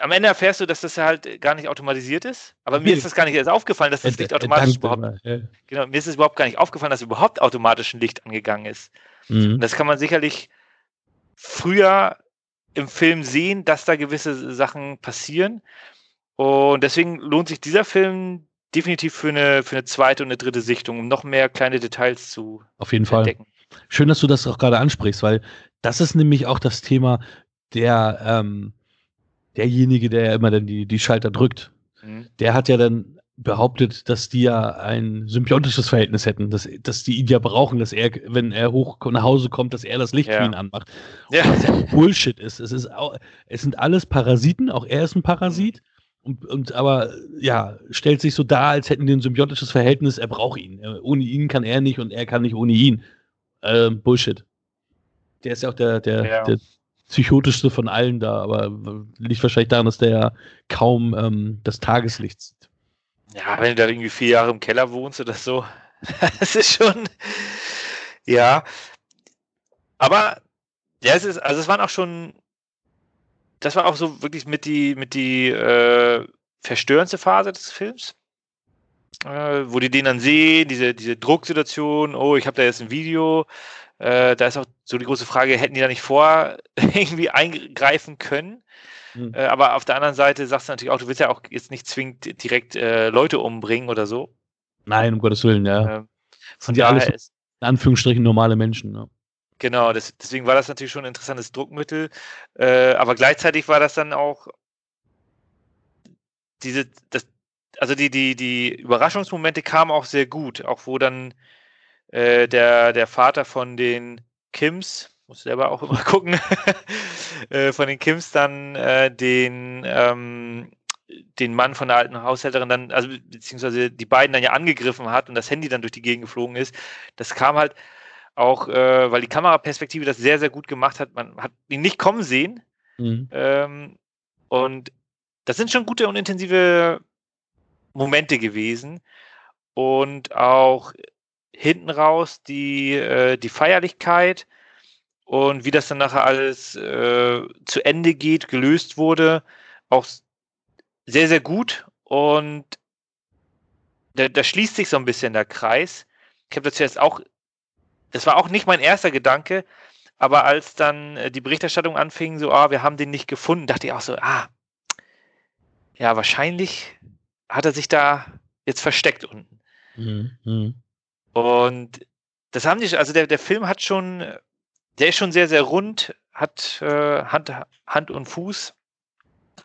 Am 0.00 0.10
Ende 0.10 0.28
erfährst 0.28 0.60
du, 0.60 0.66
dass 0.66 0.80
das 0.80 0.96
halt 0.96 1.40
gar 1.42 1.54
nicht 1.54 1.68
automatisiert 1.68 2.24
ist, 2.24 2.54
aber 2.64 2.80
mir 2.80 2.94
ist 2.94 3.04
das 3.04 3.14
gar 3.14 3.26
nicht 3.26 3.34
erst 3.34 3.50
aufgefallen, 3.50 3.90
dass 3.90 4.02
das 4.02 4.16
Licht 4.16 4.32
automatisch 4.32 4.76
überhaupt. 4.76 5.20
Ja. 5.22 5.40
Genau, 5.66 5.86
mir 5.86 5.98
ist 5.98 6.06
es 6.06 6.14
überhaupt 6.14 6.36
gar 6.36 6.46
nicht 6.46 6.56
aufgefallen, 6.56 6.90
dass 6.90 7.02
überhaupt 7.02 7.42
automatisch 7.42 7.92
ein 7.92 8.00
Licht 8.00 8.24
angegangen 8.24 8.64
ist. 8.64 8.90
Mhm. 9.28 9.54
Und 9.54 9.60
das 9.60 9.74
kann 9.74 9.86
man 9.86 9.98
sicherlich 9.98 10.48
früher 11.36 12.16
im 12.74 12.88
Film 12.88 13.22
sehen, 13.22 13.66
dass 13.66 13.84
da 13.84 13.96
gewisse 13.96 14.54
Sachen 14.54 14.96
passieren. 14.98 15.60
Und 16.36 16.82
deswegen 16.82 17.18
lohnt 17.18 17.48
sich 17.48 17.60
dieser 17.60 17.84
Film 17.84 18.46
definitiv 18.74 19.14
für 19.14 19.28
eine, 19.28 19.62
für 19.62 19.76
eine 19.76 19.84
zweite 19.84 20.22
und 20.22 20.28
eine 20.28 20.36
dritte 20.36 20.60
Sichtung, 20.60 20.98
um 20.98 21.08
noch 21.08 21.24
mehr 21.24 21.48
kleine 21.48 21.80
Details 21.80 22.30
zu 22.30 22.62
Auf 22.78 22.92
jeden 22.92 23.06
entdecken. 23.06 23.44
Fall. 23.44 23.80
Schön, 23.88 24.08
dass 24.08 24.20
du 24.20 24.26
das 24.26 24.46
auch 24.46 24.58
gerade 24.58 24.78
ansprichst, 24.78 25.22
weil 25.22 25.40
das 25.80 26.00
ist 26.00 26.14
nämlich 26.14 26.46
auch 26.46 26.58
das 26.58 26.80
Thema, 26.80 27.20
der 27.74 28.20
ähm, 28.24 28.72
derjenige, 29.56 30.10
der 30.10 30.26
ja 30.26 30.34
immer 30.34 30.50
dann 30.50 30.66
die, 30.66 30.86
die 30.86 30.98
Schalter 30.98 31.30
drückt, 31.30 31.72
mhm. 32.02 32.28
der 32.38 32.54
hat 32.54 32.68
ja 32.68 32.76
dann 32.76 33.18
behauptet, 33.36 34.08
dass 34.08 34.28
die 34.28 34.42
ja 34.42 34.76
ein 34.76 35.26
symbiotisches 35.26 35.88
Verhältnis 35.88 36.26
hätten, 36.26 36.50
dass, 36.50 36.68
dass 36.82 37.02
die 37.02 37.18
ihn 37.18 37.26
ja 37.26 37.38
brauchen, 37.38 37.78
dass 37.78 37.92
er, 37.92 38.10
wenn 38.26 38.52
er 38.52 38.72
hoch 38.72 38.98
nach 39.10 39.22
Hause 39.22 39.48
kommt, 39.48 39.74
dass 39.74 39.84
er 39.84 39.98
das 39.98 40.12
Licht 40.12 40.28
ja. 40.28 40.38
für 40.38 40.44
ihn 40.44 40.54
anmacht. 40.54 40.90
Ja. 41.30 41.44
Was 41.48 41.62
ja 41.62 41.70
Bullshit 41.90 42.38
ist. 42.38 42.60
Es, 42.60 42.72
ist 42.72 42.92
auch, 42.92 43.16
es 43.46 43.62
sind 43.62 43.78
alles 43.78 44.06
Parasiten, 44.06 44.70
auch 44.70 44.84
er 44.86 45.04
ist 45.04 45.16
ein 45.16 45.22
Parasit. 45.22 45.82
Und, 46.24 46.44
und 46.46 46.72
aber 46.72 47.12
ja, 47.40 47.78
stellt 47.90 48.20
sich 48.20 48.34
so 48.34 48.44
dar, 48.44 48.70
als 48.70 48.88
hätten 48.88 49.06
die 49.06 49.12
ein 49.12 49.20
symbiotisches 49.20 49.70
Verhältnis, 49.70 50.18
er 50.18 50.28
braucht 50.28 50.60
ihn. 50.60 50.84
Ohne 51.02 51.24
ihn 51.24 51.48
kann 51.48 51.64
er 51.64 51.80
nicht 51.80 51.98
und 51.98 52.12
er 52.12 52.26
kann 52.26 52.42
nicht 52.42 52.54
ohne 52.54 52.72
ihn. 52.72 53.02
Ähm, 53.62 54.00
Bullshit. 54.02 54.44
Der 55.42 55.52
ist 55.52 55.62
ja 55.62 55.70
auch 55.70 55.74
der, 55.74 56.00
der, 56.00 56.24
ja. 56.24 56.44
der 56.44 56.58
psychotischste 57.08 57.70
von 57.70 57.88
allen 57.88 58.20
da, 58.20 58.40
aber 58.40 58.70
liegt 59.18 59.42
wahrscheinlich 59.42 59.68
daran, 59.68 59.86
dass 59.86 59.98
der 59.98 60.10
ja 60.10 60.32
kaum 60.68 61.14
ähm, 61.18 61.60
das 61.64 61.80
Tageslicht 61.80 62.40
sieht. 62.40 62.70
Ja, 63.34 63.60
wenn 63.60 63.70
du 63.70 63.82
da 63.82 63.88
irgendwie 63.88 64.08
vier 64.08 64.28
Jahre 64.28 64.50
im 64.50 64.60
Keller 64.60 64.90
wohnst 64.92 65.20
oder 65.20 65.34
so, 65.34 65.64
das 66.40 66.54
ist 66.54 66.74
schon, 66.74 67.08
ja. 68.26 68.64
Aber, 69.98 70.40
ja, 71.02 71.14
es 71.14 71.24
ist, 71.24 71.38
also 71.38 71.60
es 71.60 71.68
waren 71.68 71.80
auch 71.80 71.88
schon, 71.88 72.32
das 73.62 73.76
war 73.76 73.86
auch 73.86 73.96
so 73.96 74.22
wirklich 74.22 74.46
mit 74.46 74.64
die, 74.64 74.94
mit 74.94 75.14
die 75.14 75.48
äh, 75.48 76.26
verstörendste 76.62 77.18
Phase 77.18 77.52
des 77.52 77.70
Films. 77.70 78.14
Äh, 79.24 79.64
wo 79.66 79.78
die 79.78 79.90
den 79.90 80.04
dann 80.04 80.20
sehen, 80.20 80.66
diese, 80.66 80.94
diese 80.94 81.16
Drucksituation, 81.16 82.14
oh, 82.14 82.36
ich 82.36 82.46
habe 82.46 82.56
da 82.56 82.64
jetzt 82.64 82.82
ein 82.82 82.90
Video, 82.90 83.46
äh, 83.98 84.34
da 84.34 84.48
ist 84.48 84.56
auch 84.56 84.64
so 84.84 84.98
die 84.98 85.04
große 85.04 85.26
Frage, 85.26 85.56
hätten 85.56 85.74
die 85.74 85.80
da 85.80 85.86
nicht 85.86 86.02
vor 86.02 86.56
irgendwie 86.76 87.30
eingreifen 87.30 88.18
können? 88.18 88.64
Mhm. 89.14 89.32
Äh, 89.34 89.44
aber 89.44 89.76
auf 89.76 89.84
der 89.84 89.94
anderen 89.94 90.14
Seite 90.14 90.46
sagst 90.46 90.68
du 90.68 90.72
natürlich 90.72 90.90
auch, 90.90 90.98
du 90.98 91.06
willst 91.06 91.20
ja 91.20 91.28
auch 91.28 91.42
jetzt 91.50 91.70
nicht 91.70 91.86
zwingend 91.86 92.42
direkt 92.42 92.74
äh, 92.74 93.10
Leute 93.10 93.38
umbringen 93.38 93.88
oder 93.90 94.06
so. 94.06 94.34
Nein, 94.86 95.14
um 95.14 95.20
Gottes 95.20 95.44
Willen, 95.44 95.66
ja. 95.66 95.98
Ähm, 95.98 96.08
sind 96.58 96.76
ja 96.76 96.88
alles 96.88 97.30
in 97.60 97.68
Anführungsstrichen 97.68 98.24
normale 98.24 98.56
Menschen. 98.56 98.94
Ja. 98.94 99.06
Genau, 99.62 99.92
das, 99.92 100.16
deswegen 100.16 100.44
war 100.46 100.56
das 100.56 100.66
natürlich 100.66 100.90
schon 100.90 101.04
ein 101.04 101.10
interessantes 101.10 101.52
Druckmittel. 101.52 102.10
Äh, 102.58 102.94
aber 102.94 103.14
gleichzeitig 103.14 103.68
war 103.68 103.78
das 103.78 103.94
dann 103.94 104.12
auch 104.12 104.48
diese, 106.64 106.86
das, 107.10 107.28
also 107.78 107.94
die, 107.94 108.10
die, 108.10 108.34
die 108.34 108.74
Überraschungsmomente 108.74 109.62
kamen 109.62 109.92
auch 109.92 110.04
sehr 110.04 110.26
gut, 110.26 110.64
auch 110.64 110.88
wo 110.88 110.98
dann 110.98 111.32
äh, 112.08 112.48
der, 112.48 112.92
der 112.92 113.06
Vater 113.06 113.44
von 113.44 113.76
den 113.76 114.20
Kims, 114.52 115.10
muss 115.28 115.44
selber 115.44 115.70
auch 115.70 115.82
immer 115.88 116.02
gucken, 116.02 116.40
äh, 117.50 117.72
von 117.72 117.86
den 117.86 118.00
Kims 118.00 118.32
dann 118.32 118.74
äh, 118.74 119.14
den, 119.14 119.84
ähm, 119.86 120.72
den 121.38 121.54
Mann 121.54 121.76
von 121.76 121.86
der 121.86 121.98
alten 121.98 122.20
Haushälterin 122.20 122.68
dann, 122.68 122.90
also 122.90 123.08
beziehungsweise 123.08 123.92
die 123.92 124.06
beiden 124.06 124.32
dann 124.32 124.42
ja 124.42 124.54
angegriffen 124.54 125.08
hat 125.10 125.28
und 125.28 125.36
das 125.36 125.52
Handy 125.52 125.68
dann 125.68 125.82
durch 125.82 125.92
die 125.92 126.02
Gegend 126.02 126.24
geflogen 126.24 126.56
ist. 126.56 126.74
Das 127.14 127.36
kam 127.36 127.56
halt 127.56 127.76
auch, 128.34 128.68
äh, 128.68 129.10
weil 129.10 129.20
die 129.20 129.28
Kameraperspektive 129.28 130.04
das 130.04 130.16
sehr, 130.16 130.38
sehr 130.38 130.50
gut 130.50 130.68
gemacht 130.68 131.00
hat. 131.00 131.12
Man 131.14 131.36
hat 131.36 131.52
ihn 131.68 131.82
nicht 131.82 131.98
kommen 131.98 132.22
sehen. 132.22 132.62
Mhm. 132.98 133.28
Ähm, 133.30 133.98
und 134.48 134.92
das 135.44 135.56
sind 135.56 135.70
schon 135.70 135.86
gute 135.86 136.08
und 136.08 136.16
intensive 136.16 137.00
Momente 137.92 138.38
gewesen. 138.38 139.00
Und 139.74 140.34
auch 140.34 140.92
hinten 141.54 141.90
raus 141.90 142.42
die, 142.42 142.94
äh, 142.94 143.36
die 143.36 143.48
Feierlichkeit 143.48 144.46
und 145.24 145.64
wie 145.64 145.70
das 145.70 145.88
dann 145.88 145.98
nachher 145.98 146.24
alles 146.24 146.74
äh, 146.74 147.42
zu 147.64 147.84
Ende 147.84 148.14
geht, 148.14 148.48
gelöst 148.48 148.96
wurde, 148.98 149.42
auch 149.88 150.06
sehr, 151.06 151.28
sehr 151.28 151.40
gut. 151.40 151.86
Und 152.04 152.64
da, 154.14 154.28
da 154.28 154.44
schließt 154.44 154.76
sich 154.76 154.88
so 154.88 154.96
ein 154.96 155.04
bisschen 155.04 155.32
der 155.32 155.44
Kreis. 155.44 156.06
Ich 156.50 156.56
habe 156.56 156.68
dazu 156.68 156.82
jetzt 156.82 156.98
auch, 156.98 157.20
das 158.12 158.26
war 158.26 158.36
auch 158.36 158.48
nicht 158.48 158.66
mein 158.66 158.80
erster 158.80 159.10
Gedanke, 159.10 159.64
aber 160.18 160.44
als 160.44 160.74
dann 160.74 161.16
äh, 161.16 161.30
die 161.30 161.40
Berichterstattung 161.40 161.96
anfing, 161.96 162.38
so, 162.38 162.52
ah, 162.52 162.70
wir 162.70 162.82
haben 162.82 162.96
den 162.96 163.10
nicht 163.10 163.26
gefunden, 163.26 163.66
dachte 163.66 163.88
ich 163.88 163.92
auch 163.92 164.00
so, 164.00 164.16
ah, 164.16 164.48
ja, 165.94 166.16
wahrscheinlich 166.16 166.98
hat 167.48 167.64
er 167.64 167.72
sich 167.72 167.88
da 167.88 168.26
jetzt 168.64 168.80
versteckt 168.80 169.24
unten. 169.24 169.60
Mhm. 169.96 170.30
mhm. 170.44 170.74
Und 171.34 172.06
das 172.50 172.66
haben 172.66 172.80
die, 172.80 172.96
also 172.96 173.12
der, 173.14 173.26
der 173.26 173.38
Film 173.38 173.66
hat 173.66 173.80
schon, 173.80 174.20
der 174.98 175.08
ist 175.08 175.16
schon 175.16 175.32
sehr, 175.32 175.48
sehr 175.48 175.62
rund, 175.62 176.14
hat 176.32 176.80
äh, 176.82 177.24
Hand, 177.24 177.50
Hand 177.86 178.10
und 178.10 178.26
Fuß. 178.26 178.74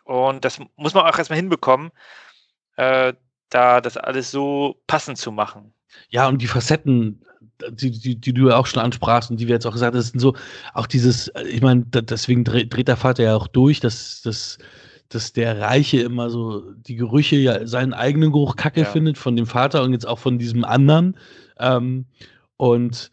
Und 0.04 0.44
das 0.44 0.58
muss 0.76 0.94
man 0.94 1.04
auch 1.04 1.18
erstmal 1.18 1.38
hinbekommen, 1.38 1.90
äh, 2.76 3.12
da 3.50 3.80
das 3.80 3.96
alles 3.96 4.30
so 4.30 4.80
passend 4.86 5.18
zu 5.18 5.30
machen. 5.32 5.74
Ja, 6.08 6.28
und 6.28 6.40
die 6.40 6.46
Facetten, 6.46 7.24
die, 7.70 7.90
die, 7.90 8.16
die 8.16 8.32
du 8.32 8.48
ja 8.48 8.56
auch 8.56 8.66
schon 8.66 8.82
ansprachst 8.82 9.30
und 9.30 9.40
die 9.40 9.46
wir 9.46 9.54
jetzt 9.54 9.66
auch 9.66 9.72
gesagt 9.72 9.94
haben, 9.94 9.98
das 9.98 10.08
sind 10.08 10.20
so, 10.20 10.34
auch 10.74 10.86
dieses, 10.86 11.30
ich 11.48 11.60
meine, 11.60 11.84
deswegen 11.86 12.44
dreht, 12.44 12.72
dreht 12.72 12.88
der 12.88 12.96
Vater 12.96 13.24
ja 13.24 13.36
auch 13.36 13.46
durch, 13.46 13.80
dass, 13.80 14.22
dass, 14.22 14.58
dass 15.08 15.32
der 15.32 15.60
Reiche 15.60 16.00
immer 16.00 16.30
so 16.30 16.72
die 16.72 16.96
Gerüche 16.96 17.36
ja 17.36 17.66
seinen 17.66 17.94
eigenen 17.94 18.32
Geruch 18.32 18.56
kacke 18.56 18.80
ja. 18.80 18.86
findet 18.86 19.18
von 19.18 19.36
dem 19.36 19.46
Vater 19.46 19.82
und 19.82 19.92
jetzt 19.92 20.06
auch 20.06 20.18
von 20.18 20.38
diesem 20.38 20.64
anderen. 20.64 21.16
Ähm, 21.58 22.06
und 22.56 23.10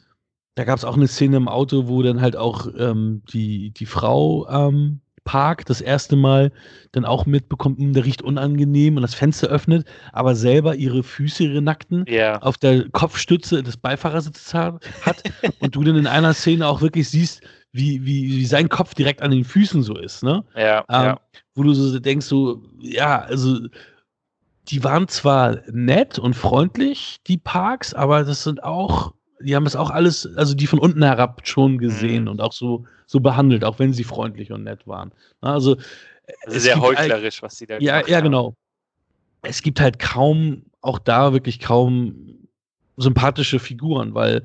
da 0.56 0.64
gab 0.64 0.78
es 0.78 0.86
auch 0.86 0.96
eine 0.96 1.08
Szene 1.08 1.38
im 1.38 1.48
Auto, 1.48 1.88
wo 1.88 2.02
dann 2.02 2.22
halt 2.22 2.36
auch 2.36 2.68
ähm, 2.78 3.24
die, 3.32 3.72
die 3.72 3.86
Frau 3.86 4.48
ähm, 4.50 5.02
Park 5.26 5.66
das 5.66 5.82
erste 5.82 6.16
Mal 6.16 6.54
dann 6.94 7.04
auch 7.04 7.26
mitbekommt, 7.26 7.80
hm, 7.80 7.92
der 7.94 8.06
riecht 8.06 8.22
unangenehm 8.22 8.96
und 8.96 9.02
das 9.02 9.14
Fenster 9.14 9.48
öffnet, 9.48 9.86
aber 10.14 10.36
selber 10.36 10.76
ihre 10.76 11.04
Füße, 11.04 11.44
ihre 11.44 11.62
nackten, 11.62 12.06
yeah. 12.08 12.42
auf 12.42 12.58
der 12.58 12.88
Kopfstütze 12.90 13.62
des 13.62 13.76
Beifahrersitzes 13.76 14.54
hat 14.54 15.24
und 15.60 15.76
du 15.76 15.84
dann 15.84 15.98
in 15.98 16.08
einer 16.08 16.34
Szene 16.34 16.68
auch 16.68 16.82
wirklich 16.82 17.10
siehst, 17.10 17.42
wie, 17.74 18.06
wie, 18.06 18.30
wie 18.30 18.46
sein 18.46 18.70
Kopf 18.70 18.94
direkt 18.94 19.22
an 19.22 19.32
den 19.32 19.44
Füßen 19.44 19.84
so 19.84 19.98
ist, 19.98 20.24
ne? 20.24 20.46
Ja, 20.56 20.86
ähm, 20.88 21.04
ja. 21.04 21.20
Wo 21.56 21.64
du 21.64 21.74
so 21.74 22.00
denkst, 22.00 22.26
so, 22.26 22.64
ja, 22.80 23.20
also 23.20 23.68
die 24.70 24.84
waren 24.84 25.10
zwar 25.10 25.60
nett 25.72 26.18
und 26.18 26.36
freundlich, 26.36 27.18
die 27.28 27.38
Parks, 27.38 27.94
aber 27.94 28.24
das 28.24 28.44
sind 28.44 28.64
auch, 28.64 29.14
die 29.40 29.56
haben 29.56 29.66
das 29.66 29.76
auch 29.76 29.90
alles, 29.90 30.36
also 30.36 30.54
die 30.54 30.68
von 30.68 30.80
unten 30.80 31.04
herab 31.04 31.42
schon 31.46 31.78
gesehen 31.78 32.24
mhm. 32.24 32.30
und 32.30 32.42
auch 32.42 32.54
so, 32.54 32.86
so 33.06 33.20
behandelt, 33.20 33.64
auch 33.64 33.80
wenn 33.80 33.94
sie 33.94 34.04
freundlich 34.04 34.52
und 34.52 34.64
nett 34.64 34.88
waren. 34.88 35.12
Also, 35.42 35.78
also 36.46 36.60
sehr 36.60 36.76
halt 36.76 36.98
heuchlerisch, 36.98 37.36
halt, 37.36 37.44
was 37.44 37.58
sie 37.58 37.66
da 37.66 37.78
Ja, 37.80 38.06
ja, 38.08 38.22
genau. 38.22 38.56
Es 39.42 39.62
gibt 39.62 39.80
halt 39.80 40.00
kaum, 40.00 40.64
auch 40.82 41.00
da 41.00 41.34
wirklich 41.34 41.60
kaum 41.60 42.48
sympathische 42.98 43.60
Figuren, 43.60 44.14
weil 44.14 44.44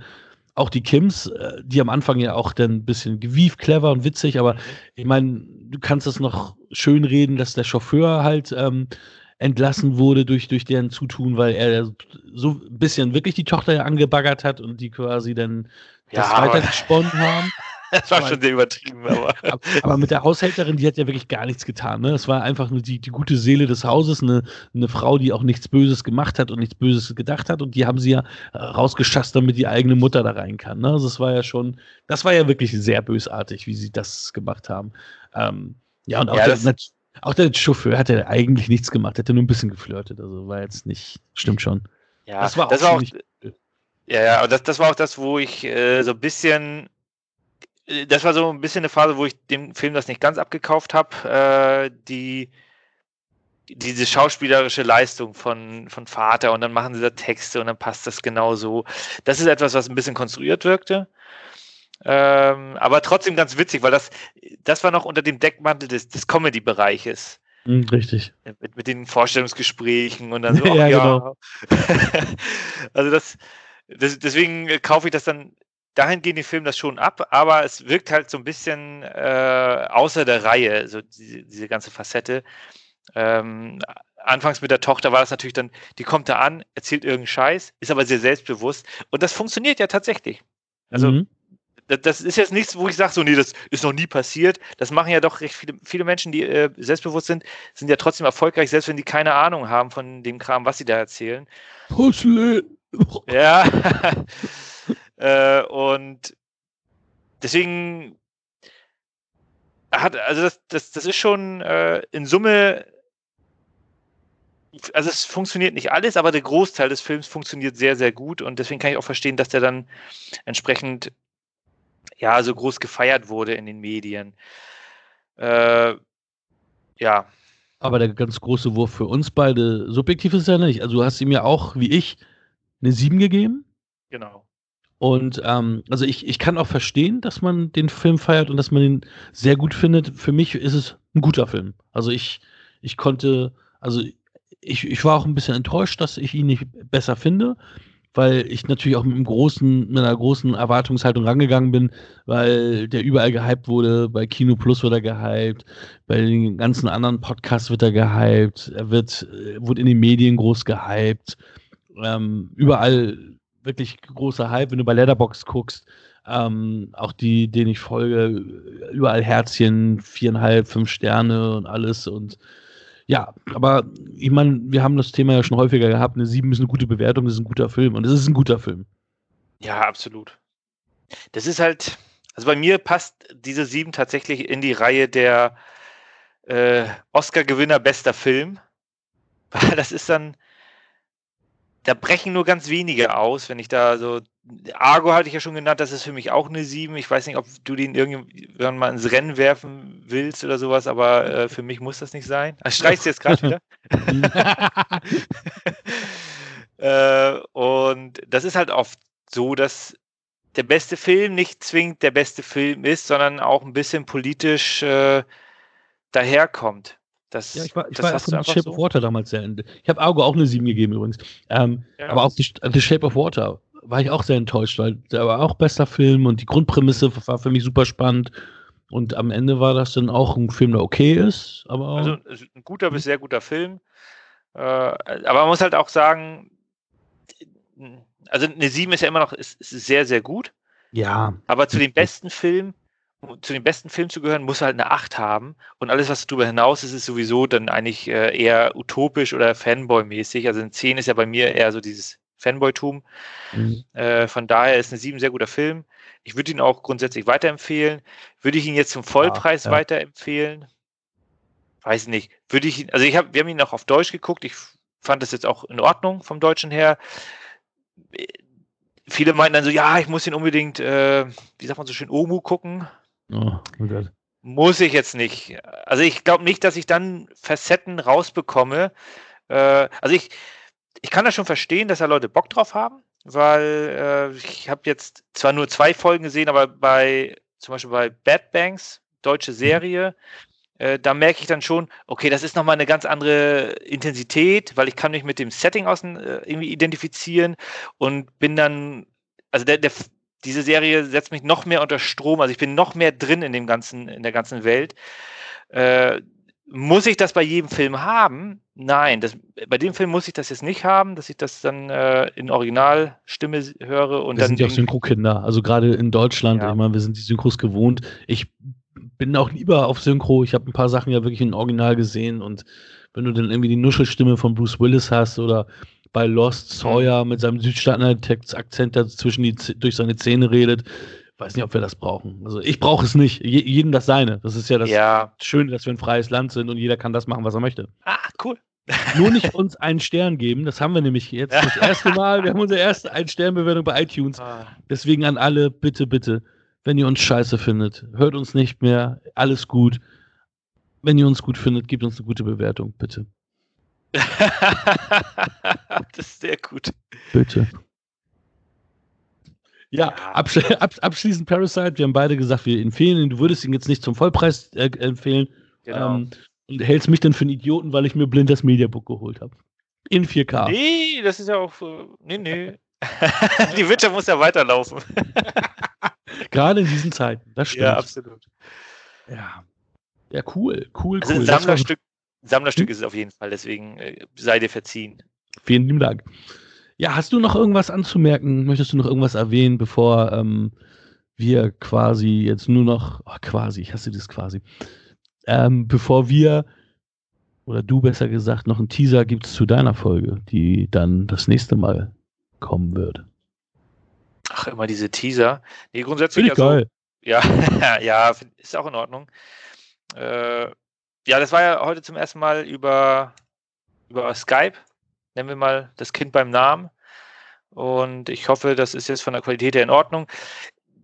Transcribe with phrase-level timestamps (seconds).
[0.54, 4.04] auch die Kims, äh, die am Anfang ja auch dann ein bisschen gewieft, clever und
[4.04, 4.58] witzig, aber mhm.
[4.96, 8.88] ich meine, du kannst das noch schön reden, dass der Chauffeur halt ähm,
[9.40, 11.90] entlassen wurde durch, durch deren Zutun, weil er
[12.34, 15.68] so ein bisschen wirklich die Tochter ja angebaggert hat und die quasi dann
[16.12, 17.50] das ja, weitergesponnen haben.
[17.90, 19.34] das war schon sehr übertrieben, aber.
[19.82, 22.02] aber mit der Haushälterin, die hat ja wirklich gar nichts getan.
[22.02, 22.10] Ne?
[22.10, 24.42] Es war einfach nur die, die gute Seele des Hauses, eine,
[24.74, 27.62] eine Frau, die auch nichts Böses gemacht hat und nichts Böses gedacht hat.
[27.62, 30.80] Und die haben sie ja äh, rausgeschasst, damit die eigene Mutter da rein kann.
[30.80, 30.88] Ne?
[30.90, 34.68] Also das war ja schon, das war ja wirklich sehr bösartig, wie sie das gemacht
[34.68, 34.92] haben.
[35.34, 36.74] Ähm, ja, und auch, ja, der,
[37.22, 40.20] auch der Chauffeur hat ja eigentlich nichts gemacht, ja nur ein bisschen geflirtet.
[40.20, 41.82] Also war jetzt nicht, stimmt schon.
[42.26, 43.02] Ja, das war auch, das war auch
[44.06, 46.90] ja, ja, das, das war auch das, wo ich äh, so ein bisschen,
[47.86, 50.36] äh, das war so ein bisschen eine Phase, wo ich dem Film das nicht ganz
[50.36, 52.50] abgekauft habe, äh, die
[53.68, 58.04] diese schauspielerische Leistung von, von Vater und dann machen sie da Texte und dann passt
[58.04, 58.84] das genau so.
[59.22, 61.06] Das ist etwas, was ein bisschen konstruiert wirkte.
[62.04, 64.10] Ähm, aber trotzdem ganz witzig, weil das,
[64.64, 67.40] das war noch unter dem Deckmantel des, des Comedy-Bereiches.
[67.64, 68.32] Hm, richtig.
[68.60, 71.18] Mit, mit den Vorstellungsgesprächen und dann so, ja, ja.
[71.18, 71.36] Genau.
[72.94, 73.36] also das,
[73.88, 75.52] das, deswegen kaufe ich das dann
[75.94, 80.24] dahingehend den Film das schon ab, aber es wirkt halt so ein bisschen äh, außer
[80.24, 82.42] der Reihe, so diese, diese ganze Facette.
[83.14, 83.80] Ähm,
[84.16, 87.74] anfangs mit der Tochter war das natürlich dann, die kommt da an, erzählt irgendeinen Scheiß,
[87.80, 90.42] ist aber sehr selbstbewusst und das funktioniert ja tatsächlich.
[90.90, 91.26] Also mhm.
[91.96, 94.60] Das, ist jetzt nichts, wo ich sage, so nee, das ist noch nie passiert.
[94.78, 98.26] Das machen ja doch recht viele, viele Menschen, die äh, selbstbewusst sind, sind ja trotzdem
[98.26, 101.46] erfolgreich, selbst wenn die keine Ahnung haben von dem Kram, was sie da erzählen.
[101.90, 102.64] Hustle.
[103.28, 103.64] Ja.
[105.16, 106.36] äh, und
[107.42, 108.16] deswegen
[109.92, 112.86] hat, also das, das, das ist schon äh, in Summe,
[114.94, 118.58] also es funktioniert nicht alles, aber der Großteil des Films funktioniert sehr, sehr gut und
[118.58, 119.88] deswegen kann ich auch verstehen, dass der dann
[120.44, 121.12] entsprechend
[122.16, 124.34] ja so groß gefeiert wurde in den Medien.
[125.36, 125.94] Äh,
[126.98, 127.26] ja.
[127.78, 130.82] Aber der ganz große Wurf für uns beide subjektiv ist ja nicht.
[130.82, 132.18] Also du hast ihm ja auch, wie ich,
[132.82, 133.64] eine 7 gegeben.
[134.10, 134.46] Genau.
[134.98, 138.70] Und ähm, also ich, ich kann auch verstehen, dass man den Film feiert und dass
[138.70, 139.00] man ihn
[139.32, 140.14] sehr gut findet.
[140.14, 141.72] Für mich ist es ein guter Film.
[141.92, 142.42] Also ich,
[142.82, 144.02] ich konnte, also
[144.60, 147.56] ich, ich war auch ein bisschen enttäuscht, dass ich ihn nicht besser finde,
[148.14, 151.90] weil ich natürlich auch mit, einem großen, mit einer großen Erwartungshaltung rangegangen bin,
[152.26, 154.08] weil der überall gehypt wurde.
[154.08, 155.64] Bei Kino Plus wird er gehypt,
[156.06, 160.36] bei den ganzen anderen Podcasts wird er gehypt, er wird, äh, wurde in den Medien
[160.36, 161.36] groß gehypt
[162.02, 163.18] ähm, überall
[163.62, 165.86] wirklich großer Hype, wenn du bei Letterbox guckst.
[166.26, 168.28] Ähm, auch die, denen ich folge,
[168.92, 172.06] überall Herzchen, viereinhalb, fünf Sterne und alles.
[172.06, 172.38] Und
[173.10, 173.82] ja, aber
[174.14, 176.14] ich meine, wir haben das Thema ja schon häufiger gehabt.
[176.14, 177.96] Eine 7 ist eine gute Bewertung, das ist ein guter Film.
[177.96, 178.86] Und es ist ein guter Film.
[179.58, 180.38] Ja, absolut.
[181.32, 181.98] Das ist halt,
[182.36, 185.56] also bei mir passt diese 7 tatsächlich in die Reihe der
[186.42, 188.60] äh, Oscar-Gewinner bester Film.
[189.50, 190.36] Weil das ist dann,
[191.82, 194.20] da brechen nur ganz wenige aus, wenn ich da so.
[194.74, 196.96] Argo hatte ich ja schon genannt, das ist für mich auch eine 7.
[196.96, 201.26] Ich weiß nicht, ob du den irgendwann mal ins Rennen werfen willst oder sowas, aber
[201.26, 202.56] äh, für mich muss das nicht sein.
[202.62, 203.60] Ach, streichst du jetzt gerade wieder?
[207.36, 209.94] äh, und das ist halt oft so, dass
[210.56, 215.22] der beste Film nicht zwingend der beste Film ist, sondern auch ein bisschen politisch äh,
[216.12, 216.98] daherkommt.
[217.28, 218.70] Das, ja, ich war, ich war von The Shape so?
[218.72, 219.48] of Water damals sehr.
[219.82, 221.18] Ich habe Argo auch eine 7 gegeben übrigens.
[221.48, 222.08] Ähm, ja.
[222.08, 225.40] Aber auch die, The Shape of Water war ich auch sehr enttäuscht, weil der war
[225.40, 228.30] auch bester Film und die Grundprämisse war für mich super spannend.
[228.90, 231.64] Und am Ende war das dann auch ein Film, der okay ist.
[231.68, 232.16] Aber also
[232.54, 233.80] ein guter bis sehr guter Film.
[234.54, 236.50] Äh, aber man muss halt auch sagen,
[238.28, 240.52] also eine 7 ist ja immer noch ist, ist sehr, sehr gut.
[240.92, 241.34] Ja.
[241.46, 242.74] Aber zu den besten Filmen
[243.42, 245.54] zu den besten Filmen zu gehören, muss halt eine 8 haben.
[245.78, 250.46] Und alles, was darüber hinaus ist, ist sowieso dann eigentlich äh, eher utopisch oder Fanboy-mäßig.
[250.46, 253.02] Also ein 10 ist ja bei mir eher so dieses Fanboy-Tum.
[253.52, 253.84] Mhm.
[253.92, 255.84] Äh, von daher ist eine 7 ein sehr guter Film.
[256.24, 258.02] Ich würde ihn auch grundsätzlich weiterempfehlen.
[258.42, 259.76] Würde ich ihn jetzt zum Vollpreis ja, ja.
[259.76, 260.66] weiterempfehlen?
[261.82, 262.32] Weiß nicht.
[262.48, 264.44] Würde ich ihn, also ich habe, wir haben ihn auch auf Deutsch geguckt.
[264.44, 264.54] Ich
[265.00, 266.98] fand das jetzt auch in Ordnung vom Deutschen her
[269.10, 271.26] viele meinen dann so, ja, ich muss ihn unbedingt, äh,
[271.58, 272.88] wie sagt man so schön, Omu gucken.
[273.32, 274.04] Oh, oh
[274.42, 275.58] Muss ich jetzt nicht.
[275.86, 278.92] Also ich glaube nicht, dass ich dann Facetten rausbekomme.
[279.48, 280.30] Äh, also ich,
[281.02, 284.82] ich kann das schon verstehen, dass da Leute Bock drauf haben, weil äh, ich habe
[284.84, 289.56] jetzt zwar nur zwei Folgen gesehen, aber bei zum Beispiel bei Bad Banks, deutsche mhm.
[289.56, 290.14] Serie,
[290.78, 294.88] äh, da merke ich dann schon, okay, das ist nochmal eine ganz andere Intensität, weil
[294.88, 297.56] ich kann mich mit dem Setting außen äh, irgendwie identifizieren
[297.98, 299.06] und bin dann,
[299.50, 299.92] also der, der
[300.44, 303.52] diese Serie setzt mich noch mehr unter Strom, also ich bin noch mehr drin in
[303.52, 304.94] dem ganzen, in der ganzen Welt.
[305.68, 306.22] Äh,
[306.70, 308.60] muss ich das bei jedem Film haben?
[308.74, 309.36] Nein, das,
[309.68, 312.50] bei dem Film muss ich das jetzt nicht haben, dass ich das dann äh, in
[312.50, 314.48] Originalstimme höre und wir dann.
[314.48, 315.42] sind ja auch Synchro-Kinder.
[315.42, 316.70] Also gerade in Deutschland, Ja.
[316.70, 318.00] ich meine, wir sind die Synchros gewohnt.
[318.26, 318.46] Ich
[319.18, 320.44] bin auch lieber auf Synchro.
[320.44, 322.64] Ich habe ein paar Sachen ja wirklich in Original gesehen und
[323.14, 325.66] wenn du dann irgendwie die Nuschelstimme von Bruce Willis hast oder
[326.12, 330.84] bei Lost Sawyer mit seinem Südstaaten-Akzent dazwischen die, durch seine Zähne redet,
[331.40, 332.42] weiß nicht, ob wir das brauchen.
[332.44, 333.44] Also ich brauche es nicht.
[333.44, 334.38] Je, jedem das seine.
[334.38, 335.32] Das ist ja das ja.
[335.40, 337.88] Schöne, dass wir ein freies Land sind und jeder kann das machen, was er möchte.
[338.04, 338.56] Ah, cool.
[339.16, 340.64] Nur nicht uns einen Stern geben.
[340.64, 342.42] Das haben wir nämlich jetzt das erste Mal.
[342.42, 344.40] Wir haben unsere erste Ein-Stern-Bewertung bei iTunes.
[344.40, 346.42] Ah, Deswegen an alle, bitte, bitte,
[346.84, 349.20] wenn ihr uns scheiße findet, hört uns nicht mehr.
[349.34, 350.00] Alles gut.
[351.02, 353.26] Wenn ihr uns gut findet, gebt uns eine gute Bewertung, bitte.
[354.12, 354.26] das
[356.18, 356.90] ist sehr gut.
[357.32, 357.66] Bitte.
[359.90, 361.98] Ja, absch ab abschließend Parasite.
[361.98, 363.30] Wir haben beide gesagt, wir empfehlen ihn.
[363.30, 365.48] Du würdest ihn jetzt nicht zum Vollpreis äh, empfehlen.
[365.84, 366.16] Genau.
[366.16, 366.30] Ähm,
[366.68, 369.56] und hältst mich dann für einen Idioten, weil ich mir blind das Mediabook geholt habe.
[370.08, 370.70] In 4K.
[370.70, 371.72] Nee, das ist ja auch.
[371.82, 372.78] äh, Nee, nee.
[373.76, 374.98] Die Wirtschaft muss ja weiterlaufen.
[376.50, 377.50] Gerade in diesen Zeiten.
[377.54, 377.82] Das stimmt.
[377.84, 378.44] Ja, absolut.
[379.28, 379.64] Ja,
[380.30, 381.40] ja cool, cool, Also cool.
[381.40, 381.98] ein Sammlerstück,
[382.42, 385.22] Sammlerstück ist es auf jeden Fall, deswegen äh, sei dir verziehen.
[385.64, 386.22] Vielen lieben Dank.
[387.00, 388.66] Ja, hast du noch irgendwas anzumerken?
[388.66, 390.70] Möchtest du noch irgendwas erwähnen, bevor ähm,
[391.34, 394.60] wir quasi jetzt nur noch, oh, quasi, ich hasse das quasi,
[395.46, 396.66] ähm, bevor wir,
[397.64, 401.74] oder du besser gesagt, noch einen Teaser gibst zu deiner Folge, die dann das nächste
[401.74, 402.12] Mal
[402.58, 403.24] kommen wird.
[404.50, 405.62] Ach, immer diese Teaser.
[405.94, 406.44] Nee, grundsätzlich.
[406.44, 406.86] Finde ich also, geil.
[407.22, 409.26] Ja, ja, ist auch in Ordnung.
[410.16, 410.64] Äh,
[411.26, 413.32] ja, das war ja heute zum ersten Mal über,
[414.10, 414.74] über Skype.
[415.34, 416.90] Nennen wir mal das Kind beim Namen.
[417.70, 420.26] Und ich hoffe, das ist jetzt von der Qualität her in Ordnung.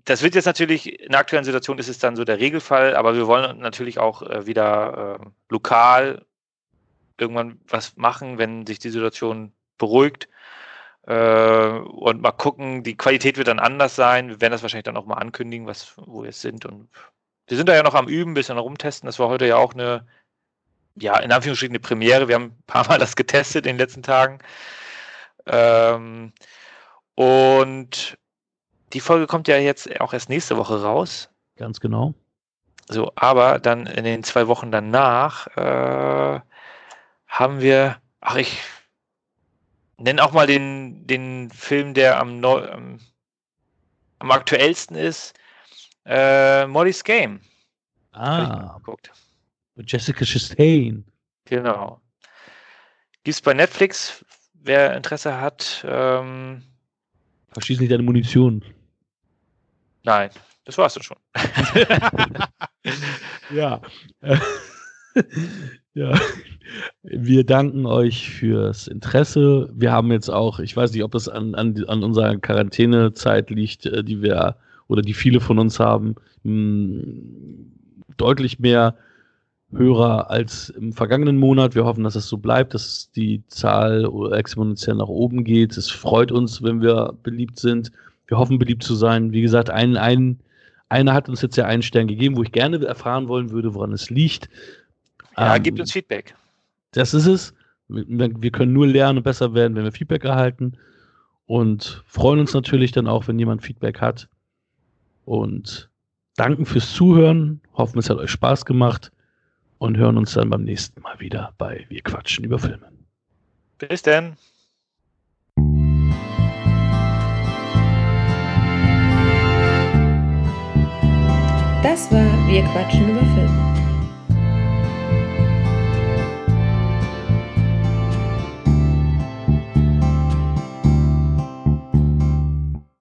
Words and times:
Das 0.05 0.22
wird 0.22 0.35
jetzt 0.35 0.47
natürlich, 0.47 1.01
in 1.01 1.11
der 1.11 1.20
aktuellen 1.20 1.45
Situation 1.45 1.79
ist 1.79 1.89
es 1.89 1.99
dann 1.99 2.16
so 2.16 2.24
der 2.24 2.39
Regelfall, 2.39 2.97
aber 2.97 3.14
wir 3.14 3.27
wollen 3.27 3.59
natürlich 3.59 3.99
auch 3.99 4.22
äh, 4.22 4.47
wieder 4.47 5.18
äh, 5.20 5.27
lokal 5.49 6.24
irgendwann 7.18 7.61
was 7.66 7.97
machen, 7.97 8.39
wenn 8.39 8.66
sich 8.66 8.79
die 8.79 8.91
Situation 8.91 9.53
beruhigt. 9.79 10.29
Äh, 11.07 11.68
und 11.79 12.20
mal 12.20 12.33
gucken, 12.33 12.83
die 12.83 12.97
Qualität 12.97 13.37
wird 13.39 13.49
dann 13.49 13.59
anders 13.61 13.97
sein. 13.97 14.29
Wir 14.29 14.41
werden 14.41 14.53
das 14.53 14.62
wahrscheinlich 14.62 14.85
dann 14.85 14.97
auch 14.97 15.07
mal 15.07 15.14
ankündigen, 15.14 15.66
was, 15.66 15.95
wo 15.97 16.22
wir 16.22 16.27
jetzt 16.27 16.41
sind. 16.41 16.66
Und 16.66 16.89
wir 17.47 17.57
sind 17.57 17.68
da 17.68 17.74
ja 17.74 17.83
noch 17.83 17.95
am 17.95 18.09
Üben, 18.09 18.35
bisschen 18.35 18.59
rumtesten. 18.59 19.07
Das 19.07 19.18
war 19.18 19.29
heute 19.29 19.47
ja 19.47 19.57
auch 19.57 19.74
eine, 19.74 20.07
ja, 20.99 21.18
in 21.18 21.32
Anführungsstrichen 21.32 21.72
eine 21.72 21.80
Premiere. 21.80 22.28
Wir 22.28 22.36
haben 22.36 22.44
ein 22.44 22.62
paar 22.66 22.86
Mal 22.88 22.99
das 22.99 23.16
getestet 23.16 23.66
in 23.66 23.74
den 23.74 23.78
letzten 23.78 24.03
Tagen. 24.03 24.38
Ähm, 25.47 26.32
und 27.14 28.18
die 28.92 29.01
Folge 29.01 29.26
kommt 29.26 29.49
ja 29.49 29.57
jetzt 29.59 30.01
auch 30.01 30.12
erst 30.12 30.28
nächste 30.28 30.57
Woche 30.57 30.82
raus. 30.82 31.28
Ganz 31.57 31.80
genau. 31.80 32.14
So, 32.88 33.12
aber 33.16 33.59
dann 33.59 33.86
in 33.86 34.05
den 34.05 34.22
zwei 34.22 34.47
Wochen 34.49 34.70
danach 34.70 35.47
äh, 35.57 36.40
haben 37.26 37.61
wir, 37.61 37.97
ach, 38.20 38.36
ich 38.36 38.61
nenne 39.99 40.22
auch 40.22 40.32
mal 40.32 40.47
den, 40.47 41.07
den 41.07 41.51
Film, 41.51 41.94
der 41.94 42.20
am, 42.20 42.38
neu, 42.40 42.70
am, 42.70 43.01
am 44.18 44.30
aktuellsten 44.30 44.97
ist, 44.97 45.34
äh, 46.05 46.66
Molly's 46.66 47.03
Game. 47.03 47.40
Hab 48.12 48.42
ich 48.42 48.49
mal 48.49 48.68
Ah, 48.68 48.78
geguckt. 48.78 49.12
Mit 49.77 49.91
Jessica 49.91 50.24
Chastain. 50.24 51.05
Genau. 51.45 52.01
Gibt's 53.24 53.41
bei 53.41 53.55
Netflix, 53.55 54.24
wer 54.55 54.97
Interesse 54.97 55.41
hat. 55.41 55.85
Ähm, 55.89 56.62
Verschieß 57.53 57.81
nicht 57.81 57.93
deine 57.93 58.03
Munition. 58.03 58.62
nein, 60.05 60.31
das 60.64 60.77
war's 60.79 60.95
dann 60.95 61.03
schon. 61.03 61.16
Ja. 63.51 63.81
Ja. 65.95 66.12
Wir 67.03 67.45
danken 67.45 67.87
euch 67.87 68.29
fürs 68.29 68.87
Interesse. 68.87 69.70
Wir 69.72 69.93
haben 69.93 70.12
jetzt 70.12 70.29
auch, 70.29 70.59
ich 70.59 70.77
weiß 70.77 70.93
nicht, 70.93 71.03
ob 71.05 71.12
das 71.12 71.27
an, 71.27 71.55
an, 71.55 71.83
an 71.89 72.05
unserer 72.05 72.37
Quarantänezeit 72.37 73.49
liegt, 73.49 73.87
äh, 73.87 74.05
die 74.05 74.20
wir 74.20 74.57
oder 74.89 75.01
die 75.01 75.14
viele 75.14 75.41
von 75.41 75.59
uns 75.59 75.81
haben, 75.81 76.16
mh, 76.43 77.03
deutlich 78.18 78.59
mehr 78.59 78.95
Hörer 79.73 80.31
als 80.31 80.69
im 80.71 80.93
vergangenen 80.93 81.39
Monat. 81.39 81.75
Wir 81.75 81.85
hoffen, 81.85 82.05
dass 82.05 82.14
es 82.14 82.29
so 82.29 82.39
bleibt, 82.39 82.75
dass 82.75 83.11
die 83.11 83.43
Zahl 83.49 84.09
exponentiell 84.33 84.97
nach 84.97 85.09
oben 85.09 85.45
geht. 85.45 85.77
Es 85.77 85.91
freut 85.91 86.31
uns, 86.31 86.62
wenn 86.62 86.81
wir 86.81 87.14
beliebt 87.23 87.59
sind. 87.59 87.91
Wir 88.29 88.39
hoffen, 88.39 88.59
beliebt 88.59 88.83
zu 88.83 88.95
sein. 88.95 89.33
Wie 89.33 89.43
gesagt, 89.43 89.71
ein, 89.71 89.97
ein, 89.97 90.39
einer 90.89 91.14
hat 91.14 91.29
uns 91.29 91.43
jetzt 91.43 91.57
ja 91.57 91.67
einen 91.67 91.83
Stern 91.83 92.07
gegeben, 92.07 92.37
wo 92.37 92.43
ich 92.43 92.53
gerne 92.53 92.85
erfahren 92.85 93.29
wollen 93.29 93.51
würde, 93.51 93.75
woran 93.75 93.93
es 93.93 94.09
liegt. 94.09 94.49
Ja, 95.37 95.57
Ähm, 95.57 95.62
gibt 95.62 95.81
uns 95.81 95.93
Feedback. 95.93 96.35
Das 96.93 97.12
ist 97.12 97.27
es. 97.27 97.53
Wir 97.89 98.51
können 98.51 98.73
nur 98.73 98.87
lernen 98.87 99.19
und 99.19 99.25
besser 99.25 99.55
werden, 99.55 99.77
wenn 99.77 99.85
wir 99.85 99.93
Feedback 99.93 100.25
erhalten. 100.25 100.75
Und 101.47 102.03
freuen 102.07 102.41
uns 102.41 102.55
natürlich 102.55 102.93
dann 102.93 103.07
auch, 103.07 103.29
wenn 103.29 103.39
jemand 103.39 103.62
Feedback 103.62 104.01
hat. 104.01 104.29
Und 105.25 105.89
danken 106.37 106.67
fürs 106.67 106.93
Zuhören. 106.93 107.61
Hoffen, 107.75 107.99
es 107.99 108.11
hat 108.11 108.19
euch 108.19 108.31
Spaß 108.31 108.64
gemacht. 108.64 109.12
Und 109.79 109.97
hören 109.97 110.16
uns 110.16 110.33
dann 110.33 110.51
beim 110.51 110.64
nächsten 110.64 111.01
Mal 111.03 111.20
wieder 111.20 111.53
bei 111.59 111.85
Wir 111.89 112.01
quatschen 112.03 112.45
über 112.45 112.59
Filme. 112.59 112.91
Bis 113.79 114.03
denn. 114.03 114.37
Das 121.83 122.11
war 122.11 122.49
Wir 122.49 122.63
quatschen 122.72 123.11
über 123.11 123.21
Film. 123.21 123.75